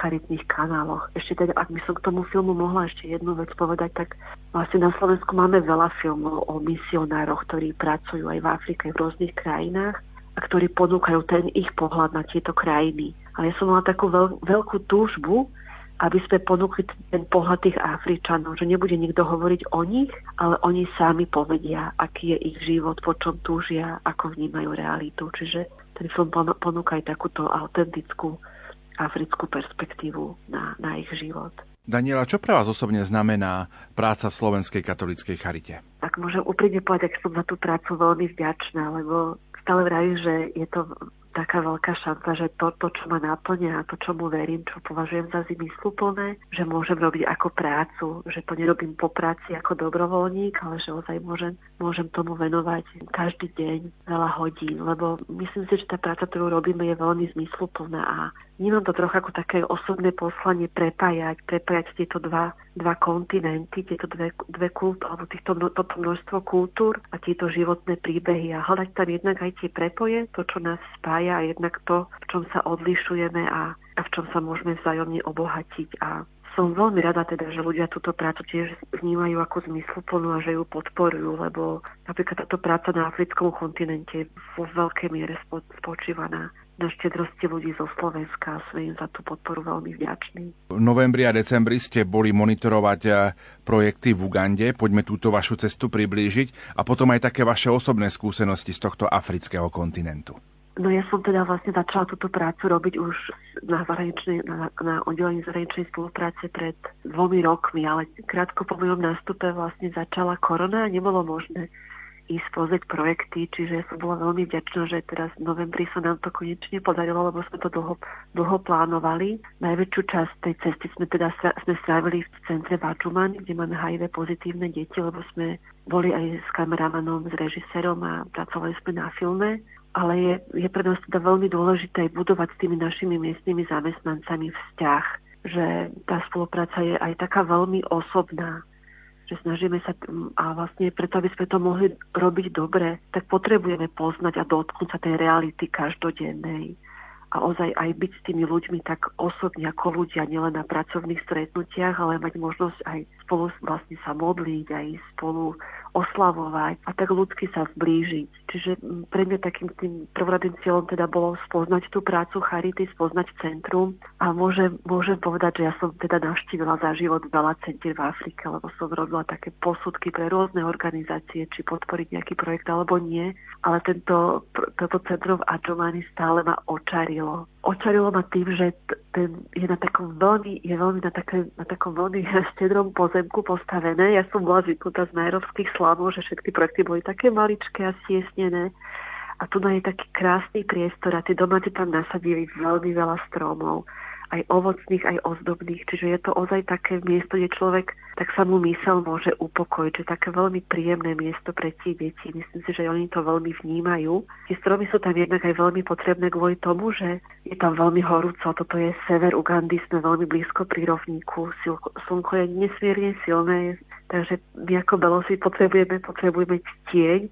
charitných 0.00 0.48
kanáloch. 0.48 1.12
Ešte 1.12 1.44
teda, 1.44 1.52
ak 1.60 1.68
by 1.68 1.80
som 1.84 1.94
k 2.00 2.04
tomu 2.08 2.24
filmu 2.32 2.56
mohla 2.56 2.88
ešte 2.88 3.12
jednu 3.12 3.36
vec 3.36 3.52
povedať, 3.60 3.92
tak 3.92 4.16
vlastne 4.56 4.88
na 4.88 4.90
Slovensku 4.96 5.36
máme 5.36 5.60
veľa 5.60 5.92
filmov 6.00 6.48
o 6.48 6.56
misionároch, 6.64 7.44
ktorí 7.44 7.76
pracujú 7.76 8.32
aj 8.32 8.40
v 8.40 8.46
Afrike, 8.48 8.84
v 8.90 9.00
rôznych 9.04 9.36
krajinách 9.36 10.00
a 10.34 10.38
ktorí 10.40 10.72
ponúkajú 10.72 11.20
ten 11.28 11.52
ich 11.52 11.68
pohľad 11.76 12.16
na 12.16 12.24
tieto 12.24 12.56
krajiny. 12.56 13.12
Ale 13.36 13.52
ja 13.52 13.54
som 13.60 13.68
mala 13.68 13.84
takú 13.84 14.08
veľ, 14.08 14.40
veľkú 14.40 14.88
túžbu, 14.88 15.44
aby 16.00 16.16
sme 16.24 16.40
ponúkli 16.40 16.88
ten 17.12 17.28
pohľad 17.28 17.60
tých 17.60 17.76
Afričanov, 17.76 18.56
že 18.56 18.64
nebude 18.64 18.96
nikto 18.96 19.20
hovoriť 19.20 19.68
o 19.76 19.84
nich, 19.84 20.08
ale 20.40 20.56
oni 20.64 20.88
sami 20.96 21.28
povedia, 21.28 21.92
aký 22.00 22.32
je 22.32 22.38
ich 22.40 22.58
život, 22.64 22.96
po 23.04 23.12
čom 23.20 23.36
túžia, 23.44 24.00
ako 24.08 24.32
vnímajú 24.32 24.72
realitu. 24.72 25.28
Čiže 25.36 25.68
ten 26.00 26.08
film 26.08 26.32
ponúka 26.32 26.96
aj 26.96 27.12
takúto 27.12 27.44
autentickú 27.52 28.40
africkú 29.00 29.48
perspektívu 29.48 30.36
na, 30.52 30.76
na 30.76 31.00
ich 31.00 31.08
život. 31.16 31.56
Daniela, 31.88 32.28
čo 32.28 32.36
pre 32.36 32.52
vás 32.52 32.68
osobne 32.68 33.00
znamená 33.02 33.66
práca 33.96 34.28
v 34.28 34.36
Slovenskej 34.36 34.84
katolíckej 34.84 35.36
charite? 35.40 35.74
Tak 36.04 36.20
môžem 36.20 36.44
úprimne 36.44 36.84
povedať, 36.84 37.16
že 37.16 37.22
som 37.24 37.32
za 37.32 37.44
tú 37.48 37.56
prácu 37.56 37.96
veľmi 37.96 38.30
vďačná, 38.36 39.00
lebo 39.00 39.40
stále 39.64 39.88
vravím, 39.88 40.16
že 40.20 40.34
je 40.54 40.66
to 40.68 40.86
taká 41.32 41.62
veľká 41.62 41.94
šanca, 42.02 42.30
že 42.34 42.46
to, 42.58 42.74
to, 42.78 42.90
čo 42.94 43.04
ma 43.06 43.22
náplňa 43.22 43.80
a 43.80 43.86
to, 43.86 43.94
čo 44.02 44.14
mu 44.14 44.26
verím, 44.26 44.66
čo 44.66 44.82
považujem 44.82 45.30
za 45.30 45.46
zmysluplné, 45.46 46.36
že 46.50 46.62
môžem 46.66 46.98
robiť 46.98 47.26
ako 47.26 47.48
prácu, 47.54 48.06
že 48.26 48.42
to 48.44 48.58
nerobím 48.58 48.98
po 48.98 49.08
práci 49.08 49.54
ako 49.54 49.78
dobrovoľník, 49.78 50.58
ale 50.62 50.82
že 50.82 50.90
ozaj 50.90 51.22
môžem, 51.22 51.54
môžem 51.78 52.10
tomu 52.10 52.34
venovať 52.34 52.84
každý 53.14 53.50
deň 53.54 53.78
veľa 54.10 54.30
hodín, 54.36 54.82
lebo 54.82 55.18
myslím 55.30 55.64
si, 55.70 55.78
že 55.78 55.90
tá 55.90 55.96
práca, 55.96 56.26
ktorú 56.26 56.50
robíme, 56.50 56.82
je 56.86 56.96
veľmi 56.98 57.30
zmysluplná 57.34 58.02
a 58.02 58.18
vnímam 58.60 58.84
to 58.84 58.92
trochu 58.92 59.16
ako 59.16 59.30
také 59.32 59.64
osobné 59.64 60.12
poslanie 60.12 60.68
prepájať, 60.68 61.40
prepájať 61.48 61.86
tieto 61.96 62.20
dva, 62.20 62.52
dva 62.76 62.94
kontinenty, 63.00 63.86
tieto 63.88 64.04
dve, 64.10 64.36
dve 64.52 64.68
kultúry, 64.74 65.08
alebo 65.08 65.24
týchto, 65.32 65.56
toto 65.72 65.94
množstvo 65.96 66.44
kultúr 66.44 67.00
a 67.10 67.16
tieto 67.16 67.48
životné 67.48 67.96
príbehy 68.04 68.52
a 68.52 68.60
hľadať 68.60 68.92
tam 68.92 69.08
jednak 69.08 69.40
aj 69.40 69.52
tie 69.64 69.68
prepoje, 69.72 70.28
to, 70.36 70.44
čo 70.44 70.60
nás 70.60 70.78
spája 71.00 71.29
a 71.30 71.46
jednak 71.46 71.78
to, 71.86 72.06
v 72.22 72.26
čom 72.28 72.42
sa 72.50 72.60
odlišujeme 72.66 73.46
a, 73.46 73.74
a 73.74 74.00
v 74.02 74.12
čom 74.12 74.26
sa 74.34 74.38
môžeme 74.42 74.76
vzájomne 74.82 75.22
obohatiť 75.24 75.90
a 76.02 76.26
som 76.58 76.74
veľmi 76.74 76.98
rada 76.98 77.22
teda, 77.22 77.46
že 77.54 77.62
ľudia 77.62 77.86
túto 77.86 78.10
prácu 78.10 78.42
tiež 78.50 78.74
vnímajú 78.90 79.38
ako 79.38 79.70
zmysluplnú 79.70 80.34
a 80.34 80.42
že 80.42 80.58
ju 80.58 80.66
podporujú, 80.66 81.38
lebo 81.38 81.80
napríklad 82.10 82.42
táto 82.42 82.58
práca 82.58 82.90
na 82.90 83.06
africkom 83.06 83.54
kontinente 83.54 84.26
vo 84.58 84.66
veľkej 84.66 85.08
miere 85.14 85.38
spočíva 85.78 86.26
na 86.26 86.50
na 86.80 86.88
štedrosti 86.88 87.44
ľudí 87.44 87.76
zo 87.76 87.84
Slovenska 88.00 88.56
a 88.56 88.64
sme 88.72 88.88
im 88.88 88.94
za 88.96 89.04
tú 89.12 89.20
podporu 89.20 89.60
veľmi 89.60 90.00
vďační. 90.00 90.72
V 90.72 90.80
novembri 90.80 91.28
a 91.28 91.36
decembri 91.36 91.76
ste 91.76 92.08
boli 92.08 92.32
monitorovať 92.32 93.00
eh, 93.04 93.36
projekty 93.68 94.16
v 94.16 94.20
Ugande. 94.24 94.66
Poďme 94.72 95.04
túto 95.04 95.28
vašu 95.28 95.60
cestu 95.60 95.92
priblížiť 95.92 96.80
a 96.80 96.80
potom 96.80 97.12
aj 97.12 97.28
také 97.28 97.44
vaše 97.44 97.68
osobné 97.68 98.08
skúsenosti 98.08 98.72
z 98.72 98.80
tohto 98.80 99.04
afrického 99.04 99.68
kontinentu. 99.68 100.40
No 100.78 100.86
ja 100.86 101.02
som 101.10 101.18
teda 101.18 101.42
vlastne 101.42 101.74
začala 101.74 102.06
túto 102.06 102.30
prácu 102.30 102.70
robiť 102.70 102.94
už 102.94 103.16
na, 103.66 103.82
na, 103.82 104.70
na 104.70 104.94
oddelení 105.02 105.42
zahraničnej 105.42 105.90
spolupráce 105.90 106.46
pred 106.46 106.78
dvomi 107.02 107.42
rokmi, 107.42 107.82
ale 107.82 108.06
krátko 108.30 108.62
po 108.62 108.78
mojom 108.78 109.02
nástupe 109.02 109.50
vlastne 109.50 109.90
začala 109.90 110.38
korona 110.38 110.86
a 110.86 110.92
nebolo 110.92 111.26
možné 111.26 111.66
ísť 112.30 112.48
pozrieť 112.54 112.82
projekty, 112.86 113.50
čiže 113.50 113.82
ja 113.82 113.84
som 113.90 113.98
bola 113.98 114.22
veľmi 114.22 114.46
vďačná, 114.46 114.86
že 114.86 115.02
teraz 115.10 115.34
v 115.34 115.50
novembri 115.50 115.90
sa 115.90 115.98
nám 115.98 116.22
to 116.22 116.30
konečne 116.30 116.78
podarilo, 116.78 117.26
lebo 117.26 117.42
sme 117.50 117.58
to 117.58 117.66
dlho, 117.74 117.98
dlho 118.38 118.56
plánovali. 118.62 119.42
Najväčšiu 119.58 120.00
časť 120.06 120.32
tej 120.46 120.54
cesty 120.62 120.86
sme 120.94 121.10
teda 121.10 121.34
sme 121.66 121.74
strávili 121.82 122.22
v 122.22 122.30
centre 122.46 122.78
Vačuman, 122.78 123.34
kde 123.34 123.52
máme 123.58 123.74
HIV 123.74 124.14
pozitívne 124.14 124.70
deti, 124.70 124.98
lebo 125.02 125.18
sme 125.34 125.58
boli 125.90 126.14
aj 126.14 126.38
s 126.38 126.48
kameramanom, 126.54 127.26
s 127.26 127.34
režisérom 127.34 127.98
a 128.06 128.22
pracovali 128.30 128.78
sme 128.78 129.02
na 129.02 129.10
filme. 129.18 129.58
Ale 129.90 130.12
je, 130.18 130.34
je 130.54 130.68
pre 130.70 130.86
nás 130.86 130.98
teda 131.10 131.18
veľmi 131.18 131.50
dôležité 131.50 132.14
budovať 132.14 132.54
s 132.54 132.60
tými 132.62 132.78
našimi 132.78 133.18
miestnymi 133.18 133.66
zamestnancami 133.66 134.54
vzťah, 134.54 135.04
že 135.50 135.64
tá 136.06 136.22
spolupráca 136.30 136.78
je 136.78 136.94
aj 136.94 137.18
taká 137.18 137.42
veľmi 137.42 137.82
osobná 137.90 138.62
že 139.30 139.38
snažíme 139.46 139.78
sa, 139.86 139.94
a 140.42 140.58
vlastne 140.58 140.90
preto, 140.90 141.22
aby 141.22 141.30
sme 141.38 141.46
to 141.46 141.62
mohli 141.62 141.94
robiť 142.18 142.50
dobre, 142.50 142.98
tak 143.14 143.30
potrebujeme 143.30 143.86
poznať 143.94 144.42
a 144.42 144.48
dotknúť 144.50 144.90
sa 144.90 144.98
tej 144.98 145.22
reality 145.22 145.70
každodennej 145.70 146.74
a 147.30 147.36
ozaj 147.38 147.70
aj 147.78 147.90
byť 147.94 148.10
s 148.10 148.24
tými 148.26 148.42
ľuďmi 148.42 148.82
tak 148.82 149.06
osobne 149.22 149.70
ako 149.70 150.02
ľudia, 150.02 150.26
nielen 150.26 150.58
na 150.58 150.66
pracovných 150.66 151.22
stretnutiach, 151.22 151.94
ale 152.02 152.18
mať 152.18 152.34
možnosť 152.42 152.78
aj 152.90 153.00
spolu 153.22 153.54
vlastne 153.62 153.96
sa 154.02 154.10
modliť, 154.18 154.66
aj 154.66 154.86
spolu 155.14 155.54
oslavovať 155.94 156.86
a 156.86 156.90
tak 156.94 157.10
ľudsky 157.10 157.50
sa 157.50 157.66
zblížiť. 157.74 158.30
Čiže 158.50 158.70
pre 159.10 159.26
mňa 159.26 159.38
takým 159.42 159.70
tým 159.78 160.06
prvoradým 160.14 160.54
cieľom 160.62 160.86
teda 160.86 161.06
bolo 161.10 161.38
spoznať 161.50 161.90
tú 161.90 162.02
prácu 162.02 162.42
Charity, 162.42 162.90
spoznať 162.94 163.30
centrum 163.38 163.94
a 164.18 164.34
môžem, 164.34 164.78
môžem 164.86 165.18
povedať, 165.18 165.62
že 165.62 165.66
ja 165.70 165.74
som 165.78 165.94
teda 165.98 166.22
navštívila 166.22 166.78
za 166.82 166.94
život 166.94 167.26
veľa 167.30 167.58
centier 167.62 167.94
v 167.94 168.06
Afrike, 168.06 168.42
lebo 168.46 168.70
som 168.78 168.90
robila 168.90 169.22
také 169.26 169.54
posudky 169.62 170.14
pre 170.14 170.30
rôzne 170.30 170.62
organizácie, 170.62 171.46
či 171.50 171.60
podporiť 171.62 172.14
nejaký 172.14 172.34
projekt 172.38 172.66
alebo 172.70 172.98
nie, 172.98 173.34
ale 173.66 173.82
tento, 173.82 174.46
toto 174.78 174.98
centrum 175.06 175.42
v 175.42 175.48
Adjomani 175.50 176.02
stále 176.14 176.46
ma 176.46 176.54
očarilo 176.70 177.19
očarilo 177.66 178.10
ma 178.10 178.24
tým, 178.28 178.48
že 178.54 178.72
ten 179.12 179.44
je 179.54 179.66
na 179.66 179.76
takom 179.76 180.16
veľmi, 180.16 180.60
je 180.64 180.74
veľmi 180.76 181.00
na, 181.02 181.12
také, 181.12 181.46
na 181.54 181.64
takom 181.64 181.94
veľmi 181.94 182.24
štedrom 182.56 182.92
pozemku 182.92 183.42
postavené. 183.42 184.18
Ja 184.18 184.24
som 184.30 184.44
bola 184.44 184.64
zvyknutá 184.64 185.08
z 185.08 185.16
najrovských 185.16 185.70
slavov, 185.76 186.16
že 186.16 186.24
všetky 186.26 186.50
projekty 186.52 186.80
boli 186.82 187.00
také 187.00 187.32
maličké 187.32 187.90
a 187.90 187.96
stiesnené. 188.04 188.74
A 189.40 189.48
tu 189.48 189.56
je 189.56 189.80
taký 189.80 190.04
krásny 190.12 190.68
priestor 190.68 191.16
a 191.16 191.24
tie 191.24 191.32
domáci 191.32 191.72
tam 191.72 191.88
nasadili 191.88 192.44
veľmi 192.60 192.92
veľa 192.92 193.16
stromov 193.32 193.88
aj 194.30 194.46
ovocných, 194.50 195.04
aj 195.06 195.16
ozdobných. 195.26 195.82
Čiže 195.90 196.06
je 196.06 196.18
to 196.22 196.30
ozaj 196.34 196.66
také 196.70 197.02
miesto, 197.02 197.34
kde 197.34 197.50
človek 197.50 197.94
tak 198.20 198.36
sa 198.36 198.44
mu 198.44 198.60
mysel 198.60 199.00
môže 199.00 199.32
upokojiť, 199.40 200.04
že 200.04 200.10
také 200.12 200.28
veľmi 200.28 200.60
príjemné 200.68 201.16
miesto 201.16 201.56
pre 201.56 201.72
tie 201.80 201.96
deti. 201.96 202.28
Myslím 202.36 202.60
si, 202.68 202.70
že 202.76 202.84
oni 202.84 203.08
to 203.08 203.24
veľmi 203.24 203.56
vnímajú. 203.64 204.20
Tie 204.44 204.60
stromy 204.60 204.84
sú 204.92 205.00
tam 205.00 205.16
jednak 205.16 205.40
aj 205.40 205.56
veľmi 205.56 205.80
potrebné 205.80 206.28
kvôli 206.28 206.60
tomu, 206.60 206.92
že 206.92 207.24
je 207.48 207.56
tam 207.56 207.72
veľmi 207.80 208.04
horúco. 208.04 208.52
Toto 208.52 208.76
je 208.76 208.92
sever 209.08 209.32
Ugandy, 209.32 209.80
sme 209.88 210.04
veľmi 210.04 210.28
blízko 210.28 210.68
pri 210.68 210.84
rovníku. 210.92 211.48
Slnko 212.04 212.32
je 212.44 212.46
nesmierne 212.52 213.16
silné, 213.24 213.80
takže 214.12 214.36
my 214.68 214.84
ako 214.84 215.00
belosi 215.00 215.40
potrebujeme, 215.40 216.04
potrebujeme 216.04 216.60
tieň 216.92 217.24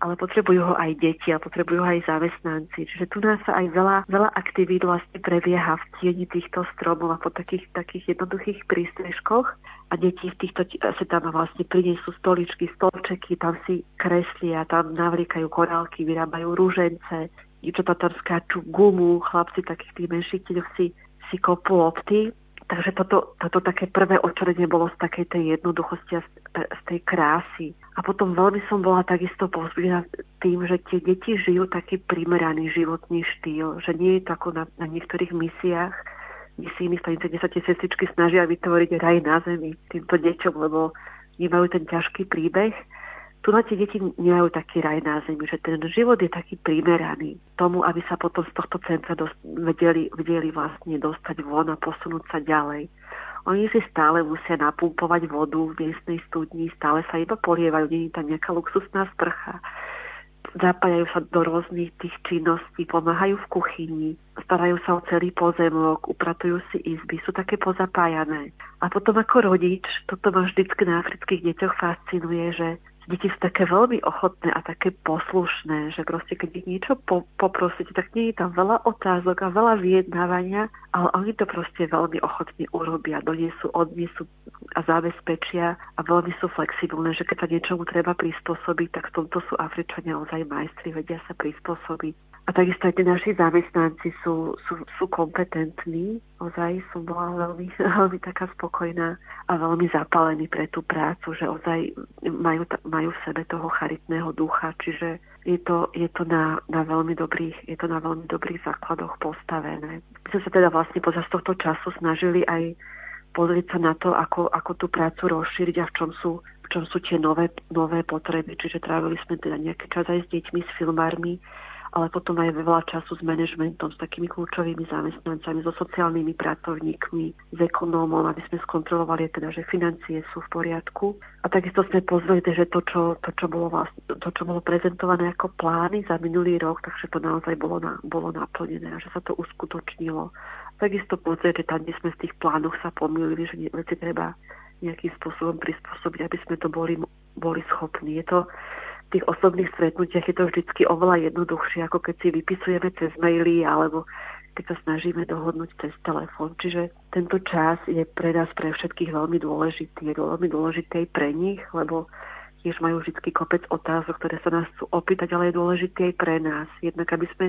ale 0.00 0.16
potrebujú 0.16 0.72
ho 0.72 0.74
aj 0.80 0.96
deti 0.96 1.28
a 1.30 1.38
potrebujú 1.38 1.84
ho 1.84 1.88
aj 1.88 2.08
zamestnanci. 2.08 2.88
Čiže 2.88 3.06
tu 3.12 3.20
nás 3.20 3.36
sa 3.44 3.60
aj 3.60 3.66
veľa, 3.76 3.96
veľa 4.08 4.32
aktivít 4.32 4.82
vlastne 4.84 5.18
prebieha 5.20 5.76
v 5.76 5.84
tieni 6.00 6.24
týchto 6.24 6.64
stromov 6.76 7.12
a 7.14 7.18
po 7.20 7.28
takých, 7.28 7.68
takých 7.76 8.16
jednoduchých 8.16 8.64
prístrežkoch 8.64 9.46
a 9.90 9.94
deti 10.00 10.32
v 10.32 10.38
týchto, 10.40 10.64
sa 10.80 11.04
tam 11.04 11.28
vlastne 11.28 11.68
prinesú 11.68 12.16
stoličky, 12.16 12.72
stolčeky, 12.80 13.36
tam 13.36 13.60
si 13.68 13.84
kreslia, 14.00 14.64
tam 14.66 14.96
navliekajú 14.96 15.46
korálky, 15.52 16.08
vyrábajú 16.08 16.56
rúžence, 16.56 17.28
dievčatá 17.60 17.92
tam 18.08 18.12
skáču 18.24 18.64
gumu, 18.72 19.20
chlapci 19.20 19.60
takých 19.60 19.92
tých 19.92 20.08
menších 20.08 20.42
si, 20.80 20.86
si 21.28 21.36
kopú 21.36 21.76
lopty 21.76 22.32
Takže 22.70 22.94
toto, 22.94 23.34
toto 23.42 23.58
také 23.58 23.90
prvé 23.90 24.22
očarenie 24.22 24.70
bolo 24.70 24.86
z 24.94 24.96
takej 25.02 25.26
tej 25.26 25.42
jednoduchosti 25.58 26.22
a 26.22 26.22
z 26.54 26.80
tej 26.86 27.02
krásy. 27.02 27.74
A 27.98 28.06
potom 28.06 28.30
veľmi 28.30 28.62
som 28.70 28.78
bola 28.78 29.02
takisto 29.02 29.50
pozbíjana 29.50 30.06
tým, 30.38 30.62
že 30.70 30.78
tie 30.86 31.02
deti 31.02 31.34
žijú 31.34 31.66
taký 31.66 31.98
primeraný 31.98 32.70
životný 32.70 33.26
štýl, 33.26 33.82
že 33.82 33.90
nie 33.98 34.22
je 34.22 34.30
to 34.30 34.38
ako 34.38 34.48
na, 34.54 34.64
na 34.78 34.86
niektorých 34.86 35.34
misiách, 35.34 35.90
misijných 36.62 37.02
stanice, 37.02 37.26
kde 37.26 37.42
sa 37.42 37.50
tie 37.50 37.62
sestričky 37.66 38.06
snažia 38.14 38.46
vytvoriť 38.46 38.90
raj 39.02 39.18
na 39.18 39.42
zemi 39.42 39.74
týmto 39.90 40.14
deťom, 40.14 40.54
lebo 40.54 40.94
nemajú 41.42 41.74
ten 41.74 41.84
ťažký 41.90 42.30
príbeh 42.30 42.70
tu 43.40 43.48
na 43.52 43.64
tie 43.64 43.76
deti 43.76 43.96
nemajú 43.96 44.52
taký 44.52 44.84
raj 44.84 45.00
na 45.00 45.24
zemi, 45.24 45.48
že 45.48 45.56
ten 45.64 45.80
život 45.88 46.20
je 46.20 46.28
taký 46.28 46.60
primeraný 46.60 47.40
tomu, 47.56 47.80
aby 47.84 48.04
sa 48.04 48.20
potom 48.20 48.44
z 48.44 48.52
tohto 48.52 48.76
centra 48.84 49.16
dost, 49.16 49.36
vedeli, 49.44 50.12
vedeli 50.12 50.52
vlastne 50.52 51.00
dostať 51.00 51.40
von 51.44 51.72
a 51.72 51.80
posunúť 51.80 52.24
sa 52.28 52.38
ďalej. 52.44 52.92
Oni 53.48 53.64
si 53.72 53.80
stále 53.88 54.20
musia 54.20 54.60
napumpovať 54.60 55.24
vodu 55.32 55.56
v 55.56 55.88
miestnej 55.88 56.20
studni, 56.28 56.68
stále 56.76 57.00
sa 57.08 57.16
iba 57.16 57.40
polievajú, 57.40 57.88
nie 57.88 58.12
je 58.12 58.16
tam 58.20 58.28
nejaká 58.28 58.52
luxusná 58.52 59.08
sprcha 59.16 59.56
zapájajú 60.58 61.06
sa 61.14 61.20
do 61.22 61.40
rôznych 61.46 61.94
tých 62.02 62.14
činností, 62.26 62.82
pomáhajú 62.88 63.38
v 63.38 63.50
kuchyni, 63.52 64.10
starajú 64.42 64.82
sa 64.82 64.98
o 64.98 65.04
celý 65.06 65.30
pozemok, 65.30 66.10
upratujú 66.10 66.58
si 66.72 66.82
izby, 66.82 67.22
sú 67.22 67.30
také 67.30 67.54
pozapájané. 67.54 68.50
A 68.82 68.90
potom 68.90 69.14
ako 69.14 69.54
rodič, 69.54 69.86
toto 70.10 70.34
ma 70.34 70.42
vždycky 70.42 70.82
na 70.88 71.04
afrických 71.04 71.54
deťoch 71.54 71.74
fascinuje, 71.78 72.50
že 72.56 72.68
deti 73.10 73.26
sú 73.26 73.38
také 73.42 73.66
veľmi 73.66 74.00
ochotné 74.06 74.54
a 74.54 74.62
také 74.62 74.94
poslušné, 75.02 75.92
že 75.92 76.06
proste 76.06 76.38
keď 76.38 76.62
ich 76.62 76.66
niečo 76.70 76.92
po, 76.94 77.26
poprosíte, 77.36 77.90
tak 77.90 78.14
nie 78.14 78.30
je 78.30 78.38
tam 78.38 78.54
veľa 78.54 78.86
otázok 78.86 79.36
a 79.44 79.52
veľa 79.52 79.74
vyjednávania, 79.82 80.70
ale 80.94 81.08
oni 81.18 81.34
to 81.34 81.44
proste 81.44 81.90
veľmi 81.90 82.22
ochotne 82.22 82.64
urobia, 82.70 83.18
donesú, 83.20 83.68
odnesú 83.74 84.24
a 84.78 84.80
zabezpečia 84.86 85.74
a 85.74 86.00
veľmi 86.00 86.30
sú 86.38 86.46
flexibilné, 86.54 87.10
že 87.12 87.26
keď 87.26 87.36
sa 87.42 87.50
niečomu 87.50 87.82
treba 87.84 88.14
prispôsobiť, 88.14 88.88
tak 88.94 89.04
v 89.10 89.14
tomto 89.22 89.42
sú 89.50 89.58
Afričania 89.58 90.14
ozaj 90.14 90.46
majstri, 90.46 90.94
vedia 90.94 91.18
sa 91.26 91.34
prispôsobiť. 91.34 92.30
A 92.48 92.52
takisto 92.52 92.90
aj 92.90 92.98
tí 92.98 93.06
naši 93.06 93.30
zamestnanci 93.38 94.10
sú, 94.26 94.58
sú, 94.66 94.82
sú 94.98 95.06
kompetentní. 95.06 96.18
Ozaj 96.42 96.82
som 96.90 97.06
bola 97.06 97.46
veľmi, 97.46 97.70
veľmi 98.00 98.18
taká 98.26 98.50
spokojná 98.58 99.14
a 99.46 99.52
veľmi 99.54 99.86
zapálení 99.94 100.50
pre 100.50 100.66
tú 100.74 100.82
prácu, 100.82 101.30
že 101.38 101.46
ozaj 101.46 101.94
majú, 102.26 102.66
majú 102.90 102.99
v 103.08 103.22
sebe 103.24 103.48
toho 103.48 103.72
charitného 103.72 104.36
ducha, 104.36 104.76
čiže 104.84 105.16
je 105.48 105.56
to, 105.64 105.88
je 105.96 106.04
to, 106.12 106.28
na, 106.28 106.60
na 106.68 106.84
veľmi 106.84 107.16
dobrých, 107.16 107.64
je 107.64 107.76
to 107.80 107.88
na 107.88 107.96
veľmi 107.96 108.28
dobrých 108.28 108.60
základoch 108.60 109.16
postavené. 109.24 110.04
My 110.04 110.28
sme 110.28 110.40
sa 110.44 110.50
teda 110.52 110.68
vlastne 110.68 111.00
počas 111.00 111.24
tohto 111.32 111.56
času 111.56 111.88
snažili 111.96 112.44
aj 112.44 112.76
pozrieť 113.32 113.72
sa 113.72 113.78
na 113.80 113.94
to, 113.96 114.12
ako, 114.12 114.52
ako 114.52 114.72
tú 114.76 114.86
prácu 114.92 115.32
rozšíriť 115.32 115.76
a 115.80 115.88
v 115.88 115.94
čom 115.96 116.10
sú, 116.20 116.30
v 116.44 116.68
čom 116.68 116.84
sú 116.84 117.00
tie 117.00 117.16
nové, 117.16 117.48
nové 117.72 118.04
potreby. 118.04 118.58
Čiže 118.58 118.84
trávili 118.84 119.16
sme 119.24 119.40
teda 119.40 119.56
nejaký 119.56 119.86
čas 119.88 120.04
aj 120.10 120.26
s 120.26 120.30
deťmi, 120.34 120.60
s 120.60 120.70
filmármi, 120.76 121.40
ale 121.90 122.06
potom 122.10 122.38
aj 122.38 122.54
veľa 122.54 122.86
času 122.86 123.18
s 123.18 123.22
manažmentom, 123.26 123.90
s 123.90 123.98
takými 123.98 124.30
kľúčovými 124.30 124.86
zamestnancami, 124.86 125.66
so 125.66 125.74
sociálnymi 125.74 126.38
pracovníkmi, 126.38 127.26
s 127.50 127.58
ekonómom, 127.58 128.30
aby 128.30 128.38
sme 128.46 128.62
skontrolovali 128.62 129.26
teda, 129.34 129.50
že 129.50 129.66
financie 129.66 130.22
sú 130.30 130.38
v 130.46 130.50
poriadku. 130.54 131.18
A 131.42 131.50
takisto 131.50 131.82
sme 131.90 131.98
pozreli, 132.06 132.46
že 132.46 132.70
to, 132.70 132.78
čo, 132.86 133.18
to, 133.26 133.34
čo, 133.34 133.50
bolo, 133.50 133.74
vlastne, 133.74 133.98
to, 134.06 134.30
čo 134.30 134.42
bolo 134.46 134.62
prezentované 134.62 135.34
ako 135.34 135.50
plány 135.58 136.06
za 136.06 136.20
minulý 136.22 136.62
rok, 136.62 136.78
takže 136.86 137.10
to 137.10 137.18
naozaj 137.18 137.58
bolo, 137.58 137.82
na, 137.82 137.98
bolo 138.06 138.30
naplnené 138.30 138.94
a 138.94 139.02
že 139.02 139.10
sa 139.10 139.18
to 139.26 139.34
uskutočnilo. 139.34 140.30
Takisto 140.78 141.18
pozrieť, 141.18 141.64
že 141.64 141.68
tam, 141.68 141.82
kde 141.82 141.94
sme 141.98 142.10
v 142.14 142.20
tých 142.24 142.34
plánoch 142.38 142.76
sa 142.80 142.94
pomýlili, 142.94 143.50
že 143.50 143.56
veci 143.74 143.98
treba 143.98 144.32
nejakým 144.80 145.12
spôsobom 145.20 145.60
prispôsobiť, 145.60 146.20
aby 146.24 146.38
sme 146.46 146.56
to 146.56 146.72
boli, 146.72 146.96
boli 147.36 147.60
schopní. 147.68 148.20
Je 148.20 148.24
to, 148.24 148.38
tých 149.10 149.26
osobných 149.26 149.70
stretnutiach 149.74 150.26
je 150.26 150.34
to 150.38 150.44
vždy 150.46 150.82
oveľa 150.86 151.30
jednoduchšie, 151.30 151.86
ako 151.86 151.98
keď 151.98 152.14
si 152.22 152.28
vypisujeme 152.30 152.88
cez 152.94 153.10
maily 153.18 153.66
alebo 153.66 154.06
keď 154.54 154.74
sa 154.74 154.76
snažíme 154.86 155.26
dohodnúť 155.26 155.70
cez 155.78 155.94
telefón. 156.02 156.54
Čiže 156.58 156.90
tento 157.14 157.38
čas 157.46 157.78
je 157.86 158.02
pre 158.02 158.34
nás, 158.34 158.50
pre 158.54 158.74
všetkých 158.74 159.14
veľmi 159.14 159.38
dôležitý. 159.38 160.10
Je 160.10 160.14
veľmi 160.14 160.48
dôležitý 160.50 161.06
aj 161.06 161.08
pre 161.14 161.30
nich, 161.30 161.62
lebo 161.70 162.10
tiež 162.60 162.76
majú 162.84 163.00
vždy 163.00 163.30
kopec 163.32 163.64
otázok, 163.72 164.20
ktoré 164.20 164.36
sa 164.42 164.50
nás 164.52 164.66
chcú 164.76 164.90
opýtať, 164.92 165.32
ale 165.32 165.48
je 165.48 165.58
dôležitý 165.58 166.00
aj 166.12 166.14
pre 166.18 166.36
nás. 166.42 166.68
Jednak, 166.84 167.08
aby 167.14 167.26
sme 167.38 167.46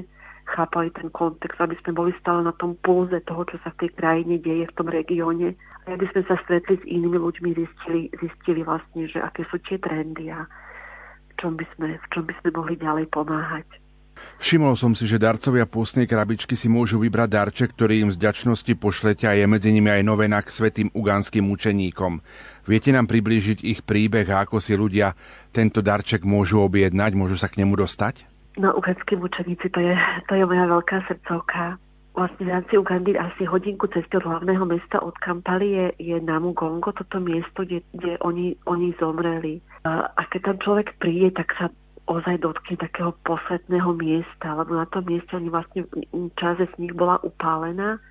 chápali 0.48 0.90
ten 0.96 1.12
kontext, 1.12 1.60
aby 1.60 1.76
sme 1.84 1.94
boli 1.94 2.12
stále 2.22 2.42
na 2.48 2.56
tom 2.56 2.80
pulze 2.80 3.20
toho, 3.28 3.44
čo 3.50 3.60
sa 3.62 3.76
v 3.76 3.86
tej 3.86 3.90
krajine 3.98 4.36
deje, 4.40 4.66
v 4.70 4.78
tom 4.78 4.88
regióne. 4.88 5.54
A 5.86 5.98
aby 5.98 6.06
sme 6.14 6.22
sa 6.30 6.38
stretli 6.46 6.78
s 6.78 6.86
inými 6.86 7.18
ľuďmi, 7.18 7.50
zistili, 7.58 8.08
zistili 8.22 8.62
vlastne, 8.62 9.10
že 9.10 9.20
aké 9.20 9.44
sú 9.50 9.58
tie 9.66 9.82
trendy 9.82 10.30
a 10.32 10.46
čom 11.42 11.58
by 11.58 11.66
sme, 11.74 11.88
v 11.98 12.08
čom 12.14 12.24
by 12.30 12.34
sme 12.40 12.50
mohli 12.54 12.76
ďalej 12.78 13.06
pomáhať. 13.10 13.66
Všimol 14.38 14.78
som 14.78 14.94
si, 14.94 15.10
že 15.10 15.22
darcovia 15.22 15.66
pôstnej 15.66 16.06
krabičky 16.06 16.54
si 16.54 16.70
môžu 16.70 17.02
vybrať 17.02 17.30
darček, 17.30 17.70
ktorý 17.74 18.06
im 18.06 18.12
z 18.14 18.22
ďačnosti 18.22 18.74
pošlete 18.78 19.26
a 19.26 19.34
je 19.34 19.46
medzi 19.50 19.74
nimi 19.74 19.90
aj 19.90 20.06
novena 20.06 20.42
k 20.46 20.54
svetým 20.54 20.90
uganským 20.94 21.46
učeníkom. 21.50 22.22
Viete 22.70 22.94
nám 22.94 23.10
priblížiť 23.10 23.66
ich 23.66 23.80
príbeh 23.82 24.30
a 24.30 24.46
ako 24.46 24.62
si 24.62 24.78
ľudia 24.78 25.18
tento 25.50 25.82
darček 25.82 26.22
môžu 26.22 26.62
objednať, 26.62 27.18
môžu 27.18 27.38
sa 27.38 27.50
k 27.50 27.66
nemu 27.66 27.74
dostať? 27.82 28.30
No, 28.62 28.78
uganskí 28.78 29.18
učeníci, 29.18 29.74
to 29.74 29.80
je, 29.82 29.94
to 30.30 30.34
je 30.38 30.44
moja 30.46 30.70
veľká 30.70 31.02
srdcovka 31.10 31.82
vlastne 32.12 32.44
v 32.44 32.54
rámci 32.54 32.74
Ugandy 32.76 33.16
asi 33.16 33.48
hodinku 33.48 33.88
cesty 33.88 34.20
od 34.20 34.28
hlavného 34.28 34.68
mesta 34.68 35.00
od 35.00 35.16
Kampali 35.24 35.72
je, 35.72 35.86
je 36.14 36.18
Namugongo, 36.20 36.92
toto 36.92 37.24
miesto, 37.24 37.64
kde, 37.64 37.82
kde 37.96 38.20
oni, 38.20 38.56
oni 38.68 38.92
zomreli. 39.00 39.64
A, 39.88 40.12
a 40.12 40.22
keď 40.28 40.54
tam 40.54 40.58
človek 40.60 41.00
príde, 41.00 41.32
tak 41.32 41.56
sa 41.56 41.72
ozaj 42.12 42.44
dotkne 42.44 42.76
takého 42.76 43.16
posvetného 43.24 43.96
miesta, 43.96 44.58
lebo 44.58 44.76
na 44.76 44.86
tom 44.92 45.08
mieste 45.08 45.32
oni 45.32 45.48
vlastne 45.48 45.88
časť 46.12 46.76
z 46.76 46.78
nich 46.82 46.92
bola 46.92 47.22
upálená, 47.24 48.02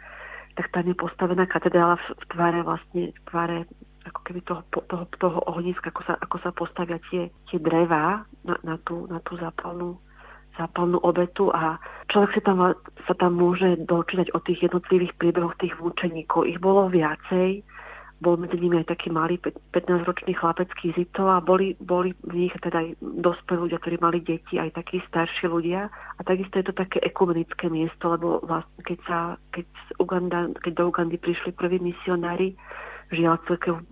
tak 0.57 0.73
tam 0.73 0.89
je 0.89 0.97
postavená 0.97 1.45
katedrála 1.45 2.01
v, 2.01 2.07
v 2.17 2.25
tvare 2.33 2.61
vlastne, 2.65 3.03
v 3.13 3.21
tvare 3.29 3.59
ako 4.01 4.21
keby 4.25 4.41
toho, 4.49 4.63
toho, 4.89 5.05
toho 5.21 5.39
ohniska, 5.53 5.93
ako 5.93 6.03
sa, 6.09 6.15
ako 6.17 6.37
sa 6.41 6.51
postavia 6.57 6.97
tie, 7.13 7.29
tie 7.53 7.61
drevá 7.61 8.25
na, 8.49 8.57
na, 8.65 8.75
tú, 8.81 9.05
na 9.07 9.21
tú 9.21 9.37
zápalnú 9.37 10.01
zápalnú 10.59 10.99
obetu 11.03 11.53
a 11.53 11.79
človek 12.11 12.41
sa 12.41 12.43
tam, 12.43 12.59
sa 13.07 13.15
tam 13.15 13.33
môže 13.39 13.79
dočítať 13.87 14.35
o 14.35 14.39
tých 14.43 14.67
jednotlivých 14.71 15.15
príbehoch 15.19 15.55
tých 15.59 15.75
mučeníkov. 15.79 16.49
Ich 16.49 16.59
bolo 16.59 16.91
viacej, 16.91 17.63
bol 18.21 18.37
medzi 18.37 18.61
nimi 18.61 18.77
aj 18.77 18.93
taký 18.93 19.09
malý 19.09 19.41
15-ročný 19.73 20.37
chlapec 20.37 20.69
Kizito 20.77 21.25
a 21.25 21.41
boli, 21.41 21.73
boli 21.81 22.13
v 22.21 22.47
nich 22.47 22.55
teda 22.61 22.85
aj 22.85 22.89
dospelí 23.01 23.65
ľudia, 23.65 23.81
ktorí 23.81 23.97
mali 23.97 24.21
deti, 24.21 24.61
aj 24.61 24.77
takí 24.77 25.01
starší 25.09 25.49
ľudia. 25.49 25.89
A 25.89 26.21
takisto 26.21 26.61
je 26.61 26.69
to 26.69 26.77
také 26.77 27.01
ekumenické 27.01 27.73
miesto, 27.73 28.13
lebo 28.13 28.45
vlastne 28.45 28.81
keď, 28.85 28.99
sa, 29.09 29.19
keď, 29.57 29.67
Uganda, 29.97 30.53
keď 30.61 30.73
do 30.77 30.85
Ugandy 30.93 31.17
prišli 31.17 31.57
prví 31.57 31.81
misionári, 31.81 32.61
žiaľ 33.09 33.41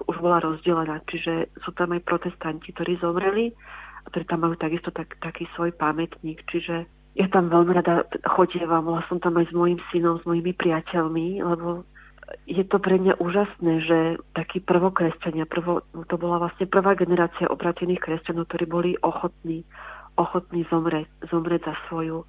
už 0.07 0.17
bola 0.21 0.45
rozdelená, 0.45 1.01
čiže 1.09 1.49
sú 1.65 1.73
tam 1.73 1.97
aj 1.97 2.05
protestanti, 2.05 2.71
ktorí 2.71 3.01
zomreli 3.01 3.57
ktorí 4.09 4.25
tam 4.25 4.49
majú 4.49 4.55
takisto 4.57 4.91
tak, 4.91 5.15
taký 5.21 5.45
svoj 5.55 5.77
pamätník. 5.77 6.43
Čiže 6.49 6.89
ja 7.19 7.27
tam 7.29 7.53
veľmi 7.53 7.73
rada 7.75 8.07
chodievam, 8.25 8.87
bola 8.89 9.03
som 9.11 9.19
tam 9.21 9.37
aj 9.37 9.51
s 9.51 9.55
mojim 9.55 9.81
synom, 9.91 10.23
s 10.23 10.25
mojimi 10.25 10.55
priateľmi, 10.55 11.43
lebo 11.43 11.83
je 12.45 12.65
to 12.65 12.77
pre 12.79 13.01
mňa 13.01 13.21
úžasné, 13.21 13.73
že 13.85 13.99
takí 14.37 14.61
prvokresťania, 14.61 15.49
prvo, 15.49 15.81
to 16.09 16.17
bola 16.21 16.45
vlastne 16.45 16.69
prvá 16.69 16.93
generácia 16.93 17.49
obratených 17.49 18.05
kresťanov, 18.05 18.49
ktorí 18.53 18.65
boli 18.69 18.91
ochotní, 19.01 19.65
ochotní 20.21 20.69
zomrieť, 20.69 21.09
zomrieť 21.33 21.73
za, 21.73 21.75
svoju, 21.89 22.29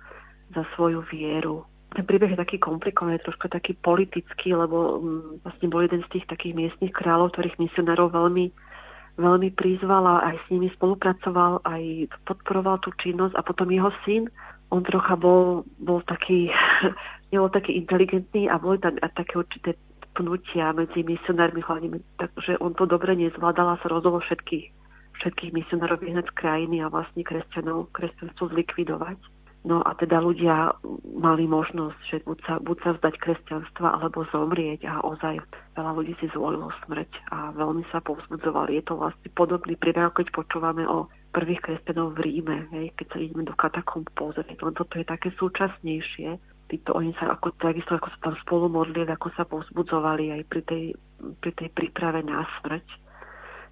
za 0.55 0.63
svoju 0.75 1.03
vieru. 1.11 1.67
Ten 1.89 2.05
príbeh 2.05 2.37
je 2.37 2.39
taký 2.39 2.61
komplikovaný, 2.61 3.17
troška 3.25 3.49
taký 3.49 3.73
politický, 3.81 4.53
lebo 4.53 5.01
mm, 5.01 5.43
vlastne 5.43 5.67
bol 5.67 5.81
jeden 5.83 6.05
z 6.05 6.11
tých 6.19 6.25
takých 6.29 6.53
miestnych 6.53 6.93
kráľov, 6.93 7.33
ktorých 7.33 7.57
misionárov 7.57 8.13
veľmi 8.13 8.53
veľmi 9.19 9.51
prizval 9.53 10.07
a 10.07 10.31
aj 10.31 10.35
s 10.39 10.45
nimi 10.49 10.71
spolupracoval, 10.71 11.61
aj 11.67 12.07
podporoval 12.23 12.79
tú 12.79 12.95
činnosť 12.95 13.35
a 13.35 13.43
potom 13.43 13.67
jeho 13.69 13.91
syn, 14.07 14.31
on 14.71 14.81
trocha 14.87 15.19
bol, 15.19 15.67
bol 15.77 15.99
taký, 16.07 16.49
nebol 17.35 17.51
taký 17.51 17.75
inteligentný 17.75 18.47
a 18.47 18.55
boli 18.55 18.79
tam 18.79 18.95
také 19.13 19.35
určité 19.37 19.75
pnutia 20.15 20.73
medzi 20.73 21.03
misionármi, 21.05 21.61
hlavne, 21.63 22.01
takže 22.17 22.57
on 22.59 22.73
to 22.73 22.83
dobre 22.87 23.13
nezvládal 23.15 23.75
a 23.75 23.79
sa 23.79 23.87
rozhodol 23.87 24.23
všetkých, 24.23 24.67
všetkých 25.21 25.51
misionárov 25.53 25.99
vyhnať 26.01 26.31
z 26.31 26.37
krajiny 26.37 26.77
a 26.83 26.91
vlastne 26.91 27.23
kresťanov, 27.23 27.91
kresťanstvo 27.95 28.51
zlikvidovať. 28.51 29.19
No 29.67 29.83
a 29.83 29.91
teda 29.91 30.23
ľudia 30.23 30.71
mali 31.19 31.43
možnosť, 31.43 31.99
že 32.07 32.17
buď 32.23 32.37
sa, 32.47 32.53
buď 32.63 32.77
sa 32.79 32.89
vzdať 32.95 33.15
kresťanstva, 33.19 33.99
alebo 33.99 34.23
zomrieť 34.31 34.87
a 34.87 35.03
ozaj 35.03 35.43
veľa 35.75 35.91
ľudí 35.99 36.15
si 36.23 36.31
zvolilo 36.31 36.71
smrť 36.87 37.11
a 37.35 37.51
veľmi 37.51 37.83
sa 37.91 37.99
povzbudzovali. 37.99 38.79
Je 38.79 38.83
to 38.87 38.95
vlastne 38.95 39.27
podobný 39.35 39.75
príbeh, 39.75 40.15
keď 40.15 40.31
počúvame 40.31 40.87
o 40.87 41.11
prvých 41.35 41.59
kresťanov 41.59 42.15
v 42.15 42.23
Ríme, 42.23 42.57
hej, 42.71 42.95
keď 42.95 43.07
sa 43.11 43.17
ideme 43.19 43.43
do 43.43 43.53
katakomb 43.53 44.07
pozrieť, 44.15 44.63
len 44.63 44.73
toto 44.73 44.95
je 44.95 45.05
také 45.05 45.29
súčasnejšie. 45.35 46.39
Títo 46.69 46.95
oni 46.95 47.11
sa 47.19 47.35
ako, 47.35 47.51
takisto 47.59 47.99
ako 47.99 48.07
sa 48.15 48.19
tam 48.31 48.35
spolu 48.39 48.71
modlili, 48.71 49.11
ako 49.11 49.27
sa 49.35 49.43
povzbudzovali 49.43 50.39
aj 50.39 50.41
pri 50.47 50.61
tej, 50.63 50.83
pri 51.43 51.51
tej 51.51 51.69
príprave 51.75 52.23
na 52.23 52.47
smrť 52.61 53.08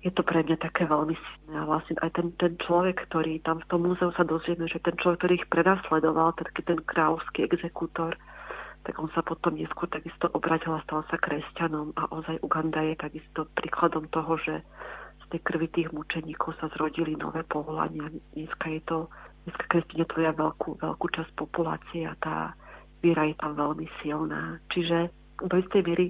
je 0.05 0.11
to 0.13 0.21
pre 0.21 0.45
mňa 0.45 0.57
také 0.61 0.85
veľmi 0.85 1.17
silné. 1.17 1.55
A 1.57 1.65
vlastne 1.65 1.97
aj 2.05 2.11
ten, 2.13 2.27
ten 2.37 2.53
človek, 2.61 3.09
ktorý 3.09 3.41
tam 3.41 3.59
v 3.63 3.69
tom 3.69 3.81
múzeu 3.89 4.13
sa 4.13 4.21
dozvieme, 4.21 4.69
že 4.69 4.77
ten 4.83 4.93
človek, 4.93 5.25
ktorý 5.25 5.33
ich 5.41 5.49
prenasledoval, 5.49 6.37
taký 6.37 6.61
ten 6.61 6.79
kráľovský 6.85 7.49
exekútor, 7.49 8.13
tak 8.85 8.95
on 9.03 9.09
sa 9.11 9.25
potom 9.25 9.57
neskôr 9.57 9.89
takisto 9.89 10.31
obratil 10.31 10.77
a 10.77 10.85
stal 10.85 11.03
sa 11.11 11.17
kresťanom. 11.17 11.97
A 11.97 12.07
ozaj 12.13 12.39
Uganda 12.45 12.79
je 12.85 12.95
takisto 12.95 13.49
príkladom 13.57 14.07
toho, 14.13 14.37
že 14.39 14.63
z 15.27 15.35
tej 15.35 15.41
krvi 15.43 15.67
tých 15.73 15.89
mučeníkov 15.91 16.55
sa 16.61 16.71
zrodili 16.77 17.17
nové 17.17 17.43
povolania. 17.43 18.07
Dneska 18.37 18.69
je 18.71 18.81
to, 18.87 18.97
dneska 19.43 19.65
kresťania 19.67 20.07
tvoria 20.07 20.31
veľkú, 20.31 20.69
veľkú 20.79 21.05
časť 21.09 21.31
populácie 21.35 22.07
a 22.07 22.15
tá 22.21 22.55
viera 23.03 23.27
je 23.27 23.35
tam 23.41 23.59
veľmi 23.59 23.89
silná. 23.99 24.61
Čiže 24.71 25.11
do 25.43 25.55
istej 25.57 25.83
miery 25.83 26.07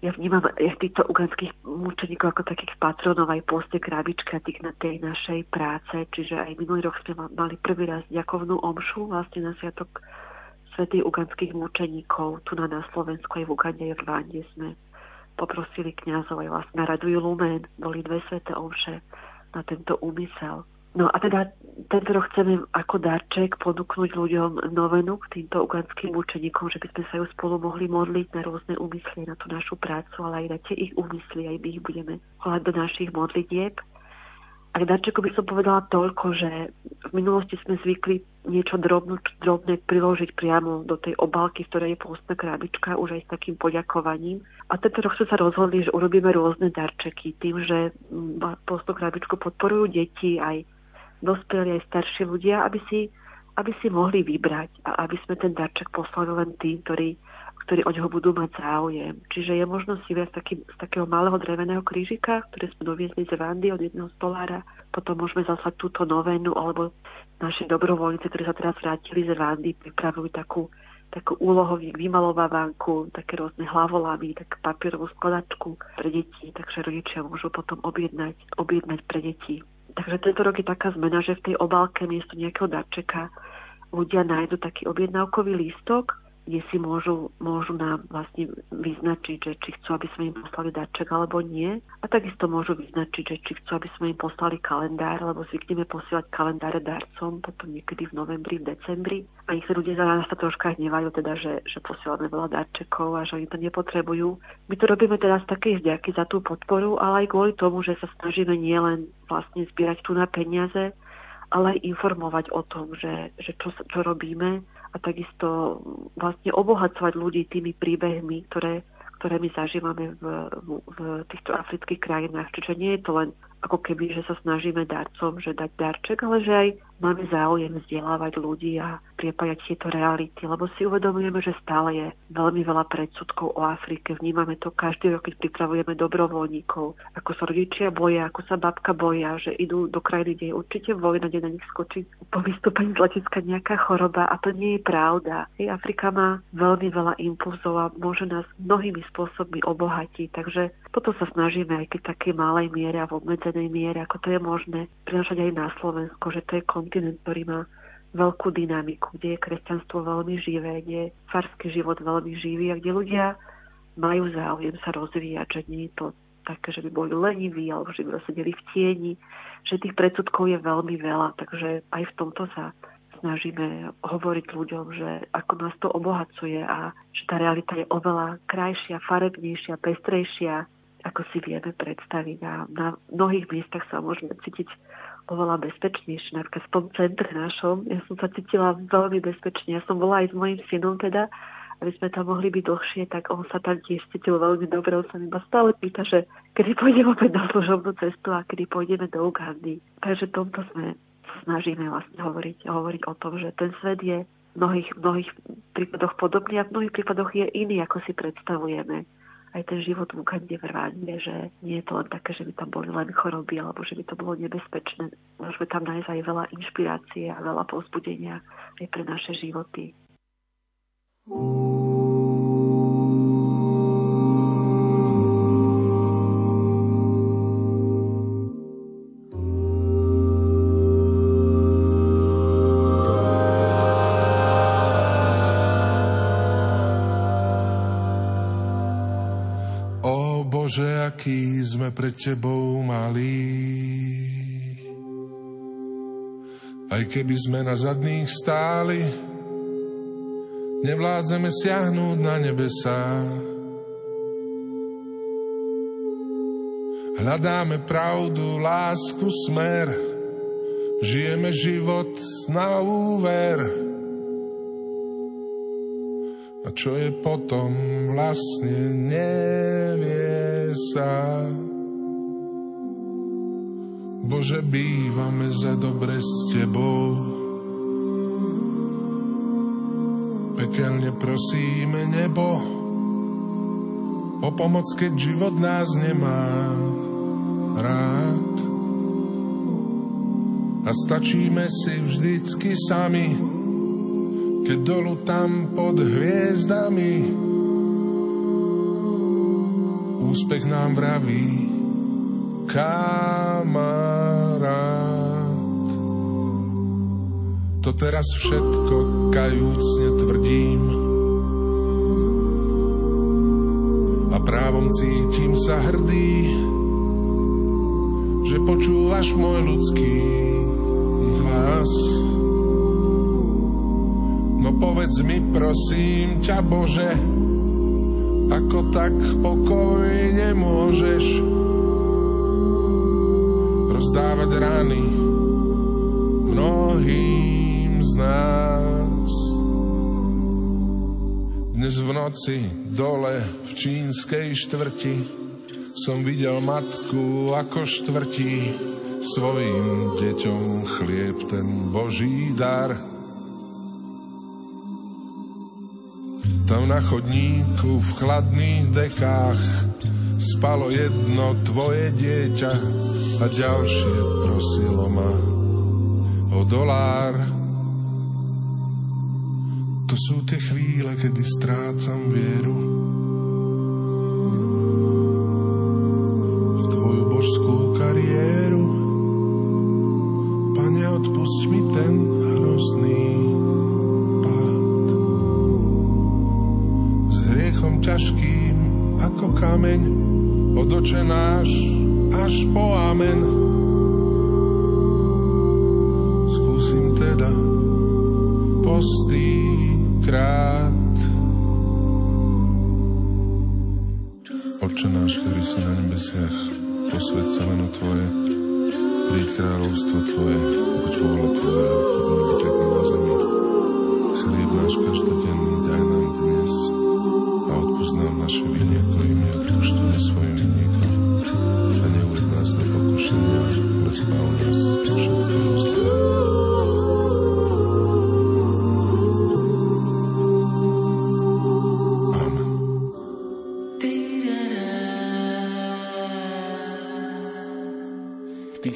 ja 0.00 0.10
vnímam 0.16 0.40
ja 0.56 0.72
týchto 0.80 1.04
uganských 1.04 1.52
mučeníkov 1.60 2.32
ako 2.32 2.42
takých 2.48 2.72
patronov 2.80 3.28
aj 3.28 3.44
poste 3.44 3.76
krabička 3.76 4.40
tých 4.40 4.64
na 4.64 4.72
tej 4.80 4.96
našej 5.04 5.44
práce, 5.52 5.92
čiže 6.16 6.40
aj 6.40 6.56
minulý 6.56 6.88
rok 6.88 6.96
sme 7.04 7.28
mali 7.36 7.60
prvý 7.60 7.84
raz 7.84 8.00
ďakovnú 8.08 8.64
omšu 8.64 9.12
vlastne 9.12 9.44
na 9.44 9.52
sviatok 9.60 10.00
svetých 10.72 11.04
uganských 11.04 11.52
mučeníkov 11.52 12.40
tu 12.48 12.56
na, 12.56 12.64
na 12.64 12.80
Slovensku 12.96 13.44
aj 13.44 13.44
v 13.44 13.52
Ugande 13.52 13.84
aj 13.92 13.96
v 14.00 14.02
Rwande 14.08 14.40
sme 14.56 14.68
poprosili 15.36 15.92
kňazov 15.92 16.40
aj 16.40 16.48
vlastne 16.48 16.76
na 16.80 16.84
Raduju 16.88 17.20
Lumen, 17.20 17.68
boli 17.76 18.00
dve 18.00 18.24
sveté 18.28 18.56
omše 18.56 19.04
na 19.52 19.60
tento 19.64 20.00
úmysel. 20.00 20.64
No 20.90 21.06
a 21.06 21.16
teda 21.22 21.54
tento 21.86 22.10
rok 22.10 22.34
chceme 22.34 22.66
ako 22.74 22.98
darček 22.98 23.62
ponúknuť 23.62 24.10
ľuďom 24.10 24.74
novenu 24.74 25.22
k 25.22 25.38
týmto 25.38 25.62
ugandským 25.62 26.18
učeníkom, 26.18 26.66
že 26.66 26.82
by 26.82 26.90
sme 26.90 27.04
sa 27.06 27.14
ju 27.22 27.26
spolu 27.30 27.62
mohli 27.62 27.86
modliť 27.86 28.26
na 28.34 28.42
rôzne 28.42 28.74
úmysly, 28.74 29.22
na 29.22 29.38
tú 29.38 29.46
našu 29.54 29.78
prácu, 29.78 30.18
ale 30.26 30.44
aj 30.44 30.46
na 30.50 30.58
tie 30.66 30.76
ich 30.90 30.92
úmysly, 30.98 31.46
aj 31.46 31.56
my 31.62 31.68
ich 31.70 31.82
budeme 31.82 32.14
hľadať 32.42 32.62
do 32.66 32.72
našich 32.74 33.10
modlitieb. 33.14 33.78
A 34.70 34.76
k 34.78 34.86
darčeku 34.86 35.18
by 35.18 35.34
som 35.34 35.42
povedala 35.46 35.82
toľko, 35.90 36.26
že 36.30 36.50
v 37.06 37.10
minulosti 37.10 37.58
sme 37.66 37.74
zvykli 37.82 38.22
niečo 38.46 38.78
drobno, 38.78 39.18
drobné 39.42 39.82
priložiť 39.82 40.30
priamo 40.38 40.86
do 40.86 40.94
tej 40.94 41.18
obálky, 41.18 41.66
v 41.66 41.70
ktorej 41.74 41.90
je 41.94 42.02
pôstna 42.06 42.34
krabička, 42.38 42.94
už 42.94 43.18
aj 43.18 43.22
s 43.26 43.32
takým 43.34 43.58
poďakovaním. 43.58 44.46
A 44.70 44.78
tento 44.78 45.02
rok 45.02 45.18
sme 45.18 45.26
sa 45.26 45.42
rozhodli, 45.42 45.82
že 45.82 45.90
urobíme 45.90 46.30
rôzne 46.30 46.70
darčeky 46.70 47.34
tým, 47.42 47.66
že 47.66 47.90
mm, 48.14 48.62
pôstnu 48.62 48.94
krabičku 48.94 49.34
podporujú 49.42 49.90
deti, 49.90 50.38
aj 50.38 50.62
dospelí 51.20 51.76
aj 51.78 51.86
starší 51.88 52.28
ľudia, 52.28 52.64
aby 52.64 52.80
si, 52.88 53.08
aby 53.56 53.72
si 53.80 53.88
mohli 53.92 54.24
vybrať 54.24 54.84
a 54.88 55.04
aby 55.04 55.16
sme 55.24 55.36
ten 55.36 55.52
darček 55.52 55.92
poslali 55.92 56.32
len 56.32 56.50
tým, 56.60 56.80
ktorí, 56.84 57.16
ktorí 57.68 57.80
o 57.84 57.94
ňoho 57.94 58.08
budú 58.08 58.30
mať 58.32 58.50
záujem. 58.56 59.14
Čiže 59.28 59.60
je 59.60 59.64
možno 59.68 60.00
si 60.04 60.16
viac 60.16 60.32
taký, 60.32 60.60
z 60.64 60.76
takého 60.80 61.04
malého 61.04 61.36
dreveného 61.36 61.84
krížika, 61.84 62.44
ktoré 62.52 62.72
sme 62.74 62.82
doviezli 62.88 63.28
z 63.28 63.36
Vandy 63.36 63.68
od 63.72 63.80
jedného 63.84 64.08
stolára. 64.16 64.64
Potom 64.90 65.20
môžeme 65.20 65.44
zaslať 65.44 65.76
túto 65.76 66.08
novénu, 66.08 66.56
alebo 66.56 66.96
naši 67.38 67.68
dobrovoľníci, 67.68 68.26
ktorí 68.26 68.44
sa 68.48 68.56
teraz 68.56 68.74
vrátili 68.80 69.28
z 69.28 69.36
Vandy, 69.36 69.76
pripravujú 69.76 70.30
takú 70.32 70.62
takú 71.10 71.34
úlohový 71.42 71.90
vymalovávanku, 71.98 73.10
také 73.10 73.34
rôzne 73.34 73.66
hlavolamy, 73.66 74.30
tak 74.38 74.62
papierovú 74.62 75.10
skladačku 75.18 75.74
pre 75.98 76.06
deti, 76.06 76.54
takže 76.54 76.86
rodičia 76.86 77.26
môžu 77.26 77.50
potom 77.50 77.82
objednať, 77.82 78.38
objednať 78.54 79.00
pre 79.10 79.18
deti 79.18 79.58
Takže 79.90 80.18
tento 80.22 80.42
rok 80.42 80.58
je 80.58 80.66
taká 80.66 80.94
zmena, 80.94 81.18
že 81.20 81.38
v 81.40 81.52
tej 81.52 81.54
obálke 81.58 82.06
miesto 82.06 82.38
nejakého 82.38 82.70
darčeka 82.70 83.32
ľudia 83.90 84.22
nájdu 84.22 84.56
taký 84.60 84.86
objednávkový 84.86 85.56
lístok, 85.56 86.14
kde 86.50 86.60
si 86.66 86.76
môžu, 86.82 87.30
môžu 87.38 87.78
nám 87.78 88.02
vlastne 88.10 88.50
vyznačiť, 88.74 89.38
že 89.38 89.52
či 89.62 89.70
chcú, 89.78 89.96
aby 89.96 90.08
sme 90.12 90.34
im 90.34 90.36
poslali 90.42 90.74
darček 90.74 91.06
alebo 91.14 91.38
nie. 91.38 91.78
A 92.02 92.06
takisto 92.10 92.50
môžu 92.50 92.74
vyznačiť, 92.74 93.24
že 93.30 93.36
či 93.46 93.52
chcú, 93.62 93.78
aby 93.78 93.88
sme 93.94 94.10
im 94.10 94.18
poslali 94.18 94.58
kalendár, 94.58 95.22
lebo 95.22 95.46
zvykneme 95.46 95.86
posielať 95.86 96.26
kalendáre 96.34 96.82
darcom 96.82 97.38
potom 97.38 97.70
niekedy 97.70 98.10
v 98.10 98.16
novembri, 98.18 98.58
v 98.58 98.74
decembri. 98.74 99.18
A 99.46 99.54
sa 99.62 99.72
ľudia 99.78 99.94
za 99.94 100.06
nás 100.06 100.26
sa 100.26 100.34
troška 100.34 100.74
hnevajú, 100.74 101.08
teda, 101.14 101.38
že, 101.38 101.62
že 101.66 101.78
posielame 101.78 102.26
veľa 102.26 102.50
darčekov 102.50 103.14
a 103.14 103.22
že 103.22 103.38
oni 103.38 103.46
to 103.46 103.58
nepotrebujú. 103.58 104.38
My 104.66 104.74
to 104.74 104.84
robíme 104.90 105.16
teda 105.22 105.42
z 105.42 105.50
takej 105.54 105.74
vďaky 105.86 106.10
za 106.18 106.26
tú 106.26 106.42
podporu, 106.42 106.98
ale 106.98 107.26
aj 107.26 107.30
kvôli 107.30 107.52
tomu, 107.54 107.86
že 107.86 107.94
sa 108.02 108.10
snažíme 108.18 108.58
nielen 108.58 109.06
vlastne 109.30 109.66
zbierať 109.70 110.02
tu 110.02 110.18
na 110.18 110.26
peniaze, 110.26 110.90
ale 111.50 111.76
aj 111.76 111.84
informovať 111.86 112.46
o 112.54 112.62
tom, 112.66 112.94
že, 112.94 113.34
že 113.42 113.52
čo, 113.58 113.74
čo 113.90 114.06
robíme 114.06 114.62
a 114.90 114.96
takisto 115.02 115.78
vlastne 116.18 116.50
obohacovať 116.54 117.12
ľudí 117.14 117.46
tými 117.50 117.74
príbehmi, 117.74 118.46
ktoré, 118.50 118.82
ktoré 119.18 119.38
my 119.42 119.50
zažívame 119.54 120.14
v, 120.18 120.24
v, 120.50 120.68
v 120.78 120.98
týchto 121.30 121.54
afrických 121.54 122.00
krajinách. 122.02 122.50
Čiže 122.54 122.78
nie 122.78 122.98
je 122.98 123.02
to 123.02 123.12
len 123.14 123.30
ako 123.60 123.78
keby, 123.80 124.16
že 124.16 124.22
sa 124.24 124.34
snažíme 124.40 124.88
darcom, 124.88 125.36
že 125.40 125.52
dať 125.52 125.70
darček, 125.76 126.18
ale 126.24 126.36
že 126.40 126.52
aj 126.52 126.68
máme 127.00 127.24
záujem 127.32 127.72
vzdelávať 127.80 128.36
ľudí 128.36 128.76
a 128.76 129.00
priepájať 129.16 129.58
tieto 129.64 129.88
reality, 129.88 130.44
lebo 130.44 130.68
si 130.76 130.84
uvedomujeme, 130.84 131.40
že 131.40 131.56
stále 131.64 131.88
je 131.96 132.06
veľmi 132.32 132.60
veľa 132.64 132.84
predsudkov 132.88 133.56
o 133.56 133.64
Afrike. 133.64 134.16
Vnímame 134.20 134.60
to 134.60 134.72
každý 134.72 135.12
rok, 135.12 135.28
keď 135.28 135.34
pripravujeme 135.40 135.92
dobrovoľníkov, 135.96 136.86
ako 137.16 137.30
sa 137.36 137.44
rodičia 137.48 137.88
boja, 137.92 138.28
ako 138.28 138.40
sa 138.48 138.56
babka 138.60 138.92
boja, 138.92 139.36
že 139.40 139.56
idú 139.56 139.88
do 139.88 140.00
krajiny, 140.00 140.36
kde 140.36 140.46
je 140.52 140.58
určite 140.60 140.90
vojna, 140.96 141.28
kde 141.28 141.40
na 141.44 141.52
nich 141.56 141.66
skočí 141.72 142.04
po 142.28 142.44
vystúpení 142.44 142.92
z 142.96 143.00
letiska 143.00 143.44
nejaká 143.44 143.76
choroba 143.80 144.28
a 144.28 144.36
to 144.40 144.52
nie 144.52 144.76
je 144.76 144.84
pravda. 144.84 145.48
Hej, 145.56 145.72
Afrika 145.72 146.12
má 146.12 146.40
veľmi 146.52 146.88
veľa 146.92 147.16
impulzov 147.20 147.74
a 147.76 147.92
môže 147.96 148.28
nás 148.28 148.44
mnohými 148.60 149.00
spôsobmi 149.12 149.64
obohatiť, 149.64 150.28
takže 150.36 150.72
potom 150.92 151.16
sa 151.16 151.28
snažíme 151.32 151.76
aj 151.84 151.86
keď 151.96 152.00
také 152.16 152.32
malej 152.36 152.72
miere 152.72 153.00
a 153.00 153.08
v 153.08 153.20
obmedzenej 153.20 153.49
miere, 153.56 153.98
ako 154.04 154.16
to 154.22 154.28
je 154.30 154.40
možné, 154.40 154.80
prinašať 155.08 155.38
aj 155.42 155.52
na 155.56 155.66
Slovensko, 155.82 156.26
že 156.30 156.44
to 156.46 156.52
je 156.60 156.68
kontinent, 156.68 157.18
ktorý 157.26 157.42
má 157.48 157.60
veľkú 158.14 158.50
dynamiku, 158.50 159.18
kde 159.18 159.38
je 159.38 159.42
kresťanstvo 159.42 160.02
veľmi 160.02 160.34
živé, 160.38 160.82
kde 160.82 160.98
je 161.06 161.12
farský 161.30 161.70
život 161.70 161.98
veľmi 162.02 162.34
živý 162.38 162.74
a 162.74 162.78
kde 162.78 162.90
ľudia 162.90 163.24
majú 163.94 164.30
záujem 164.30 164.74
sa 164.82 164.90
rozvíjať, 164.94 165.46
že 165.50 165.60
nie 165.70 165.86
je 165.90 165.94
to 165.94 166.06
také, 166.46 166.74
že 166.74 166.82
by 166.82 166.90
boli 166.90 167.12
leniví 167.14 167.70
alebo 167.70 167.94
že 167.94 168.02
by 168.02 168.18
sedeli 168.26 168.50
v 168.50 168.62
tieni, 168.74 169.12
že 169.62 169.78
tých 169.78 169.94
predsudkov 169.94 170.50
je 170.50 170.58
veľmi 170.58 170.96
veľa, 170.98 171.38
takže 171.38 171.86
aj 171.92 172.02
v 172.10 172.16
tomto 172.16 172.50
sa 172.56 172.74
snažíme 173.20 173.92
hovoriť 174.00 174.46
ľuďom, 174.48 174.84
že 174.96 175.10
ako 175.30 175.52
nás 175.60 175.74
to 175.78 175.92
obohacuje 175.92 176.64
a 176.64 176.96
že 177.12 177.28
tá 177.28 177.36
realita 177.36 177.76
je 177.76 177.86
oveľa 177.92 178.40
krajšia, 178.48 179.04
farebnejšia, 179.04 179.76
pestrejšia, 179.76 180.64
ako 181.04 181.24
si 181.32 181.38
vieme 181.40 181.72
predstaviť. 181.74 182.38
A 182.44 182.52
na 182.70 182.96
mnohých 183.12 183.48
miestach 183.48 183.84
sa 183.88 184.00
môžeme 184.00 184.36
cítiť 184.44 184.68
oveľa 185.30 185.62
bezpečnejšie. 185.62 186.36
Napríklad 186.36 186.62
v 186.66 186.72
tom 186.74 186.84
centre 186.98 187.30
našom, 187.30 187.86
ja 187.86 188.02
som 188.10 188.16
sa 188.18 188.28
cítila 188.34 188.74
veľmi 188.76 189.22
bezpečne. 189.22 189.78
Ja 189.78 189.82
som 189.86 190.02
bola 190.02 190.26
aj 190.26 190.32
s 190.32 190.34
mojim 190.34 190.58
synom 190.66 190.98
teda, 190.98 191.30
aby 191.80 191.90
sme 191.96 192.12
tam 192.12 192.28
mohli 192.28 192.52
byť 192.52 192.64
dlhšie, 192.66 193.02
tak 193.08 193.32
on 193.32 193.46
sa 193.48 193.62
tam 193.62 193.80
tiež 193.80 194.04
cítil 194.12 194.36
veľmi 194.36 194.68
dobre. 194.68 195.00
On 195.00 195.06
sa 195.08 195.16
iba 195.16 195.40
stále 195.48 195.72
pýta, 195.78 196.04
že 196.04 196.28
kedy 196.58 196.76
pôjdeme 196.76 197.16
opäť 197.16 197.30
na 197.32 197.48
služobnú 197.48 197.96
cestu 197.96 198.28
a 198.36 198.44
kedy 198.44 198.68
pôjdeme 198.68 199.08
do 199.08 199.24
Ugandy. 199.24 199.80
Takže 200.04 200.28
tomto 200.34 200.60
sme 200.74 200.98
snažíme 201.46 201.88
vlastne 201.88 202.20
hovoriť, 202.20 202.68
hovoriť 202.68 203.02
o 203.08 203.14
tom, 203.16 203.38
že 203.40 203.54
ten 203.56 203.72
svet 203.80 204.02
je 204.04 204.26
v 204.26 204.56
mnohých, 204.58 204.90
mnohých 204.98 205.30
prípadoch 205.78 206.18
podobný 206.18 206.58
a 206.58 206.66
v 206.66 206.72
mnohých 206.74 206.94
prípadoch 207.00 207.30
je 207.32 207.46
iný, 207.54 207.80
ako 207.80 208.02
si 208.02 208.12
predstavujeme 208.12 209.06
aj 209.50 209.62
ten 209.66 209.80
život 209.82 210.06
v 210.14 210.22
Ugande 210.22 210.56
v 210.56 210.64
Rwande, 210.70 211.14
že 211.18 211.50
nie 211.66 211.82
je 211.82 211.84
to 211.86 211.98
len 211.98 212.08
také, 212.08 212.30
že 212.36 212.46
by 212.46 212.52
tam 212.54 212.70
boli 212.70 212.88
len 212.90 213.10
choroby 213.10 213.58
alebo 213.58 213.82
že 213.82 213.98
by 213.98 214.04
to 214.06 214.14
bolo 214.14 214.38
nebezpečné. 214.38 215.10
Môžeme 215.42 215.66
tam 215.66 215.82
nájsť 215.86 216.08
aj 216.08 216.20
veľa 216.22 216.44
inšpirácie 216.54 217.26
a 217.34 217.42
veľa 217.42 217.66
povzbudenia 217.66 218.38
aj 218.78 218.86
pre 218.86 219.02
naše 219.02 219.34
životy. 219.34 219.90
Bože, 221.26 221.89
pred 242.00 242.16
Tebou 242.16 242.80
malí. 242.80 243.44
Aj 246.88 247.04
keby 247.04 247.36
sme 247.36 247.60
na 247.60 247.76
zadných 247.76 248.24
stáli, 248.24 249.04
nevládzeme 250.80 251.52
siahnuť 251.52 252.16
na 252.24 252.40
nebesá. 252.40 253.04
Hľadáme 257.20 257.84
pravdu, 257.84 258.56
lásku, 258.56 259.28
smer, 259.44 259.92
žijeme 261.04 261.52
život 261.52 262.16
na 262.48 262.80
úver 262.80 263.60
a 266.64 266.72
čo 266.72 266.96
je 266.96 267.12
potom 267.20 267.76
vlastne 268.08 268.88
nevie 269.04 269.89
Bože, 274.30 274.62
bývame 274.62 275.50
za 275.50 275.74
dobre 275.74 276.22
s 276.22 276.54
Tebou. 276.54 277.18
Pekelne 280.54 281.10
prosíme 281.18 282.06
nebo 282.06 282.62
o 284.38 284.48
pomoc, 284.54 284.86
keď 284.94 285.12
život 285.18 285.58
nás 285.58 285.90
nemá 285.98 286.46
rád. 287.74 288.54
A 290.86 290.90
stačíme 290.94 291.66
si 291.66 291.98
vždycky 291.98 292.78
sami, 292.78 293.34
keď 294.62 294.78
dolu 294.78 295.26
tam 295.26 295.74
pod 295.74 295.98
hviezdami 295.98 297.34
úspech 300.22 300.62
nám 300.70 300.94
vraví 300.94 301.66
kamarát. 302.70 304.09
To 307.90 307.98
teraz 307.98 308.22
všetko 308.38 308.96
kajúcne 309.34 310.08
tvrdím 310.22 310.82
a 314.30 314.38
právom 314.38 314.86
cítim 314.94 315.58
sa 315.58 315.82
hrdý, 315.90 316.54
že 318.46 318.62
počúvaš 318.62 319.34
môj 319.34 319.74
ľudský 319.74 320.14
hlas. 321.42 321.90
No 324.62 324.70
povedz 324.78 325.26
mi 325.26 325.42
prosím 325.50 326.38
ťa 326.46 326.62
Bože, 326.62 327.10
ako 328.54 328.78
tak 328.94 329.18
pokojne 329.42 330.54
môžeš 330.54 331.24
rozdávať 333.90 334.50
rany 334.62 335.02
mnohým 336.54 337.49
z 338.10 338.14
nás. 338.18 339.32
Dnes 341.78 341.94
v 341.94 342.10
noci 342.10 342.58
dole 342.90 343.46
v 343.66 343.70
čínskej 343.70 344.50
štvrti 344.50 345.16
som 345.94 346.26
videl 346.26 346.58
matku 346.58 347.54
ako 347.54 347.86
štvrtí 347.86 348.74
svojim 349.22 350.18
deťom 350.18 350.62
chlieb 350.98 351.38
ten 351.46 351.66
Boží 351.94 352.50
dar. 352.58 352.98
Tam 356.66 356.86
na 356.90 356.98
chodníku 357.02 357.98
v 357.98 358.10
chladných 358.18 358.90
dekách 358.90 359.62
spalo 360.38 360.90
jedno 360.90 361.58
tvoje 361.62 362.10
dieťa 362.18 362.72
a 363.38 363.44
ďalšie 363.46 364.14
prosilo 364.46 365.06
ma 365.10 365.32
o 366.58 366.66
dolár. 366.66 367.59
To 370.10 370.18
sú 370.18 370.42
tie 370.42 370.58
chvíle, 370.58 371.14
kedy 371.14 371.38
strácam 371.46 372.34
vieru 372.34 372.89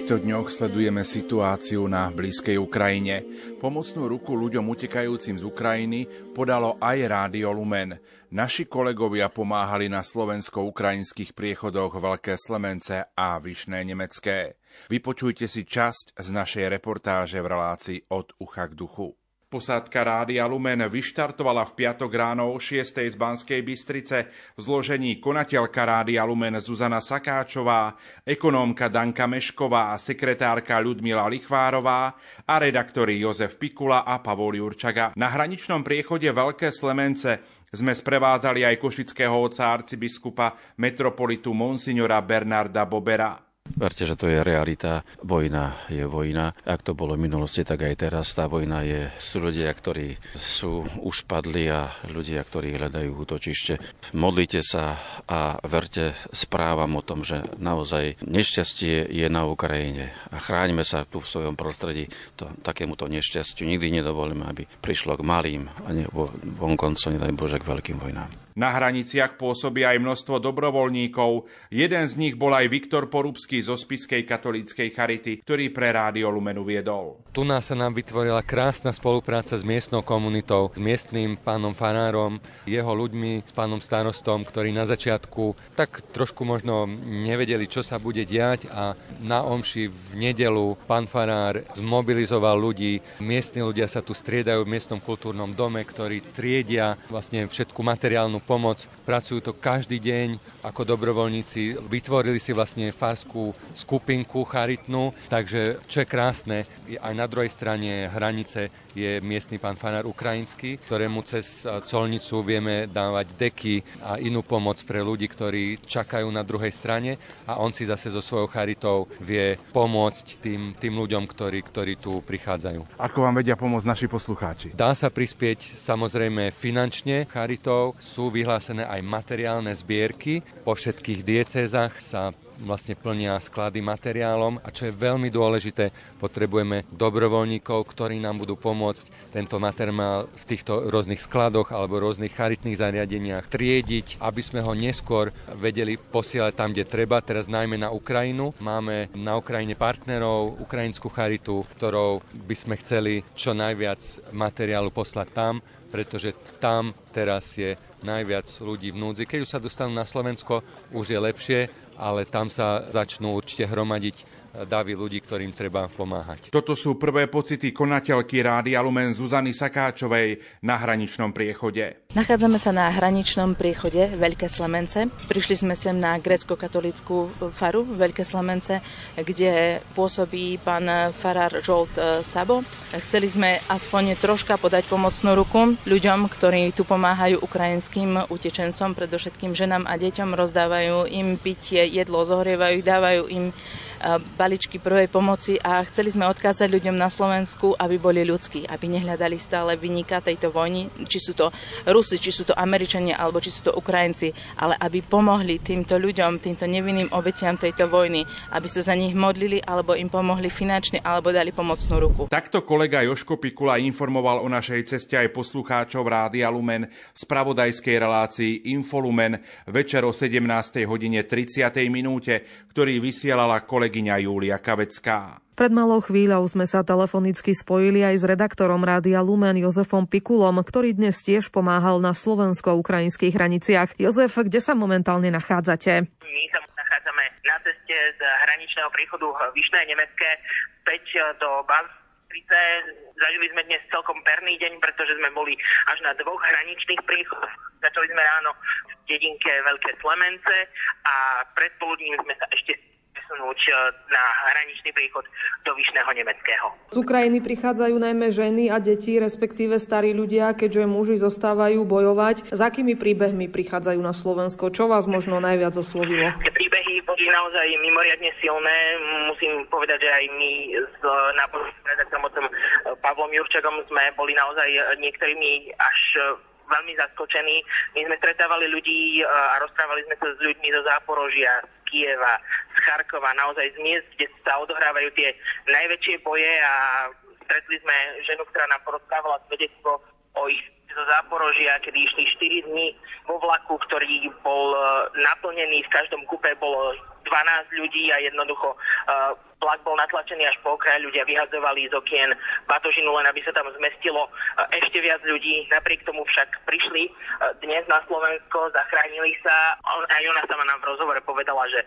týchto 0.04 0.20
dňoch 0.20 0.52
sledujeme 0.52 1.00
situáciu 1.00 1.88
na 1.88 2.12
blízkej 2.12 2.60
Ukrajine. 2.60 3.24
Pomocnú 3.56 4.04
ruku 4.04 4.36
ľuďom 4.36 4.68
utekajúcim 4.76 5.40
z 5.40 5.48
Ukrajiny 5.48 6.04
podalo 6.36 6.76
aj 6.76 7.08
Rádio 7.08 7.48
Lumen. 7.56 7.96
Naši 8.28 8.68
kolegovia 8.68 9.32
pomáhali 9.32 9.88
na 9.88 10.04
slovensko-ukrajinských 10.04 11.32
priechodoch 11.32 11.96
Veľké 11.96 12.36
Slemence 12.36 13.00
a 13.16 13.40
Vyšné 13.40 13.80
Nemecké. 13.80 14.60
Vypočujte 14.92 15.48
si 15.48 15.64
časť 15.64 16.20
z 16.20 16.28
našej 16.36 16.68
reportáže 16.68 17.40
v 17.40 17.48
relácii 17.48 18.04
od 18.12 18.36
ucha 18.44 18.68
k 18.68 18.76
duchu. 18.76 19.16
Posádka 19.54 20.02
Rádia 20.02 20.50
Lumen 20.50 20.82
vyštartovala 20.82 21.62
v 21.70 21.78
piatok 21.78 22.10
ráno 22.10 22.50
o 22.50 22.58
6. 22.58 23.06
z 23.06 23.14
Banskej 23.14 23.62
Bystrice 23.62 24.26
v 24.26 24.58
zložení 24.58 25.22
konateľka 25.22 25.78
Rádia 25.78 26.26
Lumen 26.26 26.58
Zuzana 26.58 26.98
Sakáčová, 26.98 27.94
ekonómka 28.26 28.90
Danka 28.90 29.30
Mešková, 29.30 29.94
sekretárka 29.94 30.82
Ľudmila 30.82 31.30
Lichvárová 31.30 32.18
a 32.42 32.54
redaktori 32.58 33.22
Jozef 33.22 33.54
Pikula 33.54 34.02
a 34.02 34.18
Pavol 34.18 34.58
Jurčaga. 34.58 35.14
Na 35.14 35.30
hraničnom 35.30 35.86
priechode 35.86 36.26
Veľké 36.34 36.74
Slemence 36.74 37.38
sme 37.70 37.94
sprevádzali 37.94 38.66
aj 38.66 38.82
košického 38.82 39.38
oca 39.38 39.70
arcibiskupa 39.70 40.58
metropolitu 40.82 41.54
Monsignora 41.54 42.18
Bernarda 42.26 42.82
Bobera. 42.90 43.53
Verte, 43.74 44.06
že 44.06 44.14
to 44.14 44.30
je 44.30 44.38
realita. 44.40 45.02
Vojna 45.26 45.90
je 45.90 46.06
vojna. 46.06 46.54
Ak 46.62 46.86
to 46.86 46.94
bolo 46.94 47.18
v 47.18 47.26
minulosti, 47.26 47.66
tak 47.66 47.82
aj 47.82 48.06
teraz 48.06 48.30
tá 48.30 48.46
vojna 48.46 48.86
je. 48.86 49.10
Sú 49.18 49.42
ľudia, 49.42 49.66
ktorí 49.74 50.14
sú 50.38 50.86
už 51.02 51.26
padli 51.26 51.66
a 51.66 51.90
ľudia, 52.06 52.38
ktorí 52.46 52.78
hľadajú 52.78 53.10
útočište. 53.10 53.82
Modlite 54.14 54.62
sa 54.62 55.00
a 55.26 55.58
verte 55.66 56.14
správam 56.30 56.94
o 56.94 57.02
tom, 57.02 57.26
že 57.26 57.42
naozaj 57.58 58.22
nešťastie 58.22 59.10
je 59.10 59.26
na 59.26 59.42
Ukrajine. 59.48 60.14
A 60.30 60.38
chráňme 60.38 60.86
sa 60.86 61.02
tu 61.02 61.18
v 61.18 61.28
svojom 61.28 61.58
prostredí 61.58 62.06
to, 62.38 62.52
takémuto 62.62 63.10
nešťastiu. 63.10 63.66
Nikdy 63.66 64.00
nedovolíme, 64.00 64.46
aby 64.46 64.70
prišlo 64.80 65.18
k 65.18 65.26
malým 65.26 65.66
a 65.82 65.90
ne, 65.90 66.06
vonkoncom, 66.60 67.16
nedaj 67.16 67.32
Bože, 67.34 67.58
k 67.58 67.68
veľkým 67.68 67.98
vojnám. 67.98 68.43
Na 68.54 68.70
hraniciach 68.70 69.34
pôsobí 69.34 69.82
aj 69.82 69.98
množstvo 69.98 70.38
dobrovoľníkov. 70.38 71.50
Jeden 71.74 72.04
z 72.06 72.14
nich 72.14 72.38
bol 72.38 72.54
aj 72.54 72.70
Viktor 72.70 73.10
Porubský 73.10 73.58
zo 73.58 73.74
Spiskej 73.74 74.22
katolíckej 74.22 74.94
charity, 74.94 75.42
ktorý 75.42 75.74
pre 75.74 75.90
Rádio 75.90 76.30
Lumenu 76.30 76.62
viedol. 76.62 77.18
Tu 77.34 77.42
nás 77.42 77.66
sa 77.66 77.74
nám 77.74 77.98
vytvorila 77.98 78.46
krásna 78.46 78.94
spolupráca 78.94 79.58
s 79.58 79.66
miestnou 79.66 80.06
komunitou, 80.06 80.70
s 80.70 80.78
miestnym 80.78 81.34
pánom 81.34 81.74
farárom, 81.74 82.38
jeho 82.62 82.94
ľuďmi, 82.94 83.42
s 83.42 83.50
pánom 83.50 83.82
starostom, 83.82 84.46
ktorí 84.46 84.70
na 84.70 84.86
začiatku 84.86 85.74
tak 85.74 86.06
trošku 86.14 86.46
možno 86.46 86.86
nevedeli, 87.02 87.66
čo 87.66 87.82
sa 87.82 87.98
bude 87.98 88.22
diať 88.22 88.70
a 88.70 88.94
na 89.18 89.42
omši 89.42 89.90
v 89.90 90.30
nedelu 90.30 90.78
pán 90.86 91.10
farár 91.10 91.66
zmobilizoval 91.74 92.54
ľudí. 92.54 93.02
Miestni 93.18 93.66
ľudia 93.66 93.90
sa 93.90 93.98
tu 93.98 94.14
striedajú 94.14 94.62
v 94.62 94.78
miestnom 94.78 95.02
kultúrnom 95.02 95.50
dome, 95.50 95.82
ktorí 95.82 96.22
triedia 96.30 96.94
vlastne 97.10 97.50
všetku 97.50 97.82
materiálnu 97.82 98.43
pomoc. 98.44 98.84
Pracujú 99.08 99.40
to 99.40 99.52
každý 99.56 100.00
deň 100.00 100.36
ako 100.64 100.84
dobrovoľníci. 100.84 101.80
Vytvorili 101.88 102.38
si 102.38 102.52
vlastne 102.52 102.92
farskú 102.92 103.56
skupinku 103.72 104.44
charitnú, 104.44 105.16
takže 105.32 105.80
čo 105.88 106.04
je 106.04 106.06
krásne, 106.08 106.58
aj 107.00 107.14
na 107.16 107.24
druhej 107.24 107.48
strane 107.48 108.08
hranice 108.12 108.68
je 108.94 109.18
miestny 109.24 109.58
pán 109.58 109.74
farár 109.74 110.06
ukrajinský, 110.06 110.78
ktorému 110.86 111.26
cez 111.26 111.66
colnicu 111.90 112.46
vieme 112.46 112.86
dávať 112.86 113.26
deky 113.34 113.76
a 114.06 114.22
inú 114.22 114.46
pomoc 114.46 114.78
pre 114.86 115.02
ľudí, 115.02 115.26
ktorí 115.26 115.82
čakajú 115.82 116.30
na 116.30 116.46
druhej 116.46 116.70
strane 116.70 117.18
a 117.48 117.58
on 117.58 117.74
si 117.74 117.88
zase 117.88 118.14
so 118.14 118.22
svojou 118.22 118.46
charitou 118.46 119.10
vie 119.18 119.58
pomôcť 119.74 120.26
tým, 120.38 120.78
tým 120.78 120.94
ľuďom, 120.94 121.26
ktorí, 121.26 121.58
ktorí 121.66 121.98
tu 121.98 122.22
prichádzajú. 122.22 123.00
Ako 123.02 123.26
vám 123.26 123.42
vedia 123.42 123.58
pomôcť 123.58 123.90
naši 123.90 124.06
poslucháči? 124.06 124.70
Dá 124.78 124.94
sa 124.94 125.10
prispieť 125.10 125.74
samozrejme 125.74 126.54
finančne 126.54 127.26
charitou, 127.26 127.98
sú 127.98 128.30
vyhlásené 128.34 128.82
aj 128.82 128.98
materiálne 129.06 129.70
zbierky. 129.70 130.42
Po 130.66 130.74
všetkých 130.74 131.22
diecézach 131.22 131.94
sa 132.02 132.34
vlastne 132.62 132.94
plnia 132.94 133.38
sklady 133.42 133.82
materiálom 133.82 134.62
a 134.62 134.70
čo 134.70 134.86
je 134.86 134.94
veľmi 134.94 135.26
dôležité, 135.30 135.90
potrebujeme 136.22 136.86
dobrovoľníkov, 136.94 137.82
ktorí 137.82 138.22
nám 138.22 138.46
budú 138.46 138.54
pomôcť 138.54 139.34
tento 139.34 139.58
materiál 139.58 140.30
v 140.30 140.44
týchto 140.46 140.86
rôznych 140.86 141.18
skladoch 141.18 141.74
alebo 141.74 141.98
rôznych 141.98 142.30
charitných 142.30 142.78
zariadeniach 142.78 143.50
triediť, 143.50 144.22
aby 144.22 144.42
sme 144.42 144.62
ho 144.62 144.72
neskôr 144.72 145.34
vedeli 145.58 145.98
posielať 145.98 146.52
tam, 146.54 146.70
kde 146.70 146.86
treba, 146.86 147.18
teraz 147.24 147.50
najmä 147.50 147.76
na 147.78 147.90
Ukrajinu. 147.90 148.54
Máme 148.62 149.10
na 149.18 149.34
Ukrajine 149.34 149.74
partnerov, 149.74 150.62
ukrajinskú 150.62 151.10
charitu, 151.10 151.66
ktorou 151.74 152.22
by 152.46 152.54
sme 152.54 152.74
chceli 152.78 153.26
čo 153.34 153.52
najviac 153.52 154.30
materiálu 154.30 154.94
poslať 154.94 155.28
tam, 155.34 155.54
pretože 155.90 156.34
tam 156.58 156.90
teraz 157.14 157.54
je 157.54 157.78
najviac 158.04 158.46
ľudí 158.60 158.92
v 158.92 159.00
núdzi. 159.00 159.24
Keď 159.24 159.40
už 159.42 159.50
sa 159.50 159.58
dostanú 159.58 159.96
na 159.96 160.04
Slovensko, 160.04 160.60
už 160.92 161.16
je 161.16 161.18
lepšie, 161.18 161.60
ale 161.96 162.28
tam 162.28 162.52
sa 162.52 162.84
začnú 162.92 163.32
určite 163.34 163.64
hromadiť 163.64 164.33
davy 164.62 164.94
ľudí, 164.94 165.18
ktorým 165.18 165.50
treba 165.50 165.90
pomáhať. 165.90 166.54
Toto 166.54 166.78
sú 166.78 166.94
prvé 166.94 167.26
pocity 167.26 167.74
konateľky 167.74 168.38
Rádia 168.38 168.78
Lumen 168.78 169.10
Zuzany 169.10 169.50
Sakáčovej 169.50 170.62
na 170.62 170.78
hraničnom 170.78 171.34
priechode. 171.34 172.06
Nachádzame 172.14 172.62
sa 172.62 172.70
na 172.70 172.86
hraničnom 172.94 173.58
priechode 173.58 174.14
Veľké 174.14 174.46
Slemence. 174.46 175.10
Prišli 175.26 175.66
sme 175.66 175.74
sem 175.74 175.98
na 175.98 176.14
grecko-katolickú 176.22 177.50
faru 177.50 177.82
Veľké 177.82 178.22
Slemence, 178.22 178.78
kde 179.18 179.82
pôsobí 179.98 180.62
pán 180.62 180.86
farár 181.10 181.58
Žolt 181.58 181.98
e, 181.98 182.02
Sabo. 182.22 182.62
Chceli 182.94 183.26
sme 183.26 183.58
aspoň 183.66 184.14
troška 184.22 184.54
podať 184.54 184.86
pomocnú 184.86 185.34
ruku 185.34 185.74
ľuďom, 185.82 186.30
ktorí 186.30 186.70
tu 186.70 186.86
pomáhajú 186.86 187.42
ukrajinským 187.42 188.30
utečencom, 188.30 188.94
predovšetkým 188.94 189.58
ženám 189.58 189.90
a 189.90 189.98
deťom, 189.98 190.38
rozdávajú 190.38 191.10
im 191.10 191.34
pitie, 191.34 191.82
jedlo, 191.90 192.22
zohrievajú 192.22 192.84
dávajú 192.84 193.22
im 193.32 193.50
baličky 194.36 194.76
prvej 194.76 195.08
pomoci 195.08 195.56
a 195.56 195.80
chceli 195.88 196.12
sme 196.12 196.28
odkázať 196.28 196.68
ľuďom 196.68 196.92
na 196.92 197.08
Slovensku, 197.08 197.72
aby 197.72 197.96
boli 197.96 198.20
ľudskí, 198.22 198.68
aby 198.68 198.84
nehľadali 198.92 199.40
stále 199.40 199.80
vynika 199.80 200.20
tejto 200.20 200.52
vojny, 200.52 200.92
či 201.08 201.18
sú 201.24 201.32
to 201.32 201.48
Rusi, 201.88 202.20
či 202.20 202.28
sú 202.28 202.44
to 202.44 202.52
Američania 202.52 203.16
alebo 203.16 203.40
či 203.40 203.48
sú 203.48 203.72
to 203.72 203.72
Ukrajinci, 203.72 204.36
ale 204.60 204.76
aby 204.76 205.00
pomohli 205.00 205.64
týmto 205.64 205.96
ľuďom, 205.96 206.44
týmto 206.44 206.68
nevinným 206.68 207.08
obetiam 207.16 207.56
tejto 207.56 207.88
vojny, 207.88 208.28
aby 208.52 208.68
sa 208.68 208.84
za 208.84 208.92
nich 208.92 209.16
modlili 209.16 209.64
alebo 209.64 209.96
im 209.96 210.12
pomohli 210.12 210.52
finančne 210.52 211.00
alebo 211.00 211.32
dali 211.32 211.56
pomocnú 211.56 211.96
ruku. 211.96 212.22
Takto 212.28 212.60
kolega 212.60 213.00
Joško 213.00 213.40
Pikula 213.40 213.80
informoval 213.80 214.44
o 214.44 214.48
našej 214.52 214.84
ceste 214.84 215.16
aj 215.16 215.32
poslucháčov 215.32 216.04
Rádia 216.04 216.52
Lumen 216.52 216.84
v 216.84 217.18
spravodajskej 217.18 217.96
relácii 217.96 218.52
Infolumen 218.76 219.40
večer 219.64 220.04
o 220.04 220.12
17. 220.12 220.84
hodine 220.84 221.24
30. 221.24 221.72
minúte, 221.88 222.44
ktorý 222.74 223.00
vysielala 223.00 223.64
kolega 223.64 223.93
kolegyňa 223.94 224.26
Júlia 224.26 224.58
Kavecká. 224.58 225.38
Pred 225.54 225.70
malou 225.70 226.02
chvíľou 226.02 226.42
sme 226.50 226.66
sa 226.66 226.82
telefonicky 226.82 227.54
spojili 227.54 228.02
aj 228.02 228.14
s 228.18 228.24
redaktorom 228.26 228.82
Rádia 228.82 229.22
Lumen 229.22 229.54
Jozefom 229.54 230.10
Pikulom, 230.10 230.58
ktorý 230.66 230.98
dnes 230.98 231.22
tiež 231.22 231.54
pomáhal 231.54 232.02
na 232.02 232.10
slovensko-ukrajinských 232.10 233.30
hraniciach. 233.30 233.94
Jozef, 233.94 234.34
kde 234.34 234.58
sa 234.58 234.74
momentálne 234.74 235.30
nachádzate? 235.30 236.10
My 236.10 236.44
sa 236.50 236.58
nachádzame 236.58 237.24
na 237.46 237.56
ceste 237.62 237.94
z 237.94 238.18
hraničného 238.18 238.90
príchodu 238.90 239.30
Vyšné 239.54 239.86
Nemecké 239.86 240.30
späť 240.82 241.14
do 241.38 241.62
Banstrice. 241.70 242.58
Zažili 243.14 243.46
sme 243.54 243.62
dnes 243.70 243.78
celkom 243.94 244.18
perný 244.26 244.58
deň, 244.58 244.82
pretože 244.82 245.14
sme 245.22 245.30
boli 245.30 245.54
až 245.86 246.02
na 246.02 246.18
dvoch 246.18 246.42
hraničných 246.42 246.98
príchodoch. 247.06 247.54
Začali 247.78 248.10
sme 248.10 248.26
ráno 248.26 248.58
v 248.90 249.06
dedinke 249.06 249.54
Veľké 249.62 250.02
Slemence 250.02 250.56
a 251.06 251.46
predpoludním 251.54 252.18
sme 252.26 252.34
sa 252.42 252.50
ešte 252.50 252.74
presunúť 253.24 253.60
e, 253.64 253.72
na 254.12 254.24
hraničný 254.52 254.92
príchod 254.92 255.24
do 255.64 255.72
Vyšného 255.72 256.10
Nemeckého. 256.12 256.66
Z 256.92 256.96
Ukrajiny 257.00 257.40
prichádzajú 257.40 257.96
najmä 257.96 258.28
ženy 258.28 258.68
a 258.68 258.76
deti, 258.76 259.16
respektíve 259.16 259.80
starí 259.80 260.12
ľudia, 260.12 260.52
keďže 260.52 260.84
muži 260.84 261.16
zostávajú 261.16 261.88
bojovať. 261.88 262.52
S 262.52 262.60
akými 262.60 263.00
príbehmi 263.00 263.48
prichádzajú 263.48 264.00
na 264.04 264.12
Slovensko? 264.12 264.68
Čo 264.68 264.92
vás 264.92 265.08
možno 265.08 265.40
najviac 265.40 265.72
oslovilo? 265.80 266.36
Tie 266.44 266.52
príbehy 266.52 267.00
boli 267.08 267.24
naozaj 267.32 267.66
mimoriadne 267.80 268.28
silné. 268.44 268.76
Musím 269.32 269.64
povedať, 269.72 270.04
že 270.04 270.10
aj 270.12 270.24
my 270.36 270.52
s 270.76 270.96
redaktorom 271.88 272.28
Pavlom 273.00 273.32
Jurčakom 273.32 273.80
sme 273.88 274.12
boli 274.20 274.36
naozaj 274.36 274.68
niektorými 275.00 275.72
až 275.80 276.00
veľmi 276.68 276.92
zaskočení. 276.96 277.56
My 277.96 278.00
sme 278.08 278.16
stretávali 278.20 278.66
ľudí 278.72 279.20
e, 279.20 279.22
a 279.28 279.60
rozprávali 279.60 280.04
sme 280.08 280.16
sa 280.16 280.26
s 280.32 280.40
ľuďmi 280.40 280.68
zo 280.72 280.82
Záporožia, 280.88 281.52
Kieva, 281.94 282.34
z 282.74 282.78
Charkova, 282.90 283.30
naozaj 283.38 283.70
z 283.70 283.78
miest, 283.78 284.08
kde 284.18 284.26
sa 284.42 284.58
odohrávajú 284.58 285.14
tie 285.14 285.30
najväčšie 285.70 286.18
boje 286.26 286.50
a 286.58 287.06
stretli 287.46 287.78
sme 287.78 287.96
ženu, 288.26 288.42
ktorá 288.50 288.66
nám 288.66 288.82
porozprávala 288.82 289.38
svedectvo 289.46 290.02
o 290.34 290.42
ich 290.50 290.58
zo 290.90 291.02
Záporožia, 291.06 291.78
kedy 291.86 292.02
išli 292.02 292.22
4 292.66 292.66
dní 292.70 292.98
vo 293.30 293.38
vlaku, 293.38 293.78
ktorý 293.86 294.30
bol 294.42 294.74
e, 294.74 294.78
naplnený, 295.22 295.86
v 295.86 295.94
každom 295.94 296.22
kupe 296.26 296.50
bolo 296.58 296.94
12 297.24 297.80
ľudí 297.80 298.12
a 298.12 298.20
jednoducho 298.20 298.76
uh, 298.76 299.32
vlak 299.58 299.80
bol 299.80 299.96
natlačený 299.96 300.44
až 300.44 300.60
po 300.60 300.76
okraj, 300.76 301.00
ľudia 301.00 301.24
vyhadzovali 301.24 301.88
z 301.88 301.96
okien 301.96 302.30
batožinu 302.68 303.08
len 303.16 303.24
aby 303.24 303.40
sa 303.42 303.52
tam 303.56 303.66
zmestilo 303.80 304.28
uh, 304.28 304.68
ešte 304.76 305.00
viac 305.00 305.24
ľudí. 305.24 305.64
Napriek 305.72 306.04
tomu 306.04 306.22
však 306.28 306.48
prišli 306.68 307.08
uh, 307.08 307.56
dnes 307.64 307.82
na 307.88 307.98
Slovensko, 308.04 308.68
zachránili 308.76 309.32
sa. 309.40 309.76
Aj 309.88 310.24
ona 310.28 310.42
sama 310.44 310.64
nám 310.68 310.84
v 310.84 310.88
rozhovore 310.92 311.20
povedala, 311.24 311.64
že 311.72 311.80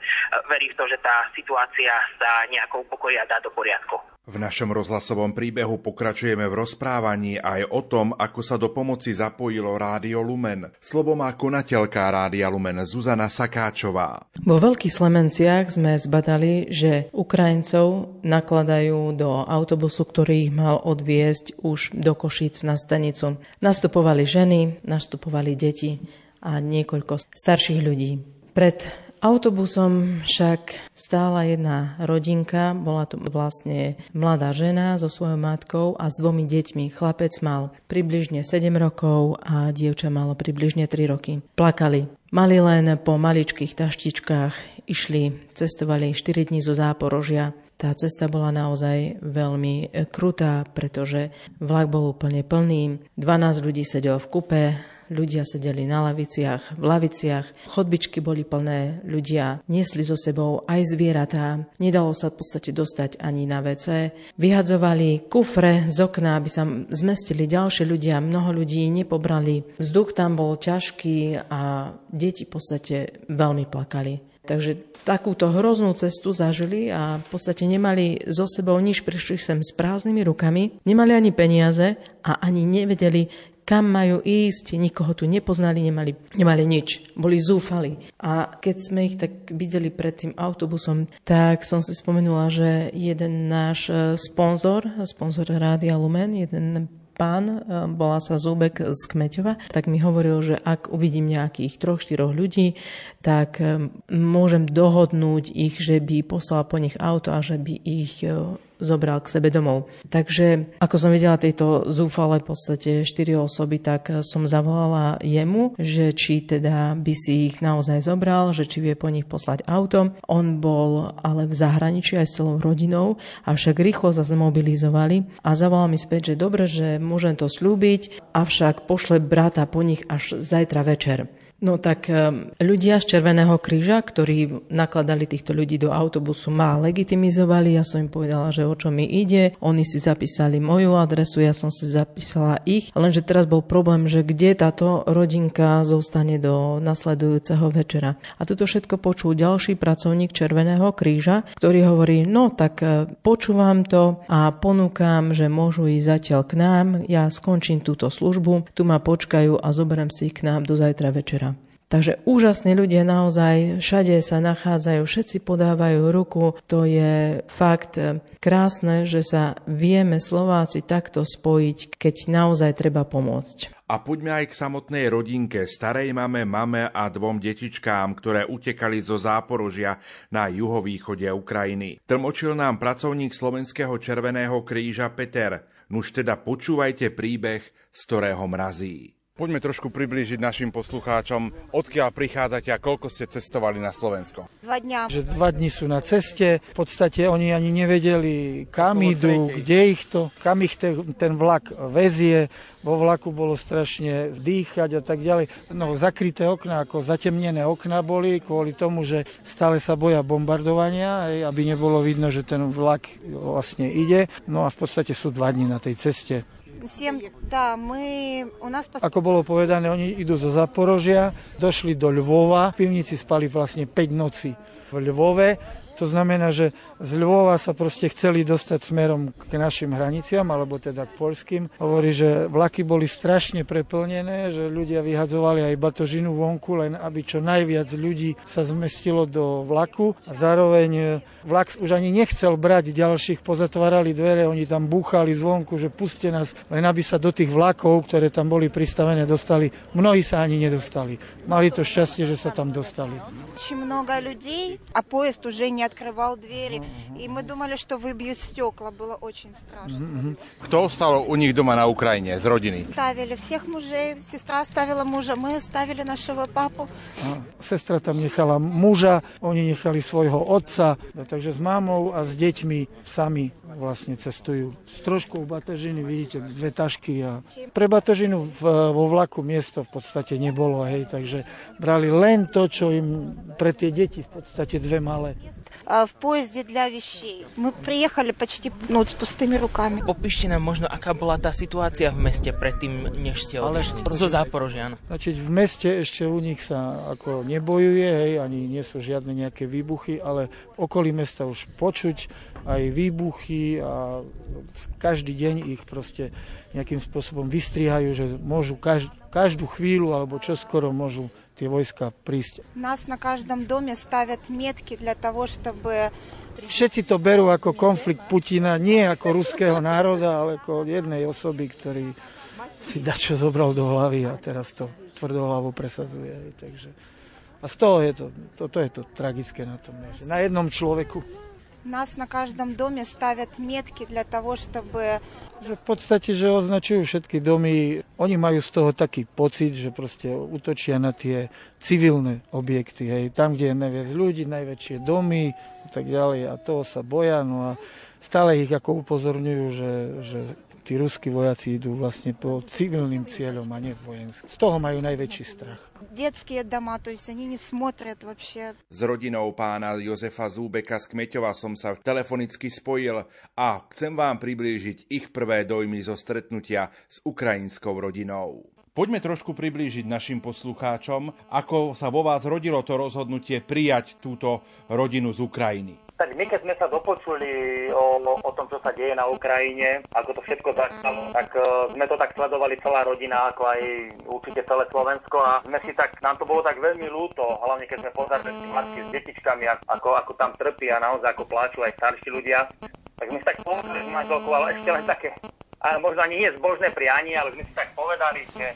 verí 0.50 0.74
v 0.74 0.78
to, 0.78 0.90
že 0.90 0.98
tá 1.06 1.30
situácia 1.38 1.94
sa 2.18 2.50
nejako 2.50 2.82
upokojí 2.90 3.16
a 3.22 3.30
dá 3.30 3.38
do 3.40 3.54
poriadku. 3.54 4.17
V 4.28 4.36
našom 4.36 4.76
rozhlasovom 4.76 5.32
príbehu 5.32 5.80
pokračujeme 5.80 6.44
v 6.52 6.58
rozprávaní 6.60 7.40
aj 7.40 7.72
o 7.72 7.80
tom, 7.80 8.12
ako 8.12 8.44
sa 8.44 8.60
do 8.60 8.76
pomoci 8.76 9.16
zapojilo 9.16 9.72
Rádio 9.80 10.20
Lumen. 10.20 10.68
Slovo 10.84 11.16
má 11.16 11.32
konateľka 11.32 12.12
Rádia 12.12 12.52
Lumen 12.52 12.84
Zuzana 12.84 13.32
Sakáčová. 13.32 14.28
Vo 14.44 14.60
Veľkých 14.60 14.92
Slemenciach 14.92 15.72
sme 15.72 15.96
zbadali, 15.96 16.68
že 16.68 17.08
Ukrajincov 17.16 18.20
nakladajú 18.28 19.16
do 19.16 19.48
autobusu, 19.48 20.04
ktorý 20.04 20.52
ich 20.52 20.52
mal 20.52 20.76
odviesť 20.84 21.64
už 21.64 21.96
do 21.96 22.12
Košíc 22.12 22.68
na 22.68 22.76
stanicu. 22.76 23.40
Nastupovali 23.64 24.28
ženy, 24.28 24.84
nastupovali 24.84 25.56
deti 25.56 26.04
a 26.44 26.60
niekoľko 26.60 27.32
starších 27.32 27.80
ľudí. 27.80 28.20
Pred 28.52 29.07
Autobusom 29.18 30.22
však 30.22 30.94
stála 30.94 31.50
jedna 31.50 31.98
rodinka, 31.98 32.78
bola 32.78 33.10
to 33.10 33.18
vlastne 33.18 33.98
mladá 34.14 34.54
žena 34.54 34.94
so 35.02 35.10
svojou 35.10 35.42
matkou 35.42 35.88
a 35.98 36.14
s 36.14 36.22
dvomi 36.22 36.46
deťmi. 36.46 36.94
Chlapec 36.94 37.34
mal 37.42 37.74
približne 37.90 38.46
7 38.46 38.70
rokov 38.78 39.42
a 39.42 39.74
dievča 39.74 40.14
malo 40.14 40.38
približne 40.38 40.86
3 40.86 41.10
roky. 41.10 41.42
Plakali. 41.58 42.06
Mali 42.30 42.58
len 42.62 42.94
po 43.02 43.18
maličkých 43.18 43.74
taštičkách, 43.74 44.86
išli, 44.86 45.50
cestovali 45.58 46.14
4 46.14 46.54
dní 46.54 46.62
zo 46.62 46.78
Záporožia. 46.78 47.58
Tá 47.78 47.94
cesta 47.94 48.26
bola 48.26 48.50
naozaj 48.50 49.22
veľmi 49.22 49.94
krutá, 50.10 50.66
pretože 50.74 51.30
vlak 51.62 51.90
bol 51.94 52.10
úplne 52.14 52.42
plný. 52.42 53.02
12 53.18 53.66
ľudí 53.66 53.86
sedelo 53.86 54.18
v 54.18 54.30
kupe, 54.34 54.64
ľudia 55.10 55.44
sedeli 55.44 55.88
na 55.88 56.04
laviciach, 56.12 56.78
v 56.80 56.84
laviciach, 56.84 57.70
chodbičky 57.72 58.20
boli 58.20 58.44
plné, 58.44 59.04
ľudia 59.04 59.64
niesli 59.68 60.04
so 60.04 60.16
sebou 60.20 60.64
aj 60.68 60.94
zvieratá, 60.94 61.68
nedalo 61.82 62.12
sa 62.12 62.32
v 62.32 62.40
podstate 62.40 62.72
dostať 62.72 63.20
ani 63.20 63.48
na 63.48 63.64
WC. 63.64 64.12
Vyhadzovali 64.38 65.28
kufre 65.28 65.88
z 65.88 65.98
okna, 66.04 66.40
aby 66.40 66.50
sa 66.52 66.64
zmestili 66.92 67.48
ďalšie 67.48 67.84
ľudia, 67.88 68.24
mnoho 68.24 68.64
ľudí 68.64 68.88
nepobrali. 68.92 69.80
Vzduch 69.80 70.16
tam 70.16 70.36
bol 70.36 70.56
ťažký 70.60 71.48
a 71.48 71.94
deti 72.12 72.44
v 72.48 72.52
podstate 72.52 72.96
veľmi 73.32 73.66
plakali. 73.68 74.28
Takže 74.48 75.04
takúto 75.04 75.52
hroznú 75.52 75.92
cestu 76.00 76.32
zažili 76.32 76.88
a 76.88 77.20
v 77.20 77.28
podstate 77.28 77.68
nemali 77.68 78.24
so 78.32 78.48
sebou 78.48 78.80
nič, 78.80 79.04
prišli 79.04 79.36
sem 79.36 79.60
s 79.60 79.76
prázdnymi 79.76 80.24
rukami, 80.24 80.80
nemali 80.88 81.12
ani 81.12 81.32
peniaze 81.36 82.00
a 82.24 82.40
ani 82.40 82.64
nevedeli, 82.64 83.28
kam 83.68 83.92
majú 83.92 84.24
ísť, 84.24 84.80
nikoho 84.80 85.12
tu 85.12 85.28
nepoznali, 85.28 85.84
nemali, 85.84 86.16
nemali 86.40 86.64
nič, 86.64 87.12
boli 87.20 87.36
zúfali. 87.36 88.00
A 88.24 88.48
keď 88.56 88.76
sme 88.80 89.00
ich 89.04 89.20
tak 89.20 89.52
videli 89.52 89.92
pred 89.92 90.16
tým 90.16 90.34
autobusom, 90.40 91.12
tak 91.28 91.68
som 91.68 91.84
si 91.84 91.92
spomenula, 91.92 92.48
že 92.48 92.96
jeden 92.96 93.52
náš 93.52 93.92
e, 93.92 94.16
sponzor, 94.16 94.88
sponzor 95.04 95.52
Rádia 95.52 96.00
Lumen, 96.00 96.32
jeden 96.32 96.88
pán, 97.20 97.44
e, 97.44 97.58
bola 97.92 98.24
sa 98.24 98.40
Zúbek 98.40 98.88
z 98.88 99.02
Kmeťova, 99.12 99.60
tak 99.68 99.92
mi 99.92 100.00
hovoril, 100.00 100.40
že 100.40 100.56
ak 100.56 100.88
uvidím 100.88 101.28
nejakých 101.28 101.76
troch, 101.76 102.00
štyroch 102.00 102.32
ľudí, 102.32 102.80
tak 103.20 103.60
e, 103.60 103.92
môžem 104.16 104.64
dohodnúť 104.64 105.52
ich, 105.52 105.76
že 105.84 106.00
by 106.00 106.24
poslal 106.24 106.64
po 106.72 106.80
nich 106.80 106.96
auto 107.04 107.36
a 107.36 107.44
že 107.44 107.60
by 107.60 107.84
ich 107.84 108.24
zobral 108.80 109.22
k 109.22 109.32
sebe 109.32 109.50
domov. 109.50 109.90
Takže 110.10 110.78
ako 110.82 110.96
som 110.98 111.12
videla 111.14 111.38
tejto 111.38 111.90
zúfale 111.90 112.42
v 112.42 112.48
podstate 112.54 112.92
štyri 113.04 113.34
osoby, 113.38 113.82
tak 113.82 114.24
som 114.26 114.50
zavolala 114.50 115.18
jemu, 115.22 115.78
že 115.78 116.14
či 116.14 116.44
teda 116.46 116.98
by 116.98 117.14
si 117.14 117.50
ich 117.50 117.60
naozaj 117.62 118.06
zobral, 118.06 118.54
že 118.54 118.66
či 118.66 118.82
vie 118.82 118.96
po 118.98 119.10
nich 119.12 119.26
poslať 119.26 119.66
auto. 119.68 120.16
On 120.30 120.60
bol 120.62 121.14
ale 121.22 121.50
v 121.50 121.54
zahraničí 121.54 122.18
aj 122.18 122.28
s 122.28 122.36
celou 122.40 122.58
rodinou, 122.62 123.18
avšak 123.46 123.78
rýchlo 123.82 124.14
sa 124.14 124.26
zmobilizovali 124.26 125.42
a 125.42 125.54
zavolal 125.58 125.90
mi 125.92 126.00
späť, 126.00 126.34
že 126.34 126.42
dobre, 126.42 126.66
že 126.70 127.02
môžem 127.02 127.38
to 127.38 127.50
slúbiť, 127.50 128.34
avšak 128.34 128.86
pošle 128.86 129.22
brata 129.22 129.66
po 129.66 129.82
nich 129.82 130.06
až 130.08 130.38
zajtra 130.38 130.86
večer. 130.86 131.28
No 131.58 131.82
tak 131.82 132.06
ehm, 132.14 132.54
ľudia 132.62 133.02
z 133.02 133.18
Červeného 133.18 133.58
kríža, 133.58 134.06
ktorí 134.06 134.70
nakladali 134.70 135.26
týchto 135.26 135.58
ľudí 135.58 135.82
do 135.82 135.90
autobusu, 135.90 136.54
ma 136.54 136.78
legitimizovali. 136.78 137.74
Ja 137.74 137.82
som 137.82 138.06
im 138.06 138.14
povedala, 138.14 138.54
že 138.54 138.70
o 138.70 138.78
čo 138.78 138.94
mi 138.94 139.10
ide. 139.10 139.58
Oni 139.58 139.82
si 139.82 139.98
zapísali 139.98 140.62
moju 140.62 140.94
adresu, 140.94 141.42
ja 141.42 141.58
som 141.58 141.74
si 141.74 141.90
zapísala 141.90 142.62
ich. 142.70 142.94
Lenže 142.94 143.26
teraz 143.26 143.50
bol 143.50 143.66
problém, 143.66 144.06
že 144.06 144.22
kde 144.22 144.54
táto 144.54 145.02
rodinka 145.10 145.82
zostane 145.82 146.38
do 146.38 146.78
nasledujúceho 146.78 147.74
večera. 147.74 148.22
A 148.38 148.46
toto 148.46 148.70
všetko 148.70 149.02
počul 149.02 149.34
ďalší 149.34 149.82
pracovník 149.82 150.38
Červeného 150.38 150.94
kríža, 150.94 151.42
ktorý 151.58 151.90
hovorí, 151.90 152.30
no 152.30 152.54
tak 152.54 152.86
e, 152.86 153.10
počúvam 153.26 153.82
to 153.82 154.22
a 154.30 154.54
ponúkam, 154.54 155.34
že 155.34 155.50
môžu 155.50 155.90
ísť 155.90 156.06
zatiaľ 156.06 156.42
k 156.46 156.54
nám, 156.54 156.88
ja 157.10 157.26
skončím 157.34 157.82
túto 157.82 158.14
službu, 158.14 158.78
tu 158.78 158.86
ma 158.86 159.02
počkajú 159.02 159.58
a 159.58 159.68
zoberiem 159.74 160.14
si 160.14 160.30
k 160.30 160.46
nám 160.46 160.70
do 160.70 160.78
zajtra 160.78 161.10
večera. 161.10 161.47
Takže 161.88 162.20
úžasní 162.28 162.76
ľudia 162.76 163.08
naozaj, 163.08 163.80
všade 163.80 164.20
sa 164.20 164.44
nachádzajú, 164.44 165.08
všetci 165.08 165.40
podávajú 165.40 166.12
ruku. 166.12 166.60
To 166.68 166.84
je 166.84 167.40
fakt 167.48 167.96
eh, 167.96 168.20
krásne, 168.44 169.08
že 169.08 169.24
sa 169.24 169.56
vieme 169.64 170.20
Slováci 170.20 170.84
takto 170.84 171.24
spojiť, 171.24 171.96
keď 171.96 172.16
naozaj 172.28 172.72
treba 172.76 173.08
pomôcť. 173.08 173.88
A 173.88 174.04
poďme 174.04 174.36
aj 174.44 174.52
k 174.52 174.60
samotnej 174.68 175.08
rodinke, 175.08 175.64
starej 175.64 176.12
mame, 176.12 176.44
mame 176.44 176.92
a 176.92 177.08
dvom 177.08 177.40
detičkám, 177.40 178.20
ktoré 178.20 178.44
utekali 178.44 179.00
zo 179.00 179.16
Záporožia 179.16 179.96
na 180.28 180.52
juhovýchode 180.52 181.24
Ukrajiny. 181.32 182.04
Tlmočil 182.04 182.52
nám 182.52 182.84
pracovník 182.84 183.32
Slovenského 183.32 183.96
Červeného 183.96 184.60
kríža 184.68 185.08
Peter. 185.16 185.64
Nuž 185.88 186.12
teda 186.12 186.36
počúvajte 186.36 187.16
príbeh, 187.16 187.64
z 187.96 188.02
ktorého 188.04 188.44
mrazí. 188.44 189.17
Poďme 189.38 189.62
trošku 189.62 189.94
priblížiť 189.94 190.42
našim 190.42 190.74
poslucháčom, 190.74 191.54
odkiaľ 191.70 192.10
prichádzate 192.10 192.74
a 192.74 192.82
koľko 192.82 193.06
ste 193.06 193.30
cestovali 193.30 193.78
na 193.78 193.94
Slovensko. 193.94 194.50
Dva 194.66 194.82
dňa. 194.82 195.14
Že 195.14 195.30
dva 195.30 195.54
dní 195.54 195.70
sú 195.70 195.86
na 195.86 196.02
ceste, 196.02 196.58
v 196.58 196.74
podstate 196.74 197.30
oni 197.30 197.54
ani 197.54 197.70
nevedeli, 197.70 198.66
kam 198.74 198.98
idú, 199.06 199.54
kde 199.54 199.94
ich 199.94 200.10
to, 200.10 200.34
kam 200.42 200.66
ich 200.66 200.74
ten, 200.82 201.14
ten 201.14 201.38
vlak 201.38 201.70
vezie. 201.94 202.50
Vo 202.82 202.98
vlaku 202.98 203.30
bolo 203.30 203.54
strašne 203.54 204.34
dýchať 204.34 204.90
a 204.98 205.02
tak 205.06 205.22
ďalej. 205.22 205.70
No, 205.70 205.94
zakryté 206.02 206.50
okná, 206.50 206.82
ako 206.82 207.06
zatemnené 207.06 207.62
okná 207.62 208.02
boli 208.02 208.42
kvôli 208.42 208.74
tomu, 208.74 209.06
že 209.06 209.22
stále 209.46 209.78
sa 209.78 209.94
boja 209.94 210.26
bombardovania, 210.26 211.46
aby 211.46 211.62
nebolo 211.62 212.02
vidno, 212.02 212.34
že 212.34 212.42
ten 212.42 212.74
vlak 212.74 213.06
vlastne 213.22 213.86
ide. 213.86 214.34
No 214.50 214.66
a 214.66 214.74
v 214.74 214.82
podstate 214.82 215.14
sú 215.14 215.30
dva 215.30 215.54
dní 215.54 215.70
na 215.70 215.78
tej 215.78 215.94
ceste. 215.94 216.42
Ako 219.02 219.20
bolo 219.24 219.42
povedané, 219.42 219.90
oni 219.90 220.18
idú 220.18 220.38
zo 220.38 220.54
Zaporožia, 220.54 221.34
došli 221.58 221.98
do 221.98 222.14
Lvova, 222.14 222.74
v 222.76 222.86
pivnici 222.86 223.18
spali 223.18 223.50
vlastne 223.50 223.90
5 223.90 223.96
noci 224.14 224.54
v 224.94 224.96
Lvove, 225.12 225.50
to 225.98 226.06
znamená, 226.06 226.54
že 226.54 226.78
z 227.02 227.12
Lvova 227.18 227.58
sa 227.58 227.74
proste 227.74 228.06
chceli 228.14 228.46
dostať 228.46 228.80
smerom 228.86 229.34
k 229.34 229.58
našim 229.58 229.98
hraniciam, 229.98 230.46
alebo 230.54 230.78
teda 230.78 231.10
k 231.10 231.18
polským. 231.18 231.64
Hovorí, 231.82 232.14
že 232.14 232.46
vlaky 232.46 232.86
boli 232.86 233.10
strašne 233.10 233.66
preplnené, 233.66 234.54
že 234.54 234.70
ľudia 234.70 235.02
vyhadzovali 235.02 235.66
aj 235.66 235.82
batožinu 235.82 236.38
vonku, 236.38 236.86
len 236.86 236.94
aby 236.94 237.26
čo 237.26 237.42
najviac 237.42 237.90
ľudí 237.98 238.38
sa 238.46 238.62
zmestilo 238.62 239.26
do 239.26 239.66
vlaku. 239.66 240.14
A 240.30 240.38
zároveň 240.38 241.18
vlak 241.47 241.75
už 241.79 241.91
ani 241.99 242.11
nechcel 242.15 242.55
brať 242.57 242.95
ďalších, 242.95 243.43
pozatvárali 243.43 244.15
dvere, 244.15 244.47
oni 244.47 244.67
tam 244.67 244.87
búchali 244.87 245.35
zvonku, 245.35 245.79
že 245.79 245.91
puste 245.91 246.31
nás, 246.31 246.55
len 246.71 246.85
aby 246.87 247.03
sa 247.03 247.19
do 247.19 247.35
tých 247.35 247.51
vlakov, 247.51 248.07
ktoré 248.07 248.31
tam 248.31 248.49
boli 248.49 248.71
pristavené, 248.71 249.27
dostali. 249.27 249.71
Mnohí 249.95 250.23
sa 250.23 250.43
ani 250.43 250.59
nedostali. 250.59 251.19
Mali 251.47 251.75
to 251.75 251.83
šťastie, 251.83 252.27
že 252.27 252.39
sa 252.39 252.55
tam 252.55 252.71
dostali. 252.71 253.15
Очень 253.55 253.83
много 253.83 254.19
людей, 254.19 254.79
а 254.95 255.03
поезд 255.03 255.45
уже 255.47 255.71
не 255.71 255.83
открывал 255.83 256.37
двери. 256.37 256.83
И 257.19 257.29
мы 257.29 257.43
думали, 257.43 257.77
что 257.77 257.99
выбьют 257.99 258.39
стекла. 258.39 258.91
Было 258.91 259.15
очень 259.21 259.51
страшно. 259.67 260.37
Кто 260.63 260.85
остал 260.85 261.25
у 261.29 261.37
них 261.37 261.55
дома 261.55 261.77
на 261.77 261.87
Украине, 261.87 262.39
с 262.39 262.45
родины? 262.45 262.87
Ставили 262.93 263.35
всех 263.37 263.67
мужей. 263.67 264.17
Сестра 264.31 264.61
оставила 264.61 265.05
мужа, 265.05 265.37
мы 265.37 265.57
оставили 265.57 266.03
нашего 266.03 266.47
папу. 266.47 266.89
A 267.23 267.63
sestra 267.63 268.01
tam 268.01 268.21
nechala 268.21 268.59
muža, 268.59 269.23
oni 269.41 269.69
nechali 269.71 270.03
svojho 270.03 270.39
otca, 270.39 270.97
takže 271.38 271.54
s 271.54 271.62
mamou 271.62 272.18
a 272.18 272.26
s 272.26 272.34
deťmi 272.34 273.06
sami 273.06 273.54
vlastne 273.67 274.15
cestujú. 274.15 274.77
S 274.87 275.01
troškou 275.03 275.43
batožiny 275.49 276.05
vidíte 276.05 276.45
dve 276.45 276.71
tašky 276.71 277.25
a 277.25 277.33
pre 277.73 277.89
batožinu 277.89 278.47
v, 278.47 278.63
vo 278.93 279.09
vlaku 279.09 279.41
miesto 279.43 279.83
v 279.83 279.91
podstate 279.99 280.37
nebolo, 280.37 280.85
hej, 280.87 281.09
takže 281.09 281.49
brali 281.81 282.13
len 282.13 282.47
to, 282.47 282.69
čo 282.69 282.93
im 282.93 283.35
pre 283.57 283.73
tie 283.73 283.91
deti 283.91 284.23
v 284.23 284.31
podstate 284.39 284.79
dve 284.79 285.01
malé. 285.03 285.35
в 285.87 286.13
поезде 286.21 286.65
для 286.65 286.89
вещей. 286.89 287.47
Мы 287.57 287.73
приехали 287.73 288.33
почти 288.33 288.73
ну, 288.89 289.05
с 289.05 289.13
пустыми 289.13 289.57
руками. 289.57 290.03
Popíšte 290.03 290.49
nám 290.49 290.63
možno, 290.63 290.87
aká 290.89 291.15
bola 291.15 291.39
tá 291.39 291.53
situácia 291.53 292.11
v 292.11 292.31
meste 292.31 292.53
predtým, 292.53 293.13
než 293.19 293.45
ste 293.45 293.61
odišli. 293.61 294.07
Ale, 294.07 294.15
zo 294.15 294.29
Záporožia, 294.29 294.93
áno. 294.93 294.97
Znači, 295.09 295.37
v 295.37 295.51
meste 295.51 295.89
ešte 296.01 296.25
u 296.25 296.39
nich 296.41 296.63
sa 296.63 297.13
ako 297.13 297.45
nebojuje, 297.45 298.09
hej, 298.09 298.33
ani 298.41 298.71
nie 298.71 298.83
sú 298.87 299.03
žiadne 299.03 299.35
nejaké 299.35 299.67
výbuchy, 299.67 300.23
ale 300.23 300.49
v 300.79 300.87
okolí 300.87 301.11
mesta 301.11 301.45
už 301.45 301.69
počuť 301.77 302.31
aj 302.63 302.83
výbuchy 302.95 303.83
a 303.83 304.23
každý 305.03 305.35
deň 305.35 305.55
ich 305.75 305.83
proste 305.83 306.31
nejakým 306.73 307.03
spôsobom 307.03 307.51
vystrihajú, 307.51 308.11
že 308.15 308.27
môžu 308.39 308.79
každý, 308.79 309.11
každú 309.35 309.67
chvíľu 309.67 310.15
alebo 310.15 310.39
čoskoro 310.39 310.95
môžu 310.95 311.33
tie 311.59 311.67
vojska 311.67 312.15
prísť. 312.25 312.63
Nás 312.79 313.11
na 313.11 313.19
každom 313.19 313.67
dome 313.67 313.93
stavят 313.99 314.41
metky 314.49 314.97
для 314.97 315.19
того, 315.19 315.51
чтобы 315.51 316.15
Všetci 316.53 317.09
to 317.09 317.17
berú 317.17 317.49
ako 317.49 317.73
konflikt 317.73 318.29
Putina, 318.29 318.77
nie 318.77 319.01
ako 319.09 319.41
ruského 319.41 319.81
národa, 319.81 320.45
ale 320.45 320.61
ako 320.61 320.85
jednej 320.85 321.25
osoby, 321.25 321.65
ktorý 321.73 322.13
si 322.85 323.01
dačo 323.01 323.41
zobral 323.41 323.73
do 323.73 323.89
hlavy 323.89 324.29
a 324.29 324.37
teraz 324.37 324.77
to 324.77 324.91
tvrdohlavo 325.17 325.73
presazuje. 325.73 326.53
Takže, 326.61 326.93
a 327.63 327.65
z 327.65 327.75
toho 327.81 327.97
je 328.05 328.13
to, 328.13 328.27
to, 328.61 328.65
to 328.69 328.79
je 328.85 328.91
to 328.93 329.03
tragické 329.17 329.65
na 329.65 329.81
tom, 329.81 329.97
že 330.19 330.29
na 330.29 330.45
jednom 330.45 330.69
človeku. 330.69 331.25
Nás 331.87 332.15
na 332.15 332.31
každom 332.31 332.79
dome 332.79 333.03
stavят 333.03 333.59
metky 333.59 334.07
для 334.07 334.23
того, 334.23 334.55
чтобы 334.55 335.19
že 335.63 335.79
v 335.79 335.85
podstate, 335.87 336.35
že 336.35 336.51
označujú 336.51 337.07
všetky 337.07 337.39
domy, 337.39 338.03
oni 338.19 338.35
majú 338.35 338.59
z 338.59 338.71
toho 338.75 338.91
taký 338.91 339.23
pocit, 339.23 339.79
že 339.79 339.95
proste 339.95 340.27
útočia 340.35 340.99
na 340.99 341.15
tie 341.15 341.55
civilné 341.79 342.43
objekty, 342.51 343.07
hej, 343.07 343.25
tam, 343.31 343.55
kde 343.55 343.71
je 343.71 343.77
najviac 343.79 344.09
ľudí, 344.11 344.43
najväčšie 344.51 345.07
domy 345.07 345.55
a 345.87 345.89
tak 345.95 346.11
ďalej 346.11 346.51
a 346.51 346.59
toho 346.59 346.83
sa 346.83 347.07
boja, 347.07 347.47
no 347.47 347.73
a 347.75 347.79
stále 348.19 348.59
ich 348.59 348.75
ako 348.75 349.07
upozorňujú, 349.07 349.67
že, 349.71 349.93
že 350.27 350.41
tí 350.83 350.99
ruskí 350.99 351.31
vojaci 351.31 351.79
idú 351.79 351.95
vlastne 351.95 352.35
po 352.35 352.59
civilným 352.67 353.23
cieľom 353.31 353.71
a 353.71 353.79
nie 353.79 353.95
vojenským. 354.03 354.51
Z 354.51 354.57
toho 354.59 354.83
majú 354.83 354.99
najväčší 354.99 355.45
strach. 355.47 355.79
Детские 356.17 356.65
дома, 356.65 356.99
то 356.99 357.11
есть 357.11 357.29
они 357.29 357.47
не 357.47 357.59
смотрят 357.59 358.25
вообще. 358.25 358.75
S 358.91 359.03
rodinou 359.03 359.53
pána 359.53 359.95
Jozefa 359.97 360.49
Zúbeka 360.49 360.99
z 360.99 361.07
Kmeťova 361.09 361.55
som 361.55 361.77
sa 361.77 361.95
telefonicky 361.95 362.69
spojil 362.69 363.25
a 363.57 363.67
chcem 363.91 364.13
vám 364.17 364.39
priblížiť 364.39 365.09
ich 365.09 365.33
prvé 365.33 365.65
dojmy 365.65 366.03
zo 366.03 366.19
stretnutia 366.19 366.91
s 367.09 367.23
ukrajinskou 367.25 367.97
rodinou. 367.97 368.73
Poďme 368.93 369.25
trošku 369.25 369.57
priblížiť 369.57 370.05
našim 370.05 370.45
poslucháčom, 370.45 371.33
ako 371.49 371.97
sa 371.97 372.13
vo 372.13 372.21
vás 372.21 372.45
rodilo 372.45 372.85
to 372.85 373.01
rozhodnutie 373.01 373.65
prijať 373.65 374.21
túto 374.21 374.61
rodinu 374.93 375.33
z 375.33 375.41
Ukrajiny. 375.41 375.97
Tak 376.18 376.34
my, 376.34 376.50
keď 376.50 376.60
sme 376.66 376.74
sa 376.82 376.90
dopočuli 376.90 377.54
o, 377.94 378.18
o 378.26 378.52
tom, 378.58 378.66
čo 378.74 378.82
sa 378.82 378.90
deje 378.90 379.14
na 379.14 379.30
Ukrajine, 379.30 380.02
ako 380.18 380.34
to 380.34 380.42
všetko 380.50 380.74
začalo, 380.74 381.30
tak 381.30 381.54
uh, 381.54 381.86
sme 381.94 382.10
to 382.10 382.18
tak 382.18 382.34
sledovali 382.34 382.74
celá 382.82 383.06
rodina, 383.06 383.54
ako 383.54 383.70
aj 383.70 383.82
určite 384.26 384.66
celé 384.66 384.90
Slovensko 384.90 385.38
a 385.38 385.62
sme 385.62 385.78
si 385.86 385.94
tak, 385.94 386.18
nám 386.26 386.42
to 386.42 386.50
bolo 386.50 386.66
tak 386.66 386.82
veľmi 386.82 387.06
ľúto, 387.06 387.46
hlavne 387.62 387.86
keď 387.86 388.02
sme 388.02 388.18
pozerali 388.18 388.50
matky 388.74 389.00
s 389.06 389.14
detičkami, 389.14 389.70
ako, 389.70 390.18
ako 390.18 390.34
tam 390.42 390.58
trpia, 390.58 390.98
naozaj 390.98 391.38
ako 391.38 391.46
pláču 391.46 391.86
aj 391.86 391.94
starší 392.02 392.34
ľudia. 392.34 392.66
Tak 393.22 393.30
sme 393.30 393.38
si 393.38 393.46
tak 393.46 393.62
pomysleli 393.62 394.02
s 394.02 394.10
manželkou, 394.10 394.54
ale 394.58 394.74
ešte 394.74 394.90
len 394.90 395.06
také, 395.06 395.30
a 395.86 396.02
možno 396.02 396.26
ani 396.26 396.42
nie 396.42 396.50
zbožné 396.58 396.90
prianie, 396.98 397.38
ale 397.38 397.54
sme 397.54 397.62
si 397.62 397.74
tak 397.78 397.94
povedali, 397.94 398.42
že, 398.58 398.74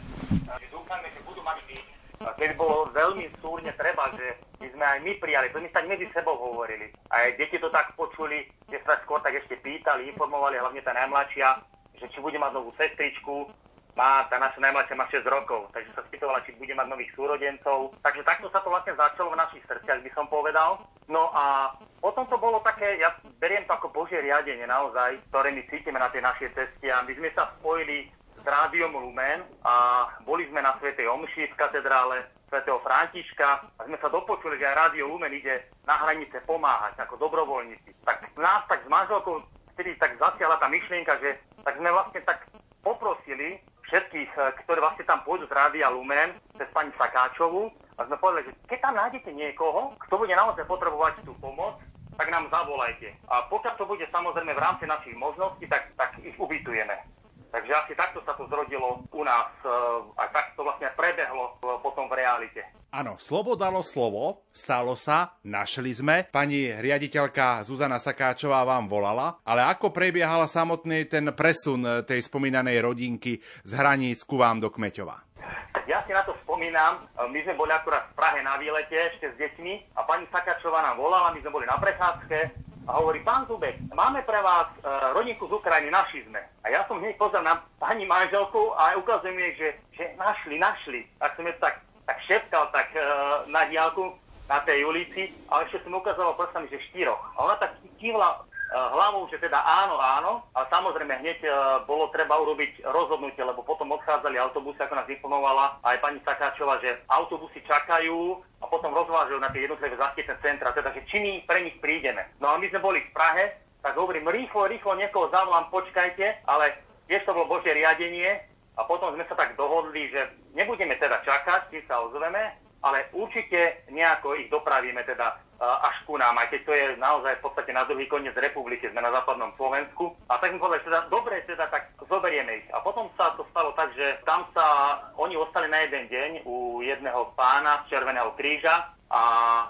byť 2.22 2.38
keď 2.38 2.52
bolo 2.58 2.86
veľmi 2.94 3.26
súrne 3.42 3.72
treba, 3.74 4.14
že 4.14 4.38
my 4.62 4.68
sme 4.70 4.86
aj 4.86 5.00
my 5.02 5.12
prijali, 5.18 5.48
to 5.50 5.58
my 5.58 5.70
sa 5.74 5.82
medzi 5.82 6.06
sebou 6.14 6.38
hovorili. 6.38 6.94
A 7.10 7.26
aj 7.26 7.42
deti 7.42 7.58
to 7.58 7.74
tak 7.74 7.98
počuli, 7.98 8.46
že 8.70 8.78
sa 8.86 9.02
skôr 9.02 9.18
tak 9.26 9.34
ešte 9.34 9.58
pýtali, 9.58 10.14
informovali, 10.14 10.62
hlavne 10.62 10.82
tá 10.86 10.94
najmladšia, 10.94 11.58
že 11.98 12.06
či 12.14 12.18
bude 12.22 12.38
mať 12.38 12.52
novú 12.54 12.70
sestričku, 12.78 13.50
má, 13.98 14.24
tá 14.32 14.40
naša 14.40 14.64
najmladšia 14.64 14.96
má 14.96 15.06
6 15.12 15.28
rokov, 15.28 15.68
takže 15.76 15.92
sa 15.92 16.06
spýtovala, 16.08 16.46
či 16.48 16.56
bude 16.56 16.72
mať 16.72 16.88
nových 16.88 17.12
súrodencov. 17.12 17.92
Takže 18.00 18.24
takto 18.24 18.48
sa 18.48 18.64
to 18.64 18.72
vlastne 18.72 18.96
začalo 18.96 19.36
v 19.36 19.42
našich 19.42 19.64
srdciach, 19.68 20.00
by 20.00 20.12
som 20.16 20.26
povedal. 20.32 20.80
No 21.12 21.28
a 21.36 21.76
potom 22.00 22.24
to 22.32 22.40
bolo 22.40 22.64
také, 22.64 23.04
ja 23.04 23.12
beriem 23.44 23.68
to 23.68 23.76
ako 23.76 23.92
Božie 23.92 24.24
riadenie 24.24 24.64
naozaj, 24.64 25.20
ktoré 25.28 25.52
my 25.52 25.62
cítime 25.68 26.00
na 26.00 26.08
tej 26.08 26.24
našej 26.24 26.56
ceste 26.56 26.88
a 26.88 27.04
my 27.04 27.12
sme 27.12 27.30
sa 27.36 27.52
spojili 27.60 28.08
s 28.42 28.46
rádiom 28.46 28.98
Lumen 28.98 29.46
a 29.62 30.06
boli 30.26 30.50
sme 30.50 30.66
na 30.66 30.74
Svetej 30.82 31.06
Omši 31.06 31.54
v 31.54 31.60
katedrále 31.62 32.26
svätého 32.50 32.82
Františka 32.82 33.70
a 33.78 33.82
sme 33.86 33.96
sa 34.02 34.10
dopočuli, 34.10 34.58
že 34.58 34.68
aj 34.68 34.80
Rádio 34.90 35.08
Lumen 35.08 35.32
ide 35.32 35.70
na 35.86 35.96
hranice 36.02 36.42
pomáhať 36.44 36.98
ako 37.00 37.22
dobrovoľníci. 37.22 37.96
Tak 38.04 38.34
nás 38.36 38.66
tak 38.66 38.84
s 38.84 38.90
manželkou 38.90 39.40
vtedy 39.78 39.96
tak 40.02 40.18
zasiahla 40.18 40.60
tá 40.60 40.68
myšlienka, 40.68 41.16
že 41.22 41.38
tak 41.64 41.78
sme 41.78 41.94
vlastne 41.94 42.20
tak 42.26 42.44
poprosili 42.82 43.62
všetkých, 43.88 44.32
eh, 44.36 44.52
ktorí 44.66 44.80
vlastne 44.82 45.06
tam 45.06 45.22
pôjdu 45.24 45.46
z 45.48 45.56
Rádia 45.56 45.88
Lumen, 45.94 46.36
cez 46.58 46.68
pani 46.74 46.92
Sakáčovu, 46.98 47.72
a 48.02 48.10
sme 48.10 48.18
povedali, 48.18 48.50
že 48.50 48.54
keď 48.66 48.80
tam 48.82 48.96
nájdete 48.98 49.30
niekoho, 49.30 49.94
kto 50.10 50.14
bude 50.18 50.34
naozaj 50.34 50.66
potrebovať 50.66 51.22
tú 51.22 51.38
pomoc, 51.38 51.78
tak 52.18 52.28
nám 52.34 52.50
zavolajte. 52.50 53.14
A 53.30 53.46
pokiaľ 53.48 53.74
to 53.78 53.86
bude 53.86 54.06
samozrejme 54.10 54.52
v 54.58 54.64
rámci 54.64 54.90
našich 54.90 55.14
možností, 55.14 55.70
tak, 55.70 55.94
tak 55.96 56.18
ich 56.26 56.34
ubytujeme. 56.36 56.98
Takže 57.52 57.72
asi 57.76 57.94
takto 58.00 58.24
sa 58.24 58.32
to 58.40 58.48
zrodilo 58.48 59.04
u 59.12 59.24
nás 59.28 59.52
eh, 59.68 59.70
a 60.16 60.24
tak 60.32 60.56
to 60.56 60.64
vlastne 60.64 60.88
prebehlo 60.96 61.60
eh, 61.60 61.76
potom 61.84 62.08
v 62.08 62.24
realite. 62.24 62.64
Áno, 62.96 63.20
slovo 63.20 63.60
dalo 63.60 63.84
slovo, 63.84 64.48
stalo 64.56 64.96
sa, 64.96 65.36
našli 65.44 65.92
sme. 65.92 66.24
Pani 66.28 66.72
riaditeľka 66.80 67.64
Zuzana 67.68 68.00
Sakáčová 68.00 68.64
vám 68.64 68.88
volala, 68.88 69.40
ale 69.44 69.64
ako 69.68 69.92
prebiehal 69.92 70.48
samotný 70.48 71.12
ten 71.12 71.28
presun 71.36 71.84
eh, 71.84 71.94
tej 72.08 72.24
spomínanej 72.24 72.80
rodinky 72.80 73.44
z 73.68 73.72
hraníc 73.76 74.24
ku 74.24 74.40
vám 74.40 74.64
do 74.64 74.72
Kmeťova? 74.72 75.28
Ja 75.92 76.08
si 76.08 76.16
na 76.16 76.24
to 76.24 76.32
spomínam, 76.48 77.04
my 77.20 77.40
sme 77.44 77.56
boli 77.60 77.76
akurát 77.76 78.08
v 78.12 78.16
Prahe 78.16 78.40
na 78.40 78.56
výlete 78.56 78.96
ešte 79.12 79.28
s 79.28 79.36
deťmi 79.36 80.00
a 80.00 80.08
pani 80.08 80.24
Sakáčová 80.32 80.80
nám 80.80 80.96
volala, 80.96 81.36
my 81.36 81.40
sme 81.44 81.52
boli 81.52 81.68
na 81.68 81.76
prechádzke 81.76 82.71
a 82.92 83.00
hovorí, 83.00 83.24
pán 83.24 83.48
Zubek, 83.48 83.80
máme 83.96 84.20
pre 84.28 84.44
vás 84.44 84.68
e, 84.76 84.84
rodinku 85.16 85.48
z 85.48 85.56
Ukrajiny, 85.56 85.88
naši 85.88 86.28
sme. 86.28 86.44
A 86.68 86.68
ja 86.68 86.84
som 86.92 87.00
hneď 87.00 87.16
pozrel 87.16 87.40
na 87.40 87.64
pani 87.80 88.04
manželku 88.04 88.76
a 88.76 89.00
ukazujem 89.00 89.40
jej, 89.40 89.54
že, 89.56 89.70
že 89.96 90.04
našli, 90.20 90.60
našli. 90.60 91.00
Tak 91.16 91.40
som 91.40 91.48
je 91.48 91.56
tak, 91.64 91.80
tak 92.04 92.18
šepkal 92.28 92.68
tak 92.76 92.92
e, 92.92 93.00
na 93.48 93.64
diálku 93.72 94.12
na 94.52 94.60
tej 94.68 94.84
ulici 94.84 95.32
a 95.48 95.64
ešte 95.64 95.88
som 95.88 95.96
ukázal 95.96 96.36
prstami, 96.36 96.68
že 96.68 96.84
štyroch. 96.92 97.24
A 97.40 97.48
ona 97.48 97.56
tak 97.56 97.80
kývla 97.96 98.44
hlavou, 98.72 99.28
že 99.28 99.36
teda 99.38 99.60
áno, 99.60 100.00
áno, 100.00 100.32
a 100.56 100.64
samozrejme 100.72 101.20
hneď 101.20 101.40
eh, 101.44 101.52
bolo 101.84 102.08
treba 102.16 102.40
urobiť 102.40 102.88
rozhodnutie, 102.88 103.44
lebo 103.44 103.68
potom 103.68 103.92
odchádzali 103.92 104.40
autobusy, 104.40 104.80
ako 104.80 104.96
nás 104.96 105.08
informovala 105.12 105.84
aj 105.84 106.00
pani 106.00 106.20
Sakáčová, 106.24 106.80
že 106.80 106.96
autobusy 107.12 107.60
čakajú 107.68 108.40
a 108.64 108.66
potom 108.72 108.96
rozvážajú 108.96 109.40
na 109.44 109.52
tie 109.52 109.68
jednotlivé 109.68 110.00
zachytné 110.00 110.36
centra, 110.40 110.72
teda 110.72 110.96
že 110.96 111.04
či 111.12 111.20
my 111.20 111.32
pre 111.44 111.60
nich 111.68 111.76
prídeme. 111.84 112.24
No 112.40 112.56
a 112.56 112.56
my 112.56 112.66
sme 112.72 112.80
boli 112.80 113.04
v 113.04 113.12
Prahe, 113.12 113.44
tak 113.84 113.98
hovorím, 114.00 114.32
rýchlo, 114.32 114.72
rýchlo 114.72 114.96
niekoho 114.96 115.28
zavolám, 115.34 115.68
počkajte, 115.68 116.48
ale 116.48 116.80
tiež 117.12 117.28
to 117.28 117.36
bolo 117.36 117.50
Božie 117.52 117.76
riadenie 117.76 118.40
a 118.80 118.88
potom 118.88 119.12
sme 119.12 119.28
sa 119.28 119.36
tak 119.36 119.60
dohodli, 119.60 120.08
že 120.16 120.32
nebudeme 120.56 120.96
teda 120.96 121.20
čakať, 121.28 121.76
či 121.76 121.84
sa 121.90 122.00
ozveme, 122.00 122.56
ale 122.82 123.10
určite 123.14 123.86
nejako 123.92 124.40
ich 124.40 124.48
dopravíme 124.50 125.04
teda 125.04 125.51
až 125.62 125.96
ku 126.10 126.18
nám, 126.18 126.34
aj 126.42 126.50
keď 126.50 126.62
to 126.66 126.74
je 126.74 126.86
naozaj 126.98 127.38
v 127.38 127.44
podstate 127.46 127.70
na 127.70 127.86
druhý 127.86 128.10
koniec 128.10 128.34
republiky, 128.34 128.90
sme 128.90 129.06
na 129.06 129.14
západnom 129.14 129.54
Slovensku. 129.54 130.18
A 130.26 130.42
tak 130.42 130.52
mi 130.52 130.58
povedali, 130.58 130.90
teda 130.90 131.06
dobre, 131.14 131.46
teda 131.46 131.70
tak 131.70 131.94
zoberieme 132.10 132.66
ich. 132.66 132.68
A 132.74 132.82
potom 132.82 133.14
sa 133.14 133.38
to 133.38 133.46
stalo 133.54 133.70
tak, 133.78 133.94
že 133.94 134.18
tam 134.26 134.50
sa 134.58 134.66
oni 135.22 135.38
ostali 135.38 135.70
na 135.70 135.86
jeden 135.86 136.10
deň 136.10 136.32
u 136.50 136.82
jedného 136.82 137.30
pána 137.38 137.86
z 137.86 137.94
Červeného 137.94 138.34
kríža 138.34 138.90
a 139.12 139.22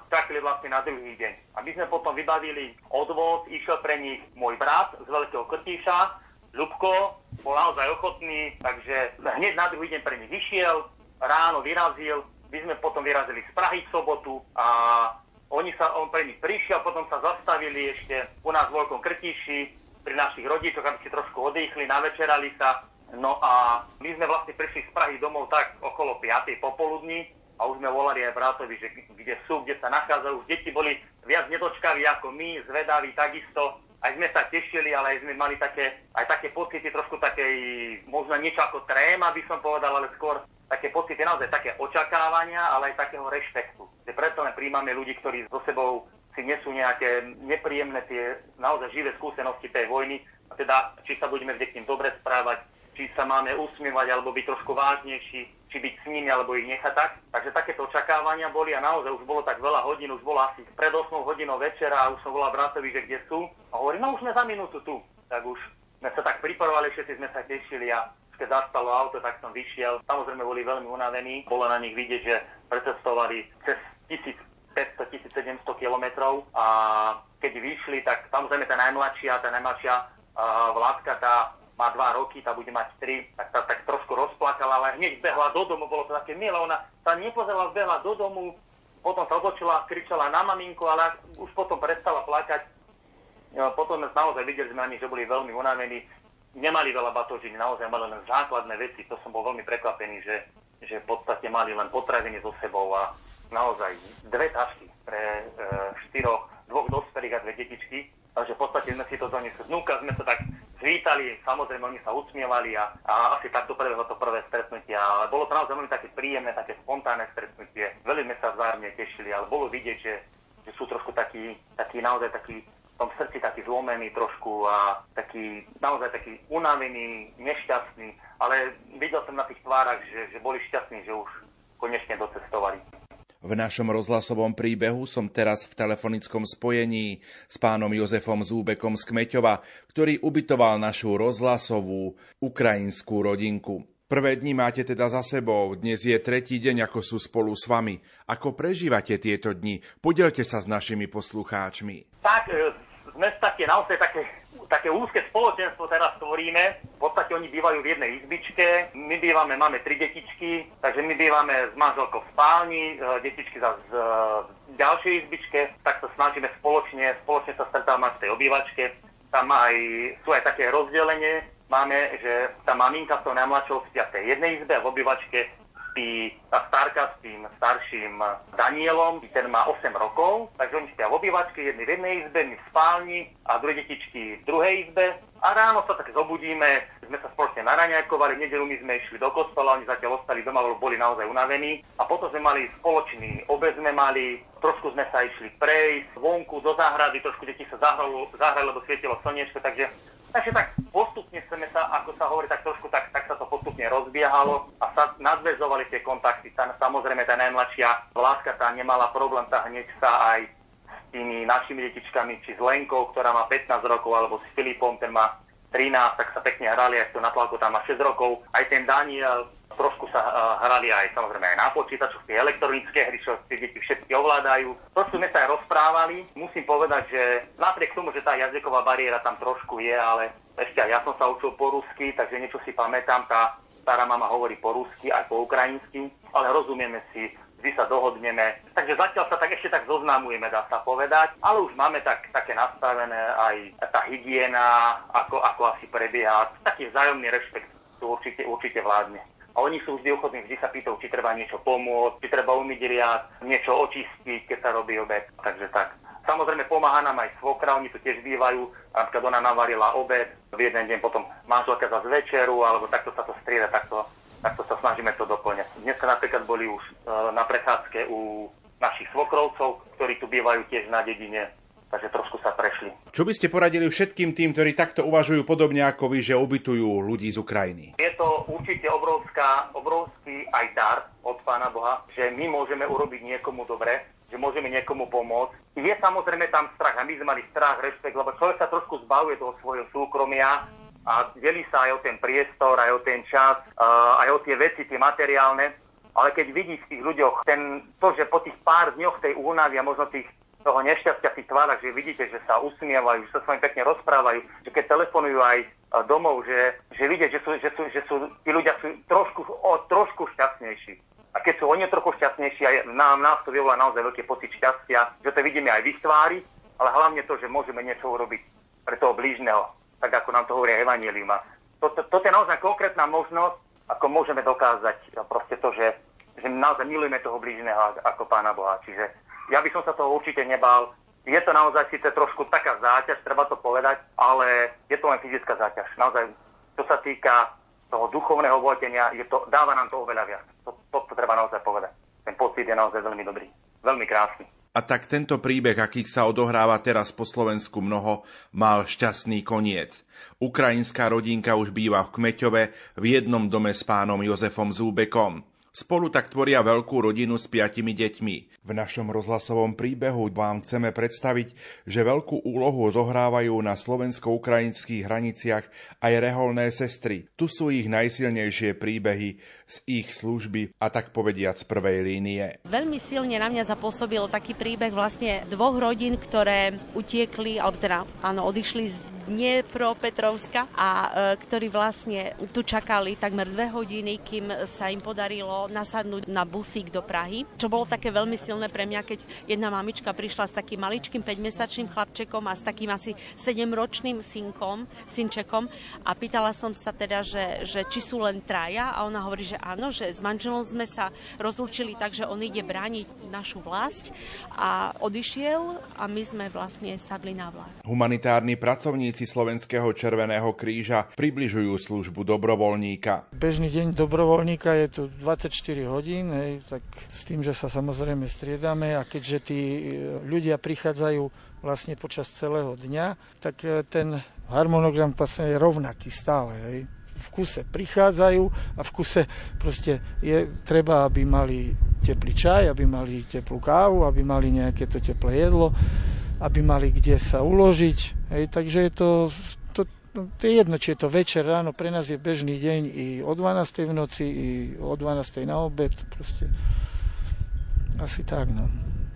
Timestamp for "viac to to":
340.26-340.98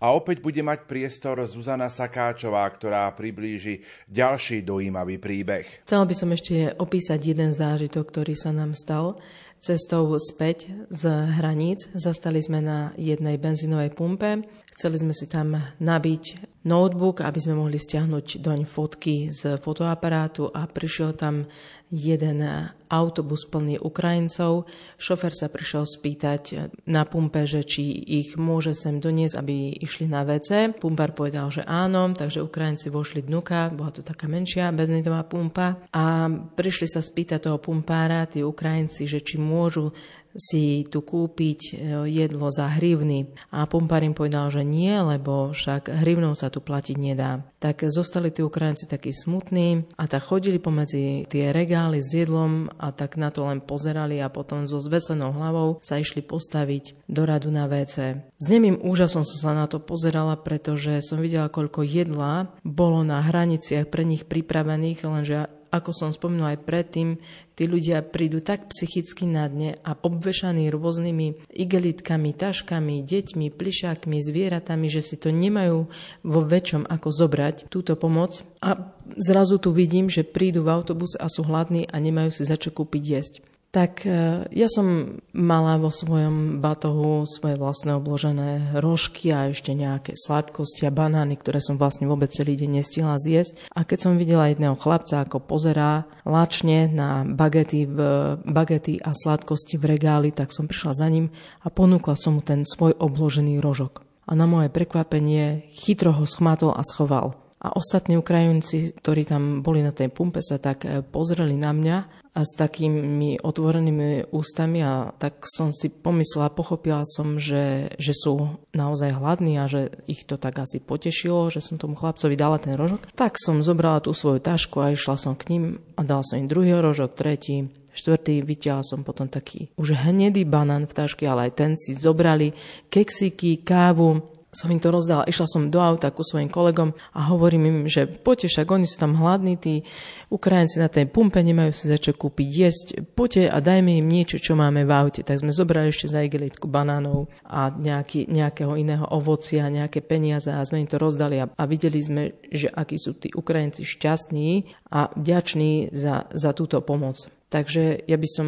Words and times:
A 0.04 0.12
opäť 0.12 0.44
bude 0.44 0.60
mať 0.60 0.86
priestor 0.86 1.40
Zuzana 1.48 1.88
Sakáčová, 1.88 2.68
ktorá 2.68 3.08
priblíži 3.16 3.80
ďalší 4.12 4.62
dojímavý 4.62 5.18
príbeh. 5.18 5.88
Chcela 5.88 6.04
by 6.04 6.16
som 6.16 6.30
ešte 6.36 6.76
opísať 6.76 7.20
jeden 7.24 7.56
zážitok, 7.56 8.04
ktorý 8.04 8.36
sa 8.36 8.52
nám 8.52 8.76
stal. 8.76 9.18
cestou 9.66 10.14
späť 10.22 10.70
z 10.94 11.10
hraníc. 11.42 11.90
Zastali 11.98 12.38
sme 12.38 12.62
na 12.62 12.94
jednej 13.02 13.42
benzínovej 13.42 13.98
pumpe. 13.98 14.46
Chceli 14.76 15.00
sme 15.00 15.16
si 15.16 15.32
tam 15.32 15.56
nabiť 15.80 16.52
notebook, 16.68 17.24
aby 17.24 17.40
sme 17.40 17.56
mohli 17.56 17.80
stiahnuť 17.80 18.44
doň 18.44 18.60
fotky 18.68 19.32
z 19.32 19.56
fotoaparátu 19.64 20.52
a 20.52 20.68
prišiel 20.68 21.16
tam 21.16 21.48
jeden 21.88 22.44
autobus 22.92 23.48
plný 23.48 23.80
Ukrajincov. 23.80 24.68
Šofer 25.00 25.32
sa 25.32 25.48
prišiel 25.48 25.88
spýtať 25.88 26.44
na 26.92 27.08
pumpe, 27.08 27.48
že 27.48 27.64
či 27.64 27.88
ich 27.88 28.36
môže 28.36 28.76
sem 28.76 29.00
doniesť, 29.00 29.40
aby 29.40 29.80
išli 29.80 30.12
na 30.12 30.28
WC. 30.28 30.76
Pumpár 30.76 31.16
povedal, 31.16 31.48
že 31.56 31.64
áno, 31.64 32.12
takže 32.12 32.44
Ukrajinci 32.44 32.92
vošli 32.92 33.24
dnuka, 33.24 33.72
bola 33.72 33.96
to 33.96 34.04
taká 34.04 34.28
menšia 34.28 34.76
beznidová 34.76 35.24
pumpa 35.24 35.88
a 35.96 36.28
prišli 36.52 36.92
sa 36.92 37.00
spýtať 37.00 37.48
toho 37.48 37.64
pumpára, 37.64 38.28
tí 38.28 38.44
Ukrajinci, 38.44 39.08
že 39.08 39.24
či 39.24 39.40
môžu 39.40 39.96
si 40.36 40.84
tu 40.92 41.00
kúpiť 41.00 41.60
e, 41.60 41.74
jedlo 42.12 42.52
za 42.52 42.68
hrivny. 42.68 43.32
A 43.56 43.64
pumpár 43.66 44.04
im 44.04 44.12
povedal, 44.12 44.52
že 44.52 44.68
nie, 44.68 44.92
lebo 44.92 45.56
však 45.56 45.90
hrivnou 46.04 46.36
sa 46.36 46.52
tu 46.52 46.60
platiť 46.60 46.96
nedá. 47.00 47.42
Tak 47.64 47.88
zostali 47.88 48.30
tí 48.30 48.44
Ukrajinci 48.44 48.86
takí 48.86 49.16
smutní 49.16 49.88
a 49.96 50.06
tak 50.06 50.28
chodili 50.28 50.60
pomedzi 50.62 51.26
tie 51.26 51.56
regály 51.56 52.04
s 52.04 52.14
jedlom 52.14 52.70
a 52.78 52.92
tak 52.92 53.16
na 53.16 53.32
to 53.32 53.48
len 53.48 53.64
pozerali 53.64 54.20
a 54.20 54.30
potom 54.30 54.68
so 54.68 54.78
zvesenou 54.78 55.34
hlavou 55.34 55.80
sa 55.82 55.98
išli 55.98 56.22
postaviť 56.22 57.08
do 57.10 57.24
radu 57.26 57.50
na 57.50 57.66
WC. 57.66 58.22
S 58.36 58.46
nemým 58.52 58.84
úžasom 58.84 59.24
som 59.24 59.38
sa 59.40 59.52
na 59.56 59.66
to 59.66 59.82
pozerala, 59.82 60.36
pretože 60.38 61.02
som 61.02 61.18
videla, 61.18 61.50
koľko 61.50 61.82
jedla 61.82 62.52
bolo 62.62 63.02
na 63.02 63.24
hraniciach 63.24 63.88
pre 63.90 64.04
nich 64.04 64.28
pripravených, 64.28 65.00
lenže 65.08 65.48
ako 65.76 65.92
som 65.92 66.10
spomínal 66.16 66.56
aj 66.56 66.64
predtým, 66.64 67.20
tí 67.56 67.66
ľudia 67.66 68.04
prídu 68.04 68.44
tak 68.44 68.68
psychicky 68.70 69.26
na 69.26 69.48
dne 69.48 69.80
a 69.82 69.96
obvešaní 69.96 70.68
rôznymi 70.70 71.48
igelitkami, 71.50 72.36
taškami, 72.36 73.02
deťmi, 73.02 73.48
plišákmi, 73.56 74.18
zvieratami, 74.20 74.88
že 74.92 75.02
si 75.02 75.16
to 75.16 75.32
nemajú 75.32 75.88
vo 76.22 76.42
väčšom 76.44 76.86
ako 76.86 77.08
zobrať 77.10 77.72
túto 77.72 77.96
pomoc. 77.96 78.44
A 78.60 78.94
zrazu 79.16 79.58
tu 79.58 79.72
vidím, 79.72 80.12
že 80.12 80.28
prídu 80.28 80.68
v 80.68 80.72
autobus 80.76 81.16
a 81.16 81.32
sú 81.32 81.48
hladní 81.48 81.88
a 81.88 81.96
nemajú 81.98 82.30
si 82.30 82.44
za 82.44 82.60
čo 82.60 82.70
kúpiť 82.76 83.04
jesť 83.04 83.55
tak 83.76 84.08
e, 84.08 84.48
ja 84.56 84.68
som 84.72 85.20
mala 85.36 85.76
vo 85.76 85.92
svojom 85.92 86.64
batohu 86.64 87.28
svoje 87.28 87.60
vlastné 87.60 87.92
obložené 88.00 88.80
rožky 88.80 89.36
a 89.36 89.52
ešte 89.52 89.76
nejaké 89.76 90.16
sladkosti 90.16 90.88
a 90.88 90.96
banány, 90.96 91.36
ktoré 91.36 91.60
som 91.60 91.76
vlastne 91.76 92.08
vôbec 92.08 92.32
celý 92.32 92.56
deň 92.56 92.80
nestihla 92.80 93.20
zjesť. 93.20 93.68
A 93.76 93.84
keď 93.84 94.00
som 94.08 94.16
videla 94.16 94.48
jedného 94.48 94.80
chlapca, 94.80 95.28
ako 95.28 95.44
pozerá 95.44 96.08
lačne 96.24 96.88
na 96.88 97.28
bagety, 97.28 97.84
v, 97.84 98.00
bagety 98.48 99.04
a 99.04 99.12
sladkosti 99.12 99.76
v 99.76 100.00
regáli, 100.00 100.32
tak 100.32 100.56
som 100.56 100.72
prišla 100.72 100.96
za 100.96 101.08
ním 101.12 101.36
a 101.60 101.68
ponúkla 101.68 102.16
som 102.16 102.40
mu 102.40 102.42
ten 102.42 102.64
svoj 102.64 102.96
obložený 102.96 103.60
rožok. 103.60 104.08
A 104.26 104.40
na 104.40 104.48
moje 104.48 104.72
prekvapenie 104.72 105.68
chytro 105.76 106.16
ho 106.16 106.24
schmatol 106.24 106.72
a 106.72 106.82
schoval. 106.82 107.38
A 107.60 107.74
ostatní 107.76 108.16
Ukrajinci, 108.16 108.94
ktorí 108.94 109.26
tam 109.26 109.66
boli 109.66 109.84
na 109.84 109.92
tej 109.92 110.14
pumpe, 110.14 110.40
sa 110.40 110.62
tak 110.62 110.86
e, 110.86 111.02
pozreli 111.02 111.58
na 111.58 111.74
mňa 111.74 112.25
a 112.36 112.44
s 112.44 112.52
takými 112.60 113.40
otvorenými 113.40 114.28
ústami 114.36 114.84
a 114.84 115.16
tak 115.16 115.48
som 115.48 115.72
si 115.72 115.88
pomyslela, 115.88 116.52
pochopila 116.52 117.08
som, 117.08 117.40
že, 117.40 117.96
že 117.96 118.12
sú 118.12 118.60
naozaj 118.76 119.16
hladní 119.16 119.56
a 119.56 119.72
že 119.72 119.88
ich 120.12 120.28
to 120.28 120.36
tak 120.36 120.60
asi 120.60 120.84
potešilo, 120.84 121.48
že 121.48 121.64
som 121.64 121.80
tomu 121.80 121.96
chlapcovi 121.96 122.36
dala 122.36 122.60
ten 122.60 122.76
rožok. 122.76 123.08
Tak 123.16 123.40
som 123.40 123.64
zobrala 123.64 124.04
tú 124.04 124.12
svoju 124.12 124.44
tašku 124.44 124.84
a 124.84 124.92
išla 124.92 125.16
som 125.16 125.40
k 125.40 125.56
ním 125.56 125.64
a 125.96 126.04
dala 126.04 126.28
som 126.28 126.36
im 126.36 126.52
druhý 126.52 126.76
rožok, 126.76 127.16
tretí, 127.16 127.72
štvrtý, 127.96 128.44
vytiahla 128.44 128.84
som 128.84 129.08
potom 129.08 129.32
taký 129.32 129.72
už 129.80 129.96
hnedý 129.96 130.44
banán 130.44 130.92
v 130.92 130.94
taške, 130.94 131.24
ale 131.24 131.48
aj 131.48 131.52
ten 131.56 131.72
si 131.80 131.96
zobrali, 131.96 132.52
keksiky, 132.92 133.64
kávu, 133.64 134.35
som 134.56 134.72
im 134.72 134.80
to 134.80 134.88
rozdala. 134.88 135.28
Išla 135.28 135.48
som 135.52 135.68
do 135.68 135.84
auta 135.84 136.08
ku 136.16 136.24
svojim 136.24 136.48
kolegom 136.48 136.96
a 137.12 137.20
hovorím 137.28 137.68
im, 137.68 137.78
že 137.92 138.08
poďte, 138.08 138.48
však 138.56 138.68
oni 138.72 138.88
sú 138.88 138.96
tam 138.96 139.20
hladní, 139.20 139.60
tí 139.60 139.84
Ukrajinci 140.32 140.80
na 140.80 140.88
tej 140.88 141.12
pumpe 141.12 141.44
nemajú 141.44 141.76
si 141.76 141.92
za 141.92 142.00
čo 142.00 142.16
kúpiť 142.16 142.48
jesť. 142.48 142.88
Poďte 143.04 143.52
a 143.52 143.60
dajme 143.60 144.00
im 144.00 144.08
niečo, 144.08 144.40
čo 144.40 144.56
máme 144.56 144.88
v 144.88 144.92
aute. 144.96 145.22
Tak 145.28 145.44
sme 145.44 145.52
zobrali 145.52 145.92
ešte 145.92 146.08
za 146.08 146.24
igelitku 146.24 146.72
banánov 146.72 147.28
a 147.44 147.68
nejaký, 147.68 148.32
nejakého 148.32 148.80
iného 148.80 149.04
ovocia, 149.12 149.68
nejaké 149.68 150.00
peniaze 150.00 150.48
a 150.48 150.64
sme 150.64 150.82
im 150.82 150.90
to 150.90 150.96
rozdali 150.96 151.44
a, 151.44 151.52
a 151.52 151.64
videli 151.68 152.00
sme, 152.00 152.40
že 152.48 152.72
akí 152.72 152.96
sú 152.96 153.20
tí 153.20 153.36
Ukrajinci 153.36 153.84
šťastní 153.84 154.72
a 154.96 155.12
vďační 155.12 155.92
za, 155.92 156.32
za 156.32 156.56
túto 156.56 156.80
pomoc. 156.80 157.20
Takže 157.52 158.08
ja 158.08 158.18
by 158.18 158.30
som 158.32 158.48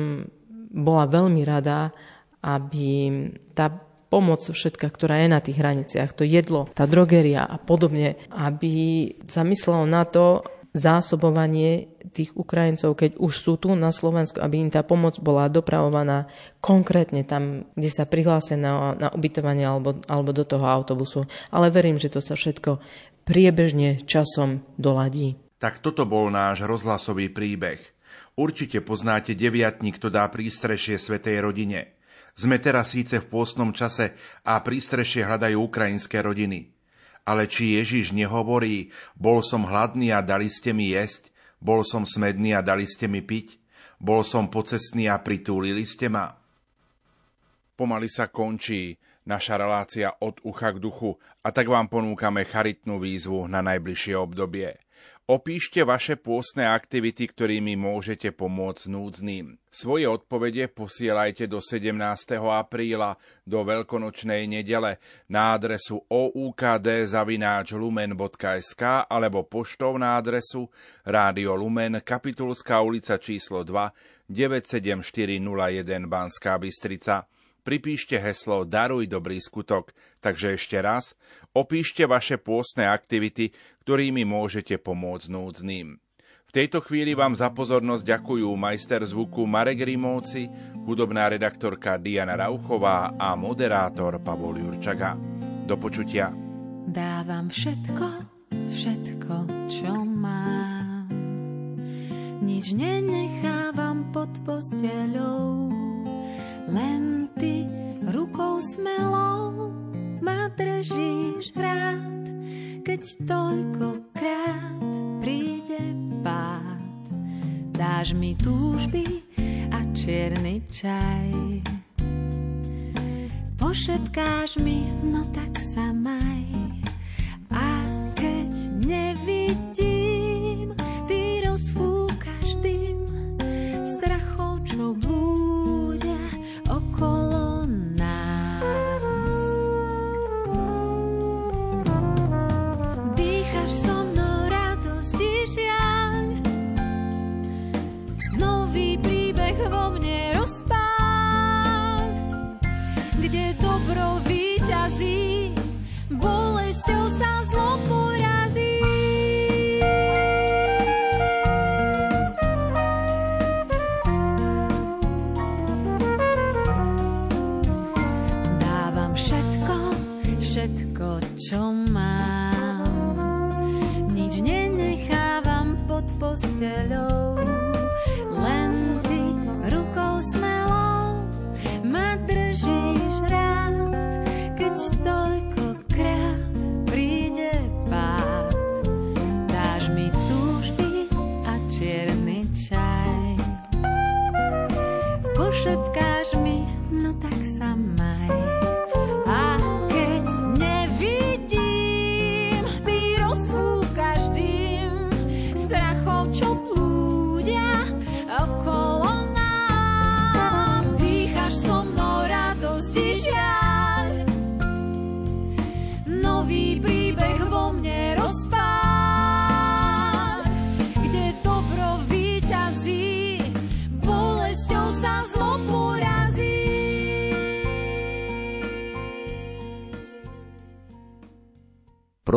bola 0.71 1.07
veľmi 1.07 1.41
rada, 1.47 1.91
aby 2.43 3.09
tá 3.55 3.86
pomoc 4.07 4.43
všetka, 4.43 4.87
ktorá 4.87 5.23
je 5.23 5.29
na 5.29 5.39
tých 5.43 5.59
hraniciach, 5.59 6.15
to 6.15 6.23
jedlo, 6.23 6.67
tá 6.71 6.87
drogeria 6.87 7.43
a 7.43 7.59
podobne, 7.59 8.15
aby 8.31 9.11
sa 9.27 9.43
myslelo 9.43 9.83
na 9.83 10.07
to, 10.07 10.43
zásobovanie 10.77 11.89
tých 12.13 12.31
Ukrajincov, 12.37 12.93
keď 12.95 13.11
už 13.17 13.33
sú 13.33 13.53
tu 13.57 13.73
na 13.73 13.89
Slovensku, 13.89 14.37
aby 14.39 14.61
im 14.61 14.69
tá 14.71 14.85
pomoc 14.85 15.17
bola 15.19 15.49
dopravovaná 15.49 16.29
konkrétne 16.61 17.25
tam, 17.25 17.67
kde 17.73 17.89
sa 17.91 18.05
prihlásia 18.05 18.55
na, 18.55 18.93
na 18.95 19.09
ubytovanie 19.11 19.65
alebo, 19.65 19.97
alebo 20.05 20.31
do 20.31 20.45
toho 20.45 20.63
autobusu. 20.63 21.25
Ale 21.49 21.73
verím, 21.73 21.97
že 21.97 22.13
to 22.13 22.21
sa 22.21 22.37
všetko 22.37 22.79
priebežne 23.27 24.05
časom 24.07 24.63
doladí. 24.79 25.35
Tak 25.57 25.81
toto 25.81 26.05
bol 26.05 26.29
náš 26.29 26.63
rozhlasový 26.63 27.33
príbeh. 27.33 27.81
Určite 28.37 28.85
poznáte 28.85 29.33
deviatník, 29.33 29.97
kto 29.97 30.13
dá 30.13 30.29
prístrešie 30.29 31.01
Svetej 31.01 31.41
rodine. 31.41 31.96
Sme 32.37 32.61
teraz 32.61 32.93
síce 32.93 33.17
v 33.17 33.29
pôstnom 33.33 33.73
čase 33.73 34.13
a 34.45 34.61
prístrešie 34.61 35.25
hľadajú 35.25 35.57
ukrajinské 35.57 36.21
rodiny. 36.21 36.69
Ale 37.25 37.49
či 37.49 37.81
Ježiš 37.81 38.13
nehovorí, 38.13 38.93
bol 39.17 39.41
som 39.41 39.65
hladný 39.65 40.13
a 40.13 40.21
dali 40.21 40.47
ste 40.47 40.71
mi 40.71 40.93
jesť, 40.93 41.33
bol 41.57 41.81
som 41.81 42.05
smedný 42.05 42.53
a 42.53 42.61
dali 42.61 42.85
ste 42.85 43.09
mi 43.09 43.25
piť, 43.25 43.57
bol 43.97 44.21
som 44.21 44.53
pocestný 44.53 45.09
a 45.09 45.17
pritúlili 45.17 45.81
ste 45.83 46.13
ma? 46.13 46.37
Pomaly 47.73 48.07
sa 48.07 48.29
končí 48.29 48.95
naša 49.25 49.57
relácia 49.57 50.13
od 50.21 50.37
ucha 50.45 50.71
k 50.71 50.79
duchu 50.79 51.17
a 51.41 51.49
tak 51.49 51.67
vám 51.67 51.89
ponúkame 51.89 52.45
charitnú 52.45 53.01
výzvu 53.01 53.49
na 53.49 53.65
najbližšie 53.65 54.13
obdobie. 54.13 54.86
Opíšte 55.27 55.83
vaše 55.83 56.15
pôstne 56.15 56.63
aktivity, 56.71 57.27
ktorými 57.27 57.75
môžete 57.75 58.31
pomôcť 58.31 58.87
núdznym. 58.87 59.59
Svoje 59.67 60.07
odpovede 60.07 60.71
posielajte 60.71 61.51
do 61.51 61.59
17. 61.59 61.91
apríla 62.39 63.19
do 63.43 63.59
veľkonočnej 63.59 64.47
nedele 64.47 65.03
na 65.27 65.51
adresu 65.51 65.99
oukd.lumen.sk 66.07 67.03
alebo 69.11 69.43
poštou 69.43 69.99
na 69.99 70.15
adresu 70.15 70.71
Rádio 71.03 71.59
Lumen, 71.59 71.99
Kapitulská 71.99 72.79
ulica 72.79 73.19
číslo 73.19 73.67
2, 73.67 74.31
97401 74.31 76.07
Banská 76.07 76.55
Bystrica 76.55 77.27
pripíšte 77.67 78.15
heslo 78.15 78.63
Daruj 78.63 79.11
dobrý 79.11 79.43
skutok. 79.43 79.91
Takže 80.23 80.55
ešte 80.55 80.79
raz, 80.79 81.11
opíšte 81.51 82.07
vaše 82.07 82.39
pôstne 82.39 82.87
aktivity, 82.87 83.51
ktorými 83.83 84.23
môžete 84.23 84.79
pomôcť 84.79 85.27
núdznym. 85.27 85.99
V 86.47 86.51
tejto 86.55 86.79
chvíli 86.79 87.11
vám 87.11 87.35
za 87.35 87.51
pozornosť 87.51 88.07
ďakujú 88.07 88.47
majster 88.55 89.03
zvuku 89.03 89.43
Marek 89.43 89.83
Rimovci, 89.83 90.47
hudobná 90.87 91.27
redaktorka 91.27 91.99
Diana 91.99 92.39
Rauchová 92.39 93.19
a 93.19 93.35
moderátor 93.35 94.23
Pavol 94.23 94.63
Jurčaga. 94.63 95.19
Do 95.67 95.75
počutia. 95.75 96.31
Dávam 96.87 97.51
všetko, 97.51 98.07
všetko, 98.71 99.35
čo 99.67 99.91
mám. 100.07 101.11
Nič 102.39 102.71
nenechávam 102.71 104.07
pod 104.15 104.31
posteľou 104.47 105.86
len 106.67 107.31
ty 107.39 107.63
rukou 108.11 108.59
smelou 108.59 109.71
ma 110.19 110.51
držíš 110.59 111.55
rád, 111.55 112.25
keď 112.83 113.01
toľkokrát 113.23 114.83
príde 115.23 115.81
pád. 116.23 117.07
Dáš 117.71 118.11
mi 118.11 118.35
túžby 118.35 119.23
a 119.71 119.79
čierny 119.95 120.63
čaj. 120.67 121.31
Pošetkáš 123.55 124.59
mi, 124.59 124.87
no 125.07 125.23
tak 125.31 125.55
sa 125.59 125.91
maj. 125.95 126.47
A 127.51 127.83
keď 128.15 128.51
nevidím, 128.83 129.86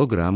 программ 0.00 0.28